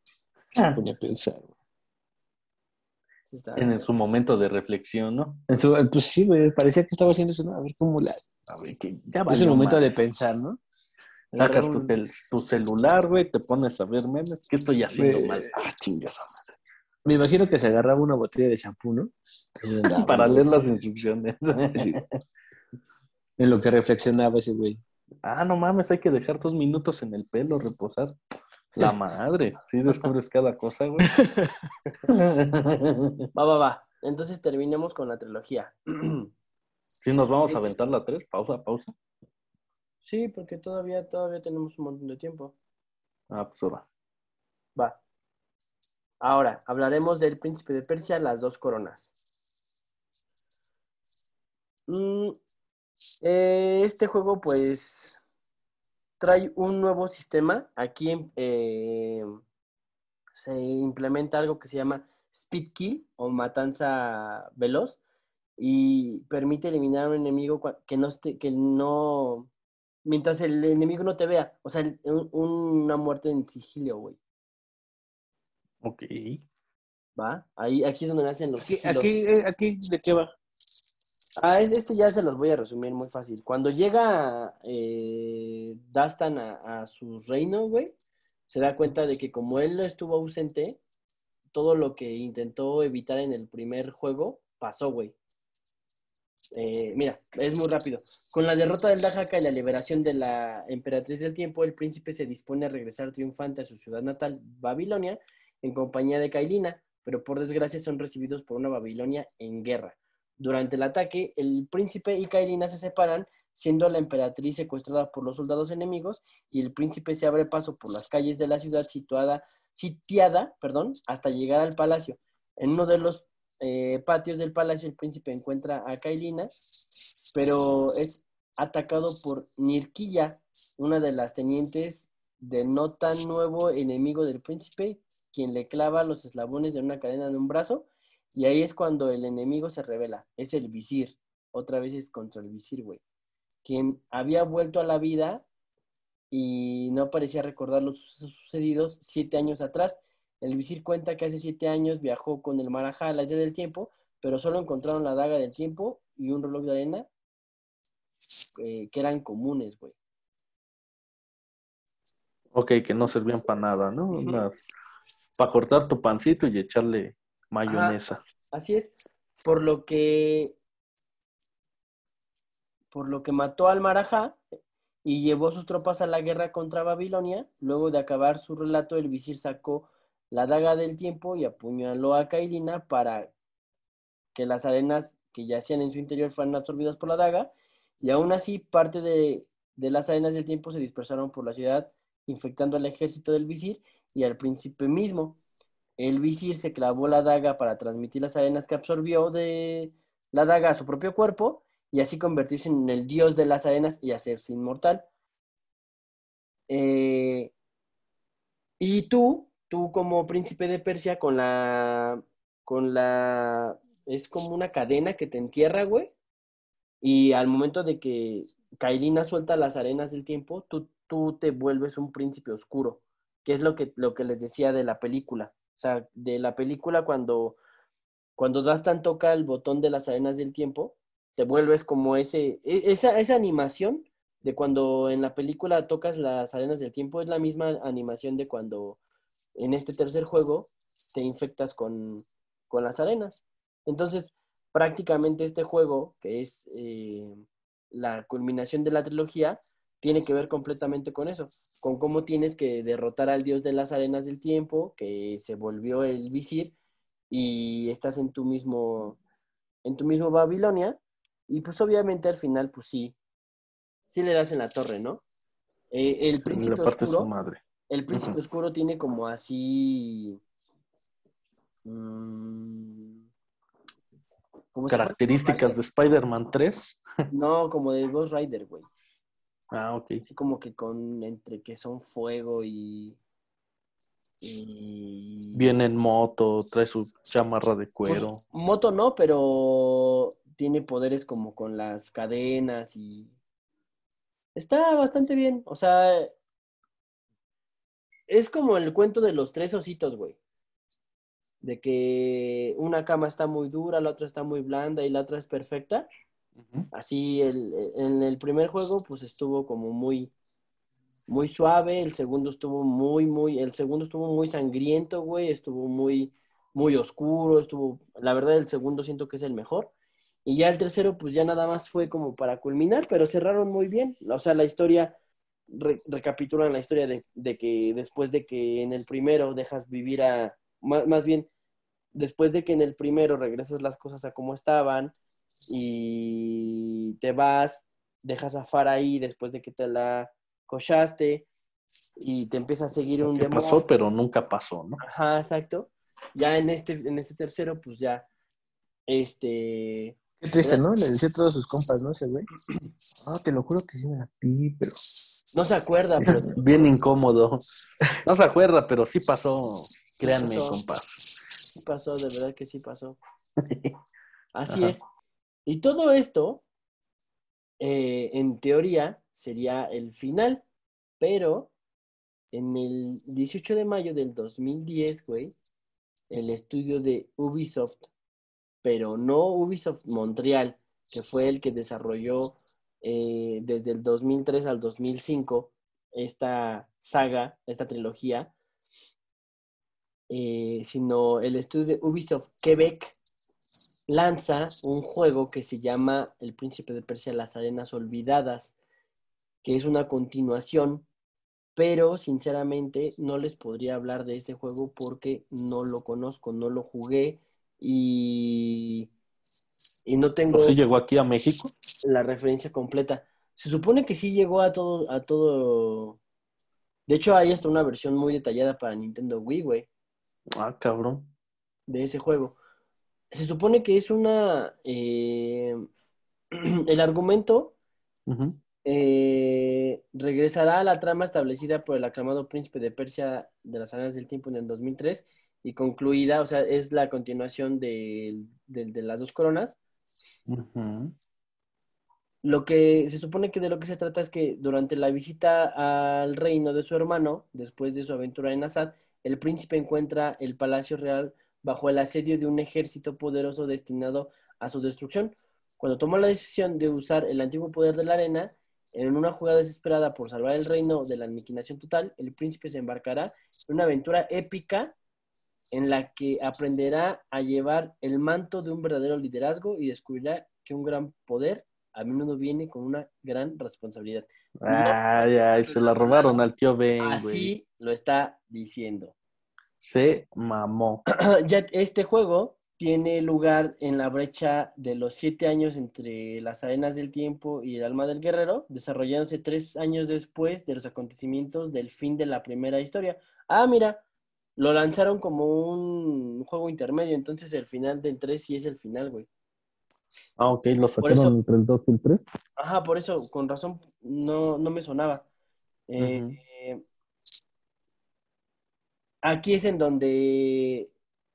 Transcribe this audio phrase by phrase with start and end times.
[0.53, 1.35] Se ponía a pensar.
[3.57, 5.37] En su momento de reflexión, ¿no?
[5.49, 7.57] En su- pues sí, güey, parecía que estaba haciendo eso, ¿no?
[7.57, 8.13] A ver cómo la...
[8.13, 10.59] A ver, que ya Es el momento de pensar, ¿no?
[11.37, 14.47] Sacas tu, un- tel- tu celular, güey, te pones a ver memes.
[14.49, 15.29] ¿Qué estoy haciendo Güey.
[15.29, 15.41] mal?
[15.55, 16.15] Ah, chingada
[17.05, 19.11] Me imagino que se agarraba una botella de champú, ¿no?
[19.83, 20.05] Madre.
[20.07, 21.37] Para leer las instrucciones.
[21.75, 21.93] Sí.
[23.39, 24.79] En lo que reflexionaba ese güey.
[25.23, 28.15] ah, no mames, hay que dejar dos minutos en el pelo, reposar.
[28.75, 31.07] La madre, sí descubres cada cosa, güey.
[33.37, 33.87] Va, va, va.
[34.03, 35.75] Entonces terminemos con la trilogía.
[37.03, 38.27] Sí, nos vamos a aventar la tres.
[38.29, 38.93] Pausa, pausa.
[40.03, 42.57] Sí, porque todavía, todavía tenemos un montón de tiempo.
[43.29, 43.87] Ah, pues ahora.
[44.81, 45.01] Va.
[46.19, 49.13] Ahora, hablaremos del príncipe de Persia, las dos coronas.
[51.87, 52.31] Mm,
[53.23, 55.17] eh, este juego, pues,
[56.19, 57.71] trae un nuevo sistema.
[57.77, 59.25] Aquí eh,
[60.33, 64.99] se implementa algo que se llama Speed Kill o matanza veloz
[65.57, 69.49] y permite eliminar a un enemigo que no esté, que no,
[70.05, 71.59] mientras el enemigo no te vea.
[71.63, 74.17] O sea, un- una muerte en sigilio, güey.
[75.83, 76.03] Ok.
[77.19, 77.47] ¿Va?
[77.57, 78.63] Ahí, aquí es donde nacen los.
[78.63, 80.31] Aquí, los- aquí, eh, aquí, ¿de qué va?
[81.43, 83.43] Ah, es- este ya se los voy a resumir muy fácil.
[83.45, 87.95] Cuando llega eh, Dastan a, a su reino, güey,
[88.47, 90.79] se da cuenta de que como él estuvo ausente,
[91.53, 95.15] todo lo que intentó evitar en el primer juego pasó, güey.
[96.57, 97.99] Eh, mira, es muy rápido.
[98.31, 102.13] Con la derrota del Dajaka y la liberación de la emperatriz del tiempo, el príncipe
[102.13, 105.19] se dispone a regresar triunfante a su ciudad natal, Babilonia,
[105.63, 109.97] en compañía de Kailina, pero por desgracia son recibidos por una Babilonia en guerra.
[110.39, 115.37] Durante el ataque, el príncipe y Kailina se separan, siendo la emperatriz secuestrada por los
[115.37, 119.43] soldados enemigos y el príncipe se abre paso por las calles de la ciudad situada,
[119.73, 122.19] sitiada perdón, hasta llegar al palacio.
[122.57, 123.25] En uno de los
[123.61, 126.47] eh, patios del palacio, el príncipe encuentra a Kailina,
[127.33, 128.27] pero es
[128.57, 130.41] atacado por Nirquilla,
[130.77, 132.09] una de las tenientes
[132.39, 135.01] de no tan nuevo enemigo del príncipe,
[135.33, 137.87] quien le clava los eslabones de una cadena en un brazo,
[138.37, 141.19] y ahí es cuando el enemigo se revela, es el visir,
[141.53, 143.01] otra vez es contra el visir, güey,
[143.65, 145.43] quien había vuelto a la vida
[146.29, 149.99] y no parecía recordar los sucedidos siete años atrás.
[150.43, 153.91] El visir cuenta que hace siete años viajó con el Marajá a la del tiempo,
[154.21, 157.07] pero solo encontraron la daga del tiempo y un reloj de arena
[158.59, 159.95] eh, que eran comunes, güey.
[162.53, 164.23] Ok, que no servían para nada, ¿no?
[165.39, 167.17] Para cortar tu pancito y echarle
[167.51, 168.23] mayonesa.
[168.51, 168.95] Así es,
[169.43, 170.57] por lo que
[172.91, 174.37] por lo que mató al Marajá
[175.05, 177.47] y llevó sus tropas a la guerra contra Babilonia.
[177.61, 179.89] Luego de acabar su relato, el visir sacó
[180.31, 183.31] la daga del tiempo y apuñaló a Kailina para
[184.35, 187.53] que las arenas que yacían en su interior fueran absorbidas por la daga.
[188.01, 191.93] Y aún así, parte de, de las arenas del tiempo se dispersaron por la ciudad,
[192.27, 193.83] infectando al ejército del visir
[194.15, 195.37] y al príncipe mismo.
[195.97, 199.93] El visir se clavó la daga para transmitir las arenas que absorbió de
[200.31, 203.99] la daga a su propio cuerpo y así convertirse en el dios de las arenas
[204.03, 205.05] y hacerse inmortal.
[206.69, 207.53] Eh,
[208.79, 212.23] y tú, tú como príncipe de Persia, con la,
[212.65, 216.13] con la, es como una cadena que te entierra, güey.
[217.01, 218.43] Y al momento de que
[218.79, 223.01] Kailina suelta las arenas del tiempo, tú, tú te vuelves un príncipe oscuro,
[223.45, 225.55] que es lo que, lo que les decía de la película.
[225.77, 227.57] O sea, de la película cuando,
[228.35, 230.95] cuando Dastan toca el botón de las arenas del tiempo,
[231.35, 234.05] te vuelves como ese, e- esa, esa animación
[234.41, 238.49] de cuando en la película tocas las arenas del tiempo, es la misma animación de
[238.49, 238.99] cuando
[239.55, 240.71] en este tercer juego
[241.15, 242.25] te infectas con,
[242.69, 243.43] con las arenas.
[243.85, 244.33] Entonces,
[244.73, 247.35] prácticamente este juego, que es eh,
[247.91, 249.61] la culminación de la trilogía,
[250.01, 251.47] tiene que ver completamente con eso,
[251.81, 256.03] con cómo tienes que derrotar al dios de las arenas del tiempo, que se volvió
[256.03, 256.75] el visir,
[257.29, 259.19] y estás en tu mismo,
[259.85, 260.99] en tu mismo Babilonia,
[261.49, 263.15] y pues obviamente al final, pues sí,
[264.09, 265.23] sí le das en la torre, ¿no?
[265.91, 267.63] Eh, el príncipe oscuro, madre.
[267.89, 270.41] el príncipe oscuro tiene como así.
[271.85, 273.21] mm,
[274.73, 277.01] fuera Características de Spider-Man 3.
[277.17, 277.33] Rider.
[277.33, 278.83] No, como de Ghost Rider, güey.
[279.69, 280.13] Ah, ok.
[280.23, 283.17] Así como que con entre que son fuego y.
[284.41, 288.45] y Viene en moto, trae su chamarra de Pues, cuero.
[288.53, 293.29] moto no, pero tiene poderes como con las cadenas y.
[294.55, 295.63] Está bastante bien.
[295.67, 296.13] O sea.
[298.29, 300.37] Es como el cuento de los tres ositos, güey.
[301.61, 305.39] De que una cama está muy dura, la otra está muy blanda y la otra
[305.39, 306.09] es perfecta.
[306.91, 310.33] Así el, en el primer juego, pues estuvo como muy,
[311.27, 312.03] muy suave.
[312.03, 315.51] El segundo estuvo muy, muy, el segundo estuvo muy sangriento, güey.
[315.51, 316.33] Estuvo muy,
[316.75, 317.61] muy oscuro.
[317.61, 319.91] Estuvo, la verdad, el segundo siento que es el mejor.
[320.45, 323.89] Y ya el tercero, pues ya nada más fue como para culminar, pero cerraron muy
[323.89, 324.17] bien.
[324.31, 325.17] O sea, la historia,
[325.69, 330.23] re- recapitulan la historia de, de que después de que en el primero dejas vivir
[330.23, 331.49] a, más, más bien,
[332.13, 335.13] después de que en el primero regresas las cosas a como estaban
[335.69, 337.83] y te vas,
[338.23, 340.31] dejas a Far ahí después de que te la
[340.67, 341.47] cochaste
[342.17, 343.63] y te empieza a seguir Lo un demonio.
[343.63, 344.97] pasó, pero nunca pasó, ¿no?
[345.07, 345.91] Ajá, exacto.
[346.35, 348.27] Ya en este, en este tercero, pues ya,
[349.07, 350.95] este, Qué triste, ¿no?
[350.95, 352.11] Le decía a todos sus compas, ¿no?
[352.11, 352.45] Ese güey.
[353.27, 354.93] Ah, te lo juro que sí me la pí, pero.
[354.93, 357.57] no se acuerda, pero Bien incómodo.
[358.27, 359.63] No se acuerda, pero sí pasó.
[360.19, 360.71] Créanme, pasó.
[360.73, 361.09] compas.
[361.19, 363.19] sí pasó, de verdad que sí pasó.
[364.53, 364.89] Así Ajá.
[364.91, 365.01] es.
[365.69, 366.63] Y todo esto,
[367.81, 370.63] eh, en teoría, sería el final,
[371.19, 371.73] pero
[372.53, 375.53] en el 18 de mayo del 2010, güey,
[376.31, 378.01] el estudio de Ubisoft,
[378.81, 382.39] pero no Ubisoft Montreal, que fue el que desarrolló
[383.01, 385.73] eh, desde el 2003 al 2005
[386.13, 388.55] esta saga, esta trilogía,
[390.29, 393.05] eh, sino el estudio de Ubisoft Quebec
[394.07, 398.75] lanza un juego que se llama El Príncipe de Persia, las Arenas Olvidadas,
[399.63, 401.07] que es una continuación,
[401.75, 406.83] pero sinceramente no les podría hablar de ese juego porque no lo conozco, no lo
[406.83, 407.39] jugué
[407.79, 409.11] y,
[410.05, 411.69] y no tengo ¿Pero sí llegó aquí a México?
[412.05, 413.25] la referencia completa.
[413.55, 416.21] Se supone que sí llegó a todo, a todo.
[417.07, 419.89] De hecho, hay hasta una versión muy detallada para Nintendo Wii, güey
[420.59, 421.25] Ah, cabrón.
[421.87, 422.57] de ese juego.
[423.31, 424.75] Se supone que es una...
[424.85, 425.75] eh,
[426.51, 427.77] el argumento
[428.85, 434.15] eh, regresará a la trama establecida por el aclamado príncipe de Persia de las Arenas
[434.15, 435.27] del Tiempo en el 2003
[435.63, 439.77] y concluida, o sea, es la continuación del- de las dos coronas.
[442.43, 446.23] Lo que se supone que de lo que se trata es que durante la visita
[446.23, 450.57] al reino de su hermano, después de su aventura en Assad, el príncipe encuentra el
[450.57, 451.35] palacio real
[451.67, 455.35] bajo el asedio de un ejército poderoso destinado a su destrucción.
[455.77, 458.55] Cuando toma la decisión de usar el antiguo poder de la arena,
[458.93, 462.79] en una jugada desesperada por salvar el reino de la aniquilación total, el príncipe se
[462.79, 464.95] embarcará en una aventura épica
[465.73, 470.73] en la que aprenderá a llevar el manto de un verdadero liderazgo y descubrirá que
[470.73, 474.25] un gran poder a menudo viene con una gran responsabilidad.
[474.61, 477.03] Ay, ay, se la robaron al tío Ben.
[477.03, 479.16] Así lo está diciendo.
[479.87, 481.05] Se mamó.
[481.47, 486.97] ya este juego tiene lugar en la brecha de los siete años entre las arenas
[486.97, 491.93] del tiempo y el alma del guerrero, desarrollándose tres años después de los acontecimientos del
[491.93, 493.17] fin de la primera historia.
[493.47, 494.03] Ah, mira,
[494.57, 499.11] lo lanzaron como un juego intermedio, entonces el final del 3 sí es el final,
[499.11, 499.29] güey.
[500.37, 502.21] Ah, ok, lo sacaron entre el 2 y el 3.
[502.57, 505.25] Ajá, por eso, con razón, no, no me sonaba.
[505.87, 506.37] Eh.
[509.29, 510.89] Aquí es en donde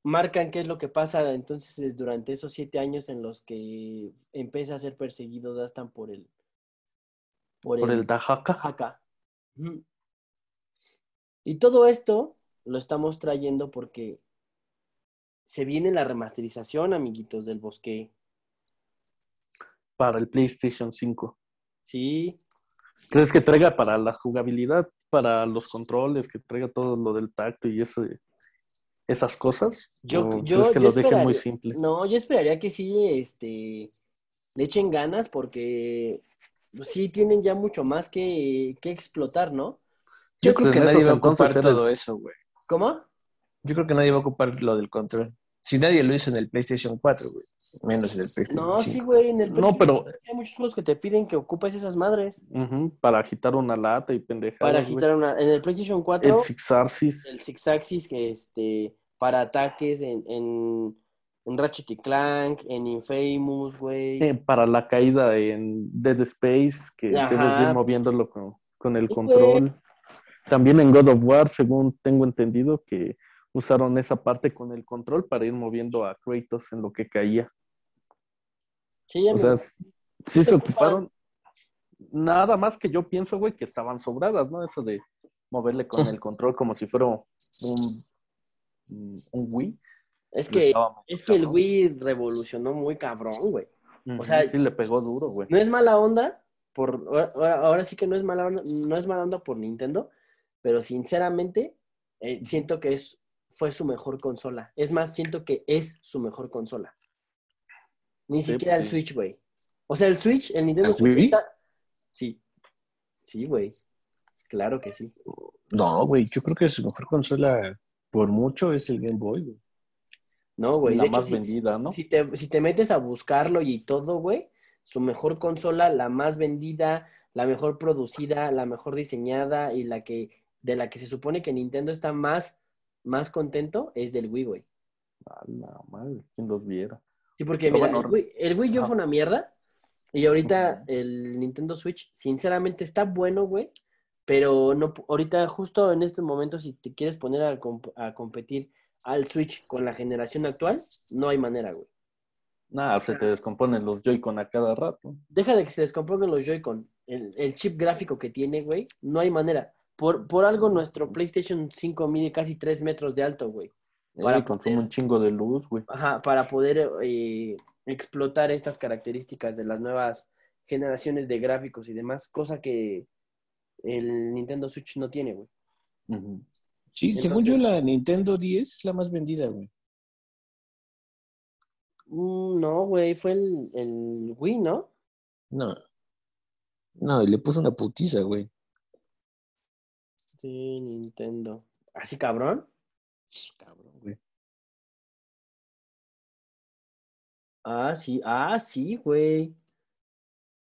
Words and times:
marcan 0.03 0.49
qué 0.49 0.59
es 0.59 0.67
lo 0.67 0.77
que 0.77 0.87
pasa 0.87 1.33
entonces 1.33 1.97
durante 1.97 2.31
esos 2.31 2.53
siete 2.53 2.79
años 2.79 3.09
en 3.09 3.21
los 3.21 3.41
que 3.41 4.13
empieza 4.31 4.75
a 4.75 4.79
ser 4.79 4.95
perseguido 4.95 5.53
Dastan 5.53 5.91
por 5.91 6.09
el 6.09 6.25
Por 7.61 7.91
el 7.91 8.05
Dajaka. 8.05 8.53
Haka. 8.53 9.01
Ujú. 9.57 9.83
Y 11.43 11.55
todo 11.55 11.85
esto 11.85 12.37
lo 12.63 12.77
estamos 12.77 13.19
trayendo 13.19 13.71
porque 13.71 14.21
se 15.45 15.65
viene 15.65 15.91
la 15.91 16.05
remasterización, 16.05 16.93
amiguitos 16.93 17.43
del 17.43 17.59
bosque. 17.59 18.09
Para 19.97 20.17
el 20.17 20.29
PlayStation 20.29 20.93
5. 20.93 21.37
Sí, 21.83 22.39
¿Crees 23.09 23.33
que 23.33 23.41
traiga 23.41 23.75
para 23.75 23.97
la 23.97 24.13
jugabilidad, 24.13 24.89
para 25.11 25.45
los 25.45 25.69
controles, 25.69 26.27
que 26.27 26.39
traiga 26.39 26.67
todo 26.69 26.95
lo 26.95 27.13
del 27.13 27.31
tacto 27.31 27.67
y 27.67 27.81
ese, 27.81 28.19
esas 29.07 29.35
cosas? 29.37 29.91
yo, 30.01 30.27
¿O 30.27 30.43
yo, 30.43 30.71
que 30.71 30.79
yo 30.79 30.85
lo 30.87 30.91
dejen 30.91 31.19
muy 31.19 31.33
esperaría- 31.33 31.41
simple? 31.41 31.73
No, 31.77 32.05
yo 32.07 32.17
esperaría 32.17 32.59
que 32.59 32.69
sí, 32.71 32.91
este, 33.19 33.89
le 34.55 34.63
echen 34.63 34.89
ganas 34.89 35.29
porque 35.29 36.23
pues, 36.75 36.89
sí 36.89 37.09
tienen 37.09 37.43
ya 37.43 37.53
mucho 37.53 37.83
más 37.83 38.09
que, 38.09 38.75
que 38.81 38.89
explotar, 38.91 39.53
¿no? 39.53 39.79
Yo 40.41 40.53
Pues 40.53 40.55
creo 40.55 40.71
que 40.71 40.79
nadie 40.79 41.03
va 41.05 41.11
a 41.11 41.15
ocupar 41.15 41.59
todo 41.59 41.87
eso, 41.87 42.15
güey. 42.15 42.33
¿Cómo? 42.67 42.99
Yo 43.63 43.75
creo 43.75 43.85
que 43.85 43.93
nadie 43.93 44.09
va 44.11 44.17
a 44.17 44.21
ocupar 44.21 44.59
lo 44.63 44.75
del 44.75 44.89
control. 44.89 45.35
Si 45.63 45.77
nadie 45.77 46.03
lo 46.03 46.13
hizo 46.15 46.31
en 46.31 46.37
el 46.37 46.49
PlayStation 46.49 46.97
4, 46.97 47.25
güey. 47.33 47.45
Menos 47.95 48.15
en 48.15 48.21
el 48.21 48.29
PlayStation 48.33 48.55
No, 48.67 48.81
5. 48.81 48.81
sí, 48.81 48.99
güey, 48.99 49.29
en 49.29 49.41
el 49.41 49.53
No, 49.53 49.77
pero 49.77 50.05
hay 50.27 50.35
muchos 50.35 50.55
juegos 50.55 50.73
que 50.75 50.81
te 50.81 50.95
piden 50.95 51.27
que 51.27 51.35
ocupes 51.35 51.75
esas 51.75 51.95
madres 51.95 52.41
para 52.99 53.19
agitar 53.19 53.55
una 53.55 53.77
lata 53.77 54.11
y 54.13 54.19
pendejadas. 54.19 54.59
para 54.59 54.79
güey. 54.81 54.91
agitar 54.93 55.15
una. 55.15 55.39
En 55.39 55.49
el 55.49 55.61
PlayStation 55.61 56.01
4, 56.01 56.29
El 56.33 56.39
Six 56.39 56.71
Axis. 56.71 57.25
el 57.27 57.41
Six 57.41 57.67
Axis, 57.67 58.07
que 58.07 58.31
este, 58.31 58.95
para 59.19 59.41
ataques 59.41 60.01
en, 60.01 60.23
en, 60.27 60.97
en 61.45 61.57
Ratchet 61.59 61.91
y 61.91 61.97
Clank, 61.97 62.61
en 62.67 62.87
Infamous, 62.87 63.77
güey. 63.77 64.23
eh, 64.23 64.33
para 64.33 64.65
la 64.65 64.87
caída 64.87 65.37
en 65.37 65.89
Dead 65.93 66.19
Space, 66.21 66.89
que 66.97 67.15
Ajá. 67.15 67.29
debes 67.35 67.57
de 67.59 67.63
ir 67.65 67.73
moviéndolo 67.73 68.29
con, 68.31 68.55
con 68.79 68.97
el 68.97 69.07
Sí, 69.09 69.13
control. 69.13 69.79
También 70.49 70.79
en 70.79 70.91
God 70.91 71.07
of 71.09 71.19
War, 71.21 71.51
según 71.53 71.95
tengo 72.01 72.25
entendido, 72.25 72.83
que 72.87 73.15
usaron 73.53 73.97
esa 73.97 74.21
parte 74.21 74.53
con 74.53 74.71
el 74.71 74.85
control 74.85 75.25
para 75.27 75.45
ir 75.45 75.53
moviendo 75.53 76.05
a 76.05 76.15
Kratos 76.15 76.71
en 76.71 76.81
lo 76.81 76.91
que 76.91 77.07
caía. 77.07 77.51
Sí, 79.07 79.29
O 79.29 79.37
sea, 79.37 79.57
sí 80.27 80.43
se 80.43 80.55
ocuparon. 80.55 81.11
Nada 82.11 82.57
más 82.57 82.77
que 82.77 82.89
yo 82.89 83.07
pienso, 83.07 83.37
güey, 83.37 83.55
que 83.55 83.65
estaban 83.65 83.99
sobradas, 83.99 84.49
¿no? 84.49 84.63
Eso 84.63 84.81
de 84.81 85.01
moverle 85.49 85.87
con 85.87 86.07
el 86.07 86.19
control 86.19 86.55
como 86.55 86.75
si 86.75 86.87
fuera 86.87 87.05
un, 87.05 87.21
un 89.31 89.49
Wii. 89.53 89.77
es 90.31 90.49
que, 90.49 90.73
es 91.07 91.23
que 91.23 91.35
el. 91.35 91.45
Wii 91.45 91.99
revolucionó 91.99 92.73
muy 92.73 92.95
cabrón, 92.95 93.35
güey. 93.51 93.67
Ujú, 94.05 94.25
sea, 94.25 94.47
sí 94.49 94.57
le 94.57 94.71
pegó 94.71 94.99
duro, 95.01 95.29
güey. 95.29 95.47
No 95.51 95.57
es 95.57 95.69
mala 95.69 95.99
onda, 95.99 96.43
por, 96.73 97.05
ahora, 97.35 97.61
ahora 97.61 97.83
sí 97.83 97.95
que 97.95 98.07
no 98.07 98.15
es 98.15 98.23
mala 98.23 98.47
onda, 98.47 98.63
no 98.65 98.97
es 98.97 99.05
mala 99.05 99.23
onda 99.23 99.39
por 99.43 99.57
Nintendo, 99.57 100.09
pero 100.61 100.81
sinceramente 100.81 101.75
eh, 102.19 102.41
siento 102.45 102.79
que 102.79 102.93
es, 102.93 103.20
fue 103.51 103.71
su 103.71 103.85
mejor 103.85 104.19
consola. 104.19 104.71
Es 104.75 104.91
más, 104.91 105.13
siento 105.15 105.45
que 105.45 105.63
es 105.67 105.99
su 106.01 106.19
mejor 106.19 106.49
consola. 106.49 106.95
Ni 108.27 108.41
Sí, 108.41 108.53
siquiera 108.53 108.77
el. 108.77 108.85
Switch, 108.87 109.13
güey. 109.13 109.37
O 109.87 109.95
sea, 109.95 110.07
el 110.07 110.17
Switch, 110.17 110.51
el 110.55 110.65
Nintendo 110.65 110.89
¿El 110.89 110.95
Switch 110.95 111.23
está... 111.25 111.43
Sí. 112.11 112.41
Sí, 113.23 113.45
güey. 113.45 113.69
Claro 114.47 114.79
que 114.79 114.91
sí. 114.91 115.09
No, 115.71 116.05
güey. 116.05 116.25
Yo 116.25 116.41
creo 116.41 116.55
que 116.55 116.67
su 116.69 116.83
mejor 116.83 117.05
consola, 117.07 117.79
por 118.09 118.27
mucho, 118.29 118.73
es 118.73 118.89
el 118.89 118.99
Game 119.01 119.17
Boy, 119.17 119.41
güey. 119.43 119.57
No, 120.57 120.77
güey. 120.79 120.95
la 120.95 121.03
de 121.03 121.09
hecho, 121.09 121.17
más 121.17 121.25
si- 121.27 121.33
vendida, 121.33 121.77
¿no? 121.77 121.91
Si 121.91 122.05
te, 122.05 122.37
si 122.37 122.47
te 122.47 122.61
metes 122.61 122.91
a 122.91 122.97
buscarlo 122.97 123.61
y 123.61 123.79
todo, 123.81 124.17
güey, 124.17 124.49
su 124.83 124.99
mejor 124.99 125.39
consola, 125.39 125.89
la 125.89 126.09
más 126.09 126.37
vendida, 126.37 127.07
la 127.33 127.45
mejor 127.45 127.77
producida, 127.77 128.51
la 128.51 128.65
mejor 128.65 128.95
diseñada 128.95 129.73
y 129.73 129.83
la 129.83 130.03
que 130.03 130.29
de 130.61 130.75
la 130.75 130.89
que 130.91 130.99
se 130.99 131.07
supone 131.07 131.41
que 131.41 131.53
Nintendo 131.53 131.91
está 131.91 132.13
más, 132.13 132.59
más 133.03 133.29
contento 133.29 133.91
es 133.95 134.13
del 134.13 134.27
Wii, 134.27 134.43
güey. 134.43 134.65
A 135.25 135.43
la 135.47 135.79
madre, 135.89 136.21
¿quién 136.35 136.47
los 136.47 136.65
viera? 136.65 136.99
Sí, 137.37 137.45
porque 137.45 137.67
Pero 137.67 137.75
mira, 137.75 137.91
bueno, 137.91 138.07
el 138.07 138.13
Wii, 138.13 138.31
el 138.37 138.59
Wii 138.59 138.79
U 138.79 138.83
fue 138.83 138.95
una 138.95 139.07
mierda 139.07 139.53
y 140.13 140.25
ahorita 140.25 140.83
el 140.87 141.39
Nintendo 141.39 141.75
Switch, 141.75 142.11
sinceramente, 142.13 142.83
está 142.83 143.03
bueno, 143.03 143.43
güey, 143.45 143.71
pero 144.25 144.73
no, 144.73 144.93
ahorita 145.07 145.47
justo 145.47 145.91
en 145.91 146.03
este 146.03 146.21
momento, 146.21 146.59
si 146.59 146.73
te 146.73 146.93
quieres 146.93 147.17
poner 147.17 147.43
a, 147.43 147.59
comp- 147.59 147.93
a 147.95 148.13
competir 148.13 148.71
al 149.05 149.23
Switch 149.23 149.65
con 149.67 149.83
la 149.85 149.93
generación 149.93 150.45
actual, 150.45 150.85
no 151.11 151.29
hay 151.29 151.37
manera, 151.37 151.71
güey. 151.71 151.87
Nada, 152.69 152.99
se 153.01 153.15
te 153.15 153.25
descomponen 153.25 153.83
los 153.83 154.01
Joy-Con 154.01 154.39
a 154.39 154.49
cada 154.49 154.75
rato. 154.75 155.15
Deja 155.27 155.55
de 155.55 155.65
que 155.65 155.71
se 155.71 155.81
descompongan 155.81 156.31
los 156.31 156.45
Joy-Con. 156.45 156.89
El, 157.05 157.33
el 157.35 157.53
chip 157.55 157.77
gráfico 157.77 158.17
que 158.17 158.29
tiene, 158.29 158.61
güey, 158.61 158.87
no 159.01 159.19
hay 159.19 159.29
manera. 159.29 159.73
Por, 159.95 160.27
por 160.27 160.45
algo 160.45 160.69
nuestro 160.69 161.11
PlayStation 161.11 161.69
5 161.71 162.07
mide 162.07 162.31
casi 162.31 162.55
3 162.55 162.81
metros 162.81 163.13
de 163.15 163.23
alto, 163.23 163.49
güey. 163.51 163.71
Para 164.15 164.23
Para 164.37 164.45
consume 164.45 164.75
poder- 164.75 164.79
un 164.79 164.89
chingo 164.89 165.19
de 165.19 165.31
luz, 165.31 165.67
güey. 165.69 165.83
Ajá, 165.87 166.21
para 166.21 166.47
poder 166.47 166.89
eh, 167.03 167.55
explotar 167.85 168.51
estas 168.51 168.77
características 168.77 169.55
de 169.55 169.63
las 169.63 169.79
nuevas 169.79 170.27
generaciones 170.67 171.27
de 171.27 171.39
gráficos 171.39 171.87
y 171.89 171.93
demás, 171.93 172.27
cosa 172.29 172.61
que 172.61 173.05
el 173.83 174.33
Nintendo 174.33 174.69
Switch 174.69 174.97
no 174.97 175.09
tiene, 175.09 175.33
güey. 175.33 175.47
Sí, 176.87 177.13
según 177.13 177.43
yo, 177.45 177.57
la 177.57 177.79
Nintendo 177.81 178.37
10 178.37 178.75
es 178.77 178.85
la 178.85 178.93
más 178.93 179.09
vendida, 179.11 179.47
güey. 179.47 179.69
Mm, 182.07 182.59
no, 182.59 182.85
güey, 182.85 183.15
fue 183.15 183.31
el, 183.33 183.69
el 183.73 184.33
Wii, 184.37 184.59
¿no? 184.59 184.89
No. 185.49 185.73
No, 186.95 187.23
y 187.23 187.27
le 187.27 187.37
puso 187.37 187.59
una 187.61 187.71
putiza, 187.71 188.21
güey. 188.21 188.49
Sí, 190.41 190.79
Nintendo. 190.81 191.63
¿Así 191.93 192.17
cabrón? 192.17 192.65
Cabrón, 193.59 193.93
güey. 194.01 194.17
Ah, 197.63 197.93
sí, 197.95 198.19
ah, 198.25 198.57
sí, 198.59 198.95
güey. 198.95 199.53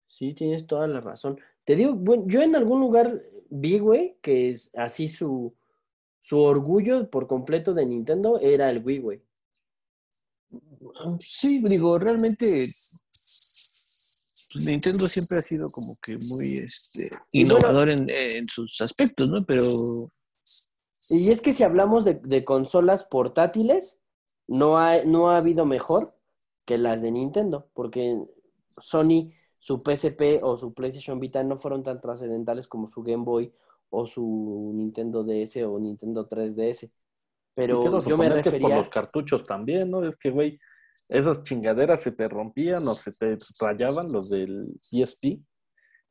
Sí, 0.08 0.34
tienes 0.34 0.68
toda 0.68 0.86
la 0.88 1.00
razón. 1.00 1.40
Te 1.64 1.78
digo, 1.78 1.94
bueno, 1.94 2.26
yo 2.28 2.42
en 2.42 2.58
algún 2.58 2.82
lugar 2.82 3.24
vi, 3.50 3.80
güey, 3.80 4.18
que 4.22 4.52
es 4.52 4.70
así 4.74 5.08
su, 5.08 5.56
su 6.22 6.40
orgullo 6.40 7.10
por 7.10 7.28
completo 7.28 7.74
de 7.74 7.86
Nintendo 7.86 8.40
era 8.42 8.70
el 8.70 8.84
Wii, 8.84 9.00
güey. 9.00 9.22
Sí, 11.22 11.62
digo, 11.64 11.98
realmente 12.00 12.68
Nintendo 14.56 15.08
siempre 15.08 15.38
ha 15.38 15.42
sido 15.42 15.68
como 15.70 15.96
que 16.02 16.18
muy 16.30 16.54
este, 16.54 17.10
bueno- 17.10 17.26
innovador 17.32 17.90
en, 17.90 18.10
en 18.10 18.48
sus 18.48 18.80
aspectos, 18.82 19.30
¿no? 19.30 19.44
Pero 19.46 20.08
Y 21.10 21.32
es 21.32 21.42
que 21.42 21.54
si 21.54 21.64
hablamos 21.64 22.06
de, 22.06 22.16
de 22.16 22.44
consolas 22.46 23.04
portátiles, 23.04 24.00
no 24.48 24.78
ha, 24.78 25.04
no 25.06 25.30
ha 25.30 25.38
habido 25.38 25.66
mejor 25.66 26.16
que 26.66 26.78
las 26.78 27.02
de 27.02 27.12
Nintendo, 27.12 27.70
porque 27.74 28.18
Sony, 28.70 29.32
su 29.60 29.82
PSP 29.82 30.42
o 30.42 30.58
su 30.58 30.74
PlayStation 30.74 31.20
Vita 31.20 31.44
no 31.44 31.58
fueron 31.58 31.84
tan 31.84 32.00
trascendentales 32.02 32.68
como 32.68 32.90
su 32.90 33.04
Game 33.04 33.24
Boy 33.24 33.54
o 33.90 34.08
su 34.08 34.72
Nintendo 34.76 35.24
DS 35.24 35.58
o 35.64 35.80
Nintendo 35.80 36.28
3DS. 36.28 36.90
Pero 37.56 37.86
yo 37.86 37.92
me 37.92 38.02
suponer 38.02 38.34
que 38.34 38.40
es 38.40 38.44
por 38.46 38.54
refería... 38.54 38.78
los 38.78 38.90
cartuchos 38.90 39.46
también, 39.46 39.92
¿no? 39.92 40.04
Es 40.08 40.16
que, 40.16 40.32
güey, 40.32 40.60
esas 41.10 41.44
chingaderas 41.44 42.02
se 42.02 42.12
te 42.12 42.28
rompían 42.28 42.84
o 42.88 42.94
se 42.94 43.12
te 43.12 43.38
rayaban 43.60 44.12
los 44.12 44.30
del 44.30 44.68
PSP 44.82 45.42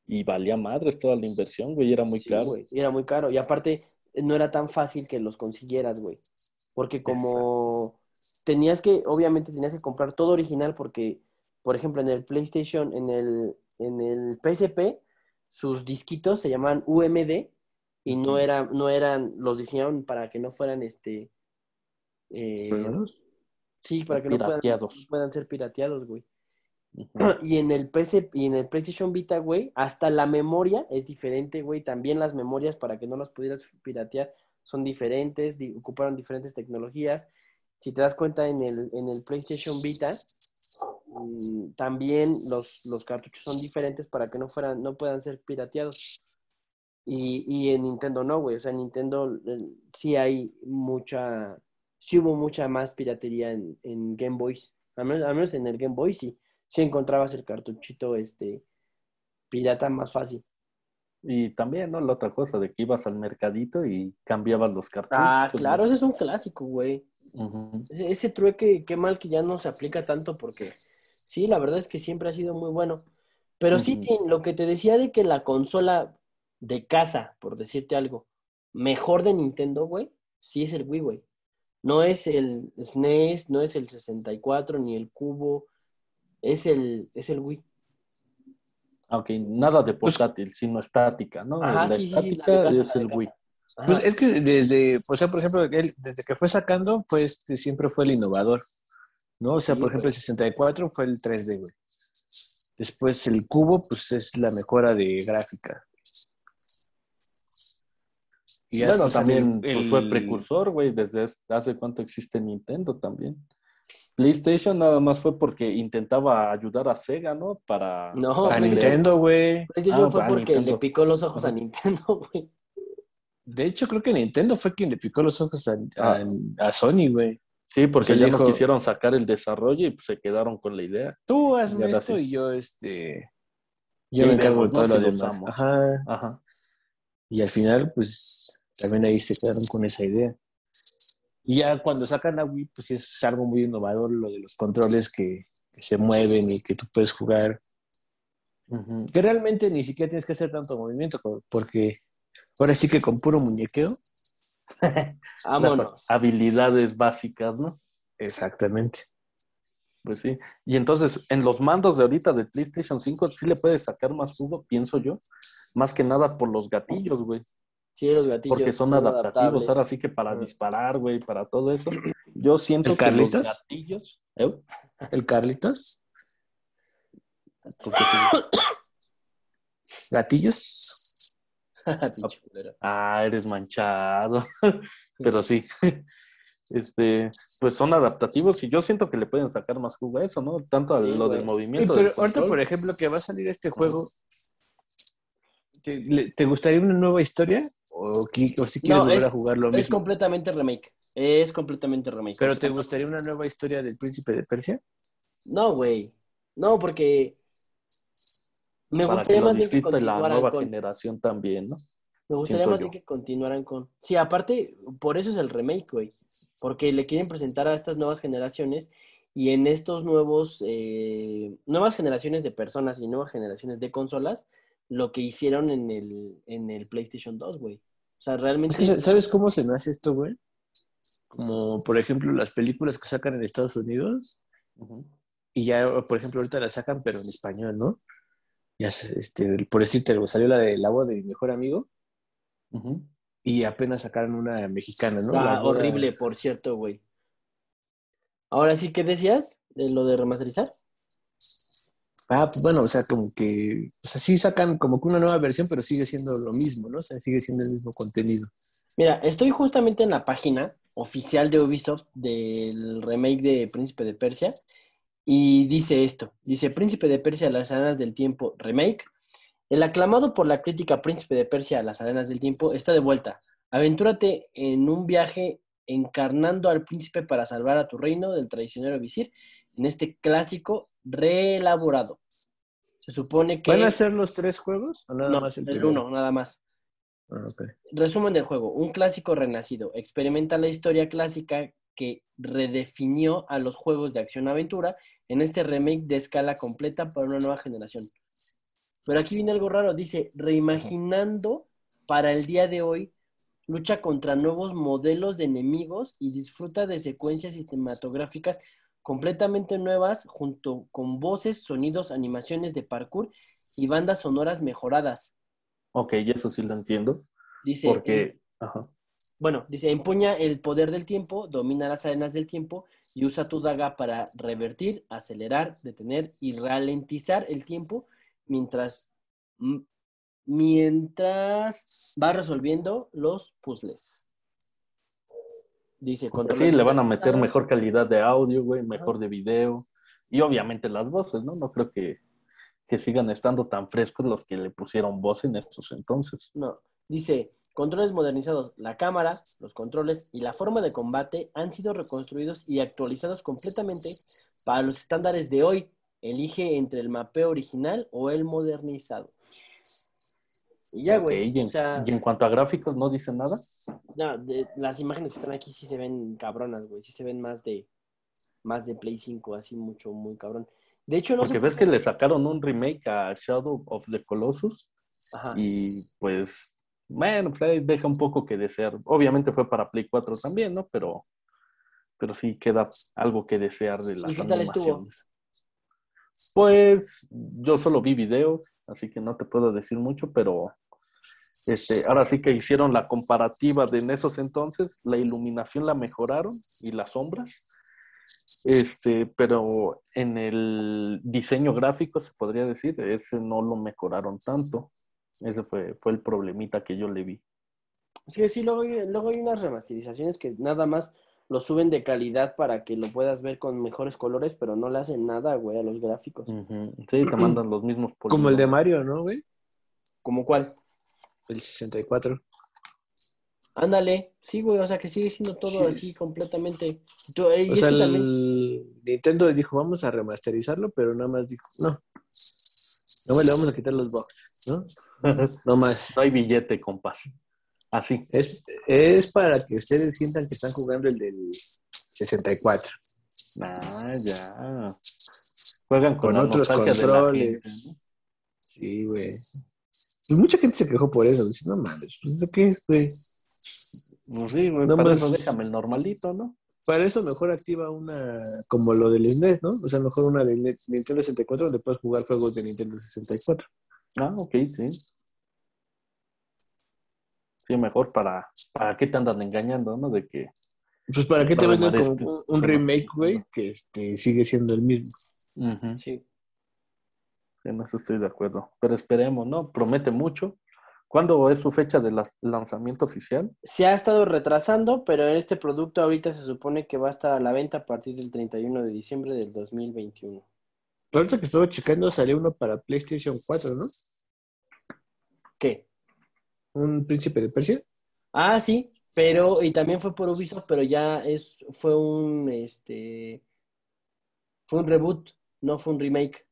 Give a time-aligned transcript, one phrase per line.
[0.07, 2.45] y valía madres toda la inversión, güey, era muy Sí, caro.
[2.45, 3.31] güey, Era muy caro.
[3.31, 3.81] Y aparte,
[4.15, 6.21] no era tan fácil que los consiguieras, güey.
[6.75, 7.99] Porque como
[8.45, 11.21] tenías que, obviamente tenías que comprar todo original porque,
[11.63, 15.01] por ejemplo, en el PlayStation, en el, en el PSP,
[15.51, 17.49] sus disquitos se llamaban UMD
[18.05, 21.31] y no, era, no eran, los diseñaron para que no fueran, este...
[22.31, 23.22] eh, ¿fregados?
[23.83, 25.07] Sí, para que no puedan, Pirateados.
[25.09, 26.25] puedan ser pirateados, güey.
[27.43, 31.63] Y en el PC y en el PlayStation Vita, güey, hasta la memoria es diferente,
[31.63, 31.83] güey.
[31.83, 37.29] También las memorias para que no las pudieras piratear son diferentes, di- ocuparon diferentes tecnologías.
[37.81, 40.13] Si te das cuenta en el, en el PlayStation Vita,
[41.07, 46.21] mm, también los, los cartuchos son diferentes para que no fueran, no puedan ser pirateados.
[47.05, 48.57] Y, y en Nintendo no, güey.
[48.57, 49.67] O sea, en Nintendo eh,
[49.99, 51.59] sí hay mucha,
[52.05, 54.74] sí hubo mucha más piratería en, en Game Boys.
[54.97, 56.37] Al menos, al menos en el Game Boy sí.
[56.69, 58.65] Sí encontrabas el cartuchito este
[59.49, 60.43] pirata más fácil.
[61.23, 62.01] Y también, ¿no?
[62.01, 65.19] La otra cosa de que ibas al mercadito y cambiabas los cartuchos.
[65.20, 67.07] Ah, claro, ese es un clásico, güey.
[67.81, 71.79] Ese, ese trueque, qué mal que ya no se aplica tanto porque sí, la verdad
[71.79, 72.97] es que siempre ha sido muy bueno.
[73.59, 73.97] Pero sí.
[73.97, 76.16] Tim, lo que te decía de que la consola
[76.59, 78.27] de casa, por decirte algo,
[78.73, 80.11] mejor de Nintendo, güey,
[80.41, 81.23] sí es el Wii, güey.
[81.83, 85.67] No es el SNES, no es el 64, ni el Cubo,
[86.41, 87.63] es el, es el Wii.
[89.09, 91.63] Aunque nada de portátil, sino estática, ¿no?
[91.63, 93.07] Ajá, la sí, sí, sí, la de estática casa, es el.
[93.13, 93.29] Wii.
[93.77, 93.87] Ajá.
[93.87, 97.57] Pues es que desde, o sea, por ejemplo, él, desde que fue sacando, fue este,
[97.57, 98.63] siempre fue el innovador,
[99.41, 99.55] ¿no?
[99.55, 100.15] O sea, Sí, por ejemplo, güey.
[100.15, 101.73] el 64 fue el 3D, güey.
[102.79, 105.85] Después el cubo, pues es la mejora de gráfica.
[108.73, 113.36] Y bueno, también el- pues, fue precursor, güey, desde es- hace cuánto existe Nintendo también.
[114.15, 117.61] PlayStation nada más fue porque intentaba ayudar a Sega, ¿no?
[117.66, 118.61] Para, No, A para.
[118.61, 119.66] Nintendo, güey.
[119.66, 120.73] PlayStation Ah, fue a porque Nintendo.
[120.73, 121.51] le picó los ojos a.
[121.53, 122.51] Nintendo, güey.
[123.44, 126.24] De hecho, creo que Nintendo fue quien le picó los ojos a, Ah.
[126.59, 127.40] a- a Sony, güey.
[127.69, 130.82] Sí, porque ya dijo- no quisieron sacar el desarrollo y pues, se quedaron con la
[130.82, 131.19] idea.
[131.27, 132.23] Tú Y hazme ahora esto sí.
[132.23, 133.31] y yo, este...
[134.11, 135.43] Y Yo me encargo de todo lo demás.
[135.47, 136.03] Ajá.
[136.07, 136.40] Ajá.
[137.31, 140.35] Y al final, pues, también ahí se quedaron con esa idea.
[141.44, 145.11] Y ya cuando sacan la Wii, pues es algo muy innovador lo de los controles
[145.11, 147.61] que, que se mueven y que tú puedes jugar.
[149.12, 151.20] Que realmente ni siquiera tienes que hacer tanto movimiento,
[151.51, 151.99] porque
[152.59, 153.90] ahora sí que con puro muñequeo.
[155.44, 156.05] Vámonos.
[156.09, 157.81] habilidades básicas, ¿no?
[158.19, 159.01] Exactamente.
[160.03, 160.39] Pues sí.
[160.65, 164.36] Y entonces, en los mandos de ahorita de PlayStation 5 sí le puedes sacar más
[164.36, 165.20] jugo, pienso yo.
[165.74, 167.44] Más que nada por los gatillos, güey.
[167.94, 168.56] Sí, los gatillos.
[168.59, 169.35] Porque son adaptativos.
[169.36, 169.69] adaptables.
[169.69, 171.90] Ahora sí que para disparar, güey, para todo eso.
[172.35, 174.20] Yo siento ¿El que los gatillos.
[174.36, 174.52] ¿Eh?
[175.10, 176.01] ¿El Carlitos?
[177.82, 178.59] ¿Por qué sí?
[180.10, 181.32] ¿Gatillos?
[182.43, 182.77] Culero.
[182.81, 184.47] Ah, eres manchado.
[185.19, 185.66] Pero sí.
[186.74, 190.40] Este, pues son adaptativos y yo siento que le pueden sacar más jugo a eso,
[190.40, 190.56] ¿no?
[190.70, 191.93] Tanto a Sí, lo del Sí, movimiento.
[191.94, 194.06] pero del ahorita, por ejemplo, que va a salir este juego,
[195.83, 197.63] ¿te, gustaría una nueva historia?
[197.95, 199.97] ¿O, si quieres No, volver es- a jugar lo Es mismo?
[199.97, 200.93] completamente remake.
[201.15, 202.37] Es completamente remake.
[202.39, 204.81] ¿Pero te gustaría una nueva historia del Príncipe de Persia?
[205.45, 206.13] No, güey.
[206.57, 207.37] No, porque
[208.91, 210.65] me para que gustaría lo más bien que la nueva con.
[210.65, 211.77] generación también, ¿no?
[212.29, 213.89] Me gustaría siento más bien que continuaran con.
[214.01, 216.11] Sí, aparte, por eso es el remake, güey.
[216.61, 218.91] Porque le quieren presentar a estas nuevas generaciones
[219.35, 224.47] y en estos nuevos, eh, nuevas generaciones de personas y nuevas generaciones de consolas,
[224.93, 227.77] lo que hicieron en el, en el PlayStation 2, güey.
[227.77, 228.77] O sea, realmente.
[228.82, 230.36] Es que, ¿sabes cómo se me hace esto, güey?
[231.28, 234.40] Como, por ejemplo, las películas que sacan en Estados Unidos
[235.55, 238.01] y ya, por ejemplo, ahorita las sacan, pero en español, ¿no?
[238.78, 241.89] Ya, este, por decirte algo, salió la de La voz de mi mejor amigo
[243.43, 245.32] y apenas sacaron una mexicana, ¿no?
[245.32, 247.02] La boda- horrible, por cierto, güey.
[248.51, 250.70] Ahora sí, ¿qué decías de lo de remasterizar?
[252.28, 255.39] Ah, pues bueno, o sea, como que, o sea, sí sacan como que una nueva
[255.39, 256.99] versión, pero sigue siendo lo mismo, ¿no?
[256.99, 258.47] O sea, sigue siendo el mismo contenido.
[258.97, 264.49] Mira, estoy justamente en la página oficial de Ubisoft del remake de Príncipe de Persia
[265.24, 269.05] y dice esto, dice Príncipe de Persia, las arenas del tiempo remake.
[269.69, 273.40] El aclamado por la crítica Príncipe de Persia, las arenas del tiempo está de vuelta.
[273.70, 279.31] Aventúrate en un viaje encarnando al príncipe para salvar a tu reino del traicionero visir
[279.77, 282.20] en este clásico reelaborado.
[283.01, 283.70] Se supone que...
[283.70, 286.62] ¿Van a ser los tres juegos o nada no, más el, uno, nada más.
[287.31, 287.47] Ah.
[287.93, 288.73] Resumen del juego.
[288.73, 289.91] Un clásico renacido.
[289.95, 294.97] Experimenta la historia clásica que redefinió a los juegos de acción-aventura
[295.29, 298.05] en este remake de escala completa para una nueva generación.
[299.05, 299.93] Pero aquí viene algo raro.
[299.93, 301.66] Dice, reimaginando
[302.07, 303.12] para el día de hoy,
[303.66, 308.59] lucha contra nuevos modelos de enemigos y disfruta de secuencias cinematográficas
[309.03, 313.31] completamente nuevas junto con voces, sonidos, animaciones de parkour
[313.77, 315.33] y bandas sonoras mejoradas.
[315.93, 317.24] Ok, eso sí lo entiendo.
[317.65, 318.39] Dice, Porque.
[318.59, 318.83] Ajá.
[319.39, 322.85] Bueno, dice, empuña el poder del tiempo, domina las arenas del tiempo
[323.16, 328.07] y usa tu daga para revertir, acelerar, detener y ralentizar el tiempo
[328.47, 329.11] mientras,
[330.47, 334.24] mientras va resolviendo los puzzles.
[336.05, 339.77] Dice, sí, le van a meter mejor calidad de audio, güey, mejor de video.
[340.29, 341.53] Y obviamente las voces, ¿no?
[341.55, 342.19] No creo que,
[342.89, 346.51] que sigan estando tan frescos los que le pusieron voz en estos entonces.
[346.55, 348.73] No, dice, Controles modernizados.
[348.77, 354.11] La cámara, los controles y la forma de combate han sido reconstruidos y actualizados completamente
[354.66, 355.89] para los estándares de hoy.
[356.20, 359.31] Elige entre el mapeo original o el modernizado.
[360.94, 361.51] Y ya, güey.
[361.55, 363.56] Y, en, o sea, y en cuanto a gráficos, ¿no dicen nada?
[364.14, 367.02] no, de- las imágenes que están aquí sí se ven cabronas, güey.
[367.02, 367.89] Sí se ven más de
[368.64, 370.69] más de Play 5, así mucho, muy cabrón.
[371.06, 374.89] De hecho, no Porque ves que le sacaron un remake a Shadow of the Colossus
[375.35, 375.55] Ajá.
[375.56, 375.89] y
[376.19, 376.73] pues,
[377.09, 378.98] bueno, pues ahí deja un poco que desear.
[379.05, 380.86] Obviamente fue para Play 4 también, ¿no?
[380.93, 381.24] Pero,
[382.19, 384.85] pero sí queda algo que desear de las qué tal estuvo?
[384.85, 385.27] animaciones.
[386.55, 390.73] Pues yo solo vi videos, así que no te puedo decir mucho, pero
[391.66, 396.53] este, ahora sí que hicieron la comparativa de en esos entonces, la iluminación la mejoraron
[396.81, 397.81] y las sombras,
[398.65, 404.91] este, pero en el diseño gráfico se podría decir, ese no lo mejoraron tanto.
[405.41, 407.41] Ese fue, fue el problemita que yo le vi.
[408.29, 411.11] Sí, sí, luego hay, luego hay unas remasterizaciones que nada más
[411.49, 414.99] lo suben de calidad para que lo puedas ver con mejores colores, pero no le
[414.99, 416.47] hacen nada, güey, a los gráficos.
[416.47, 418.70] Sí, te mandan los mismos Como el de polígonos.
[418.70, 419.45] Mario, ¿no, güey?
[420.23, 420.66] ¿Como cuál?
[421.53, 422.41] El 64.
[423.74, 425.87] Ándale, sí, güey, o sea que sigue siendo todo Sí.
[425.91, 427.03] así completamente.
[427.35, 432.03] Tú, eh, O sea, el Nintendo dijo, vamos a remasterizarlo, pero nada más dijo, no.
[433.29, 434.35] No me le vamos a quitar los bugs,
[434.66, 434.85] ¿no?
[435.65, 436.12] No más.
[436.16, 437.20] No hay billete, compás.
[437.91, 438.20] Así.
[438.31, 441.51] Es, es para que ustedes sientan que están jugando el del
[442.12, 442.91] 64.
[443.61, 444.99] Ah, ya.
[445.89, 447.49] Juegan con, otros nostalgia de la controles.
[447.49, 447.95] gente, ¿no?
[448.61, 449.35] Sí, güey.
[450.28, 451.47] Pues mucha gente se quejó por eso.
[451.47, 453.09] Dice, no mames, pues ¿de qué, güey?
[453.09, 456.56] Pues sí, güey, No para más- eso déjame el normalito, ¿no?
[456.85, 459.69] Para eso mejor activa una, como lo del SNES, ¿no?
[459.70, 463.66] O sea, mejor una de Net- Nintendo 64 donde puedes jugar juegos de Nintendo 64.
[464.16, 464.86] Ah, ok, sí.
[467.69, 470.10] Sí, mejor para, para qué te andan engañando, ¿no?
[470.10, 470.48] De que
[471.14, 474.82] Pues para qué te venden este- un, un remake, güey, que este, sigue siendo el
[474.82, 475.10] mismo.
[476.02, 476.24] Sí.
[477.65, 478.71] En eso estoy de acuerdo.
[478.81, 479.71] Pero esperemos, ¿no?
[479.71, 480.59] Promete mucho.
[481.09, 482.11] ¿Cuándo es su fecha de
[482.41, 483.51] lanzamiento oficial?
[483.63, 487.41] Se ha estado retrasando, pero este producto ahorita se supone que va a estar a
[487.41, 490.43] la venta a partir del 31 de diciembre del 2021.
[491.13, 493.85] Ahorita que estaba checando salió uno para PlayStation 4, ¿no?
[495.59, 495.87] ¿Qué?
[496.73, 497.79] Un príncipe de Persia.
[498.33, 503.43] Ah, sí, pero y también fue por Ubisoft, pero ya es fue un este
[504.67, 505.29] fue un reboot,
[505.61, 506.47] no fue un remake.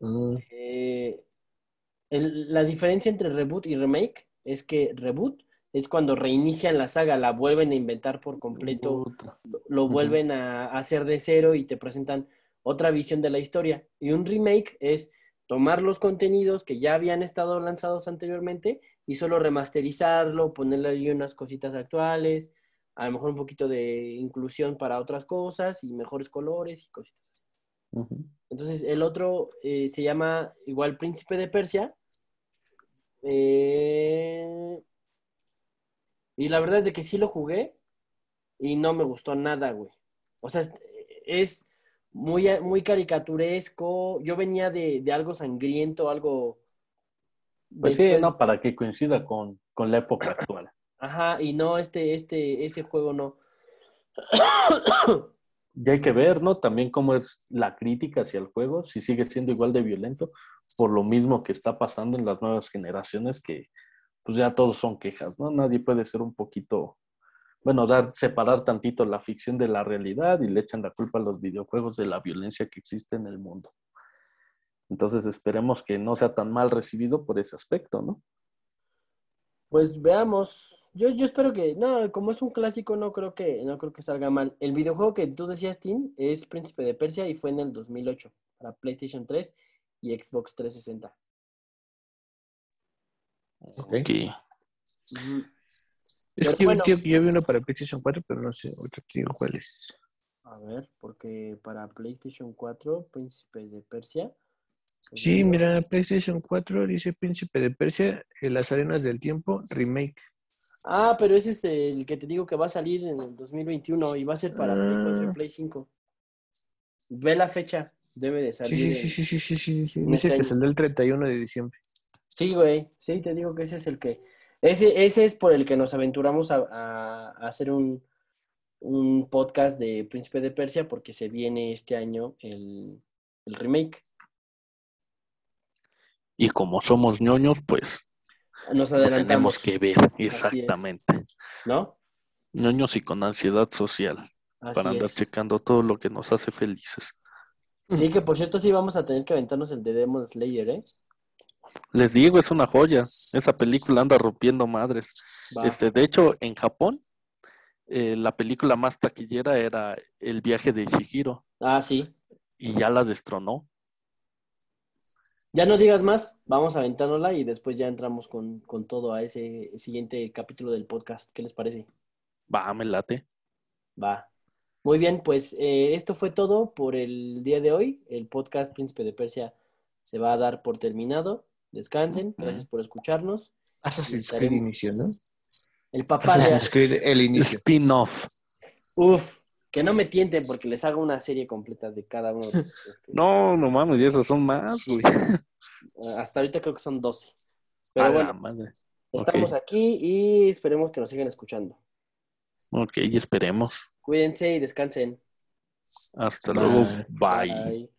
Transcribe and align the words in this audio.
Mm, 0.00 0.36
Eh, 0.50 1.24
el- 2.10 2.52
la 2.52 2.64
diferencia 2.64 3.10
entre 3.10 3.30
reboot 3.30 3.66
y 3.66 3.76
remake 3.76 4.26
es 4.44 4.62
que 4.62 4.92
reboot 4.94 5.42
es 5.72 5.88
cuando 5.88 6.14
reinician 6.14 6.78
la 6.78 6.86
saga, 6.86 7.16
la 7.16 7.32
vuelven 7.32 7.70
a 7.72 7.74
inventar 7.74 8.20
por 8.20 8.38
completo, 8.38 9.04
lo- 9.68 9.88
vuelven 9.88 10.30
a 10.30 10.66
hacer 10.78 11.04
de 11.04 11.18
cero 11.20 11.54
y 11.54 11.64
te 11.64 11.76
presentan 11.76 12.28
otra 12.62 12.90
visión 12.90 13.20
de 13.22 13.30
la 13.30 13.38
historia. 13.38 13.86
Y 14.00 14.12
un 14.12 14.24
remake 14.24 14.76
es 14.80 15.10
tomar 15.46 15.82
los 15.82 15.98
contenidos 15.98 16.64
que 16.64 16.78
ya 16.80 16.94
habían 16.94 17.22
estado 17.22 17.60
lanzados 17.60 18.08
anteriormente 18.08 18.80
y 19.06 19.16
solo 19.16 19.38
remasterizarlo, 19.38 20.52
ponerle 20.54 20.88
ahí 20.88 21.10
unas 21.10 21.34
cositas 21.34 21.74
actuales, 21.74 22.52
a 22.96 23.06
lo 23.06 23.12
mejor 23.12 23.30
un 23.30 23.36
poquito 23.36 23.68
de 23.68 24.12
inclusión 24.14 24.78
para 24.78 24.98
otras 24.98 25.24
cosas 25.26 25.84
y 25.84 25.92
mejores 25.92 26.30
colores 26.30 26.84
y 26.84 26.90
cositas 26.90 27.30
así. 27.30 27.42
Entonces, 28.50 28.82
el 28.82 29.02
otro 29.02 29.50
eh, 29.62 29.88
se 29.88 30.02
llama 30.02 30.52
igual 30.66 30.96
Príncipe 30.96 31.36
de 31.36 31.48
Persia. 31.48 31.94
Eh, 33.22 34.80
y 36.36 36.48
la 36.48 36.60
verdad 36.60 36.78
es 36.78 36.84
de 36.84 36.92
que 36.92 37.02
sí 37.02 37.18
lo 37.18 37.28
jugué 37.28 37.74
y 38.58 38.76
no 38.76 38.92
me 38.92 39.04
gustó 39.04 39.34
nada, 39.34 39.72
güey. 39.72 39.90
O 40.40 40.48
sea, 40.48 40.62
es, 41.26 41.66
muy, 42.12 42.48
muy 42.60 42.82
caricaturesco. 42.82 44.20
Yo 44.22 44.36
venía 44.36 44.70
de, 44.70 45.00
de 45.02 45.12
algo 45.12 45.34
sangriento, 45.34 46.08
algo... 46.08 46.58
Pues 47.80 47.96
sí, 47.96 48.12
no, 48.20 48.38
para 48.38 48.60
que 48.60 48.76
coincida 48.76 49.24
con, 49.24 49.58
con 49.74 49.90
la 49.90 49.98
época 49.98 50.30
actual. 50.30 50.70
Ajá, 50.98 51.42
y 51.42 51.52
no, 51.52 51.78
este, 51.78 52.14
este, 52.14 52.64
ese 52.64 52.82
juego 52.82 53.12
no. 53.12 53.36
Y 55.76 55.90
hay 55.90 56.00
que 56.00 56.12
ver, 56.12 56.42
¿no? 56.42 56.58
También 56.58 56.90
cómo 56.90 57.14
es 57.14 57.38
la 57.50 57.76
crítica 57.76 58.22
hacia 58.22 58.40
el 58.40 58.46
juego, 58.46 58.86
si 58.86 59.02
sigue 59.02 59.26
siendo 59.26 59.52
igual 59.52 59.74
de 59.74 59.82
violento, 59.82 60.30
por 60.78 60.90
lo 60.90 61.04
mismo 61.04 61.42
que 61.42 61.52
está 61.52 61.78
pasando 61.78 62.18
en 62.18 62.24
las 62.24 62.40
nuevas 62.40 62.70
generaciones, 62.70 63.42
que 63.42 63.68
pues 64.24 64.38
ya 64.38 64.54
todos 64.54 64.78
son 64.78 64.98
quejas, 64.98 65.38
¿no? 65.38 65.50
Nadie 65.50 65.78
puede 65.78 66.04
ser 66.06 66.22
un 66.22 66.34
poquito, 66.34 66.96
bueno, 67.62 67.86
dar, 67.86 68.10
separar 68.14 68.64
tantito 68.64 69.04
la 69.04 69.20
ficción 69.20 69.58
de 69.58 69.68
la 69.68 69.84
realidad 69.84 70.40
y 70.40 70.48
le 70.48 70.60
echan 70.60 70.82
la 70.82 70.90
culpa 70.90 71.18
a 71.18 71.22
los 71.22 71.40
videojuegos 71.40 71.96
de 71.96 72.06
la 72.06 72.20
violencia 72.20 72.66
que 72.68 72.80
existe 72.80 73.16
en 73.16 73.26
el 73.26 73.38
mundo. 73.38 73.70
Entonces 74.88 75.26
esperemos 75.26 75.82
que 75.82 75.98
no 75.98 76.16
sea 76.16 76.34
tan 76.34 76.50
mal 76.50 76.70
recibido 76.70 77.26
por 77.26 77.38
ese 77.38 77.54
aspecto, 77.54 78.02
¿no? 78.02 78.22
Pues 79.68 80.00
veamos. 80.00 80.72
Yo, 80.96 81.10
yo 81.10 81.26
espero 81.26 81.52
que, 81.52 81.74
no, 81.74 82.10
como 82.10 82.30
es 82.30 82.40
un 82.40 82.50
clásico, 82.50 82.96
no 82.96 83.12
creo 83.12 83.34
que, 83.34 83.62
no 83.64 83.76
creo 83.76 83.92
que 83.92 84.00
salga 84.00 84.30
mal. 84.30 84.56
El 84.60 84.72
videojuego 84.72 85.12
que 85.12 85.26
tú 85.26 85.46
decías, 85.46 85.78
Tim, 85.78 86.14
es 86.16 86.46
Príncipe 86.46 86.84
de 86.84 86.94
Persia 86.94 87.28
y 87.28 87.34
fue 87.34 87.50
en 87.50 87.60
el 87.60 87.72
2008 87.74 88.32
para 88.56 88.72
PlayStation 88.72 89.26
3 89.26 89.52
y 90.00 90.16
Xbox 90.16 90.54
360. 90.54 91.14
ok. 93.60 94.08
Es 95.18 95.44
Pero 96.34 96.56
que 96.56 96.64
bueno. 96.64 96.82
tío, 96.82 96.96
que 96.96 97.10
yo 97.10 97.20
vi 97.20 97.28
uno 97.28 97.42
para 97.42 97.60
PlayStation 97.60 98.00
4, 98.00 98.22
pero 98.26 98.40
no 98.40 98.52
sé, 98.54 98.70
te 98.90 99.02
digo 99.12 99.30
cuál 99.36 99.54
es. 99.54 99.68
A 100.44 100.58
ver, 100.60 100.88
porque 100.98 101.58
para 101.62 101.88
PlayStation 101.88 102.54
4, 102.54 103.08
Príncipe 103.12 103.66
de 103.66 103.82
Persia. 103.82 104.34
Sí, 105.14 105.44
mira, 105.44 105.76
PlayStation 105.90 106.40
4 106.40 106.86
dice 106.86 107.12
Príncipe 107.12 107.60
de 107.60 107.70
Persia, 107.70 108.24
en 108.40 108.54
las 108.54 108.72
arenas 108.72 109.02
del 109.02 109.20
tiempo, 109.20 109.60
remake. 109.68 110.22
Ah, 110.84 111.16
pero 111.18 111.34
ese 111.36 111.50
es 111.50 111.64
el 111.64 112.04
que 112.06 112.16
te 112.16 112.26
digo 112.26 112.46
que 112.46 112.54
va 112.56 112.66
a 112.66 112.68
salir 112.68 113.02
en 113.04 113.20
el 113.20 113.34
2021 113.36 114.16
y 114.16 114.24
va 114.24 114.34
a 114.34 114.36
ser 114.36 114.52
para 114.54 114.74
Play 114.74 114.90
4 114.96 115.22
y 115.22 115.26
Ah. 115.26 115.32
Play 115.32 115.50
5. 115.50 115.88
Ve 117.10 117.34
la 117.36 117.48
fecha, 117.48 117.92
debe 118.14 118.42
de 118.42 118.52
salir. 118.52 118.78
sí, 118.96 119.10
sí, 119.10 119.24
sí, 119.24 119.24
sí, 119.24 119.40
sí, 119.40 119.56
sí, 119.56 119.88
sí. 119.88 120.00
Dice 120.04 120.14
este 120.28 120.28
que 120.28 120.34
año. 120.34 120.44
saldrá 120.44 120.68
el 120.68 120.74
31 120.74 121.26
de 121.26 121.34
diciembre. 121.34 121.78
Sí, 122.28 122.52
güey. 122.54 122.88
Sí, 122.98 123.20
te 123.20 123.34
digo 123.34 123.54
que 123.54 123.62
ese 123.64 123.76
es 123.76 123.86
el 123.86 123.98
que. 123.98 124.16
Ese, 124.60 125.04
ese 125.04 125.24
es 125.24 125.34
por 125.34 125.52
el 125.52 125.64
que 125.64 125.76
nos 125.76 125.94
aventuramos 125.94 126.50
a, 126.50 126.56
a- 126.70 127.30
a 127.30 127.48
hacer 127.48 127.70
un, 127.70 128.02
un 128.80 129.28
podcast 129.30 129.78
de 129.78 130.06
Príncipe 130.10 130.40
de 130.40 130.50
Persia, 130.50 130.88
porque 130.88 131.12
se 131.12 131.28
viene 131.28 131.72
este 131.72 131.96
año 131.96 132.34
el, 132.40 133.00
el 133.46 133.54
remake. 133.54 134.04
Y 136.36 136.50
como 136.50 136.80
somos 136.80 137.20
ñoños, 137.20 137.62
pues 137.66 138.06
Nos 138.72 138.90
Lo 138.90 139.14
tenemos 139.14 139.58
que 139.58 139.78
ver, 139.78 139.96
exactamente. 140.18 141.22
¿No? 141.64 141.98
Ñoños 142.52 142.96
y 142.96 143.00
con 143.00 143.22
ansiedad 143.22 143.68
social, 143.70 144.18
Así 144.60 144.74
para 144.74 144.90
andar 144.90 145.06
es. 145.06 145.14
checando 145.14 145.58
todo 145.58 145.82
lo 145.82 145.98
que 145.98 146.10
nos 146.10 146.32
hace 146.32 146.50
felices. 146.50 147.12
Sí, 147.88 148.10
que 148.10 148.20
por 148.22 148.36
cierto 148.36 148.58
sí 148.58 148.72
vamos 148.72 148.96
a 148.96 149.02
tener 149.02 149.24
que 149.24 149.32
aventarnos 149.34 149.70
el 149.70 149.82
de 149.82 149.92
Demon 149.92 150.26
Slayer, 150.26 150.68
¿eh? 150.70 150.80
Les 151.92 152.12
digo, 152.14 152.38
es 152.38 152.50
una 152.50 152.66
joya. 152.66 153.00
Esa 153.00 153.56
película 153.56 154.00
anda 154.00 154.16
rompiendo 154.18 154.66
madres. 154.66 155.12
Va. 155.56 155.66
Este, 155.66 155.90
de 155.90 156.02
hecho, 156.02 156.34
en 156.40 156.54
Japón, 156.54 157.04
eh, 157.86 158.16
la 158.16 158.34
película 158.36 158.74
más 158.76 158.98
taquillera 158.98 159.58
era 159.58 159.96
El 160.18 160.40
viaje 160.40 160.72
de 160.72 160.86
Shihiro 160.86 161.44
Ah, 161.60 161.80
sí. 161.82 162.12
y 162.58 162.72
ya 162.72 162.90
la 162.90 163.04
destronó. 163.04 163.68
Ya 165.56 165.64
no 165.64 165.78
digas 165.78 166.02
más, 166.02 166.36
vamos 166.44 166.76
a 166.76 166.80
aventárnosla 166.80 167.32
y 167.32 167.42
después 167.42 167.78
ya 167.78 167.88
entramos 167.88 168.28
con, 168.28 168.60
con 168.60 168.86
todo 168.86 169.14
a 169.14 169.22
ese 169.22 169.70
siguiente 169.78 170.30
capítulo 170.30 170.70
del 170.70 170.84
podcast. 170.84 171.30
¿Qué 171.32 171.42
les 171.42 171.54
parece? 171.54 171.86
Va, 172.54 172.74
me 172.74 172.84
late. 172.84 173.24
Va. 173.98 174.28
Muy 174.82 174.98
bien, 174.98 175.22
pues 175.24 175.56
eh, 175.58 175.94
esto 175.94 176.14
fue 176.14 176.30
todo 176.30 176.74
por 176.74 176.94
el 176.94 177.42
día 177.42 177.62
de 177.62 177.72
hoy. 177.72 178.04
El 178.06 178.26
podcast 178.26 178.74
Príncipe 178.74 179.02
de 179.02 179.14
Persia 179.14 179.54
se 180.02 180.18
va 180.18 180.34
a 180.34 180.36
dar 180.36 180.60
por 180.60 180.76
terminado. 180.76 181.46
Descansen, 181.72 182.34
gracias 182.36 182.66
por 182.66 182.82
escucharnos. 182.82 183.50
Assassin's 183.80 184.30
Creed 184.30 184.52
inicio, 184.52 184.92
¿no? 184.92 185.06
El 185.90 186.04
papá 186.04 186.36
de... 186.36 186.42
Assassin's 186.42 186.68
Creed 186.68 187.00
el 187.02 187.22
inicio. 187.22 187.56
Spin-off. 187.56 188.26
Uf, 188.94 189.38
que 189.76 189.82
no 189.82 189.92
me 189.92 190.06
tienten 190.06 190.42
porque 190.46 190.68
les 190.68 190.82
hago 190.86 191.02
una 191.02 191.20
serie 191.20 191.46
completa 191.46 191.90
de 191.90 192.06
cada 192.06 192.32
uno. 192.32 192.50
de 192.50 192.60
estos. 192.60 192.98
No, 193.08 193.58
no 193.58 193.70
mames, 193.70 194.00
y 194.00 194.06
esos 194.06 194.26
son 194.26 194.40
más, 194.40 194.82
güey. 194.86 195.02
Hasta 196.18 196.40
ahorita 196.40 196.62
creo 196.62 196.74
que 196.74 196.80
son 196.82 196.98
12. 196.98 197.28
A 197.28 197.32
Pero 197.92 198.12
bueno, 198.14 198.32
madre. 198.32 198.72
estamos 199.12 199.52
aquí 199.52 199.98
y 200.00 200.48
esperemos 200.48 200.90
que 200.90 201.00
nos 201.02 201.10
sigan 201.10 201.28
escuchando. 201.28 201.76
Ok, 202.70 202.96
y 202.96 203.18
esperemos. 203.18 203.90
Cuídense 204.00 204.54
y 204.54 204.60
descansen. 204.60 205.20
Hasta 206.14 206.54
Bye. 206.54 206.62
luego. 206.62 206.86
Bye. 207.10 207.64
Bye. 207.70 207.90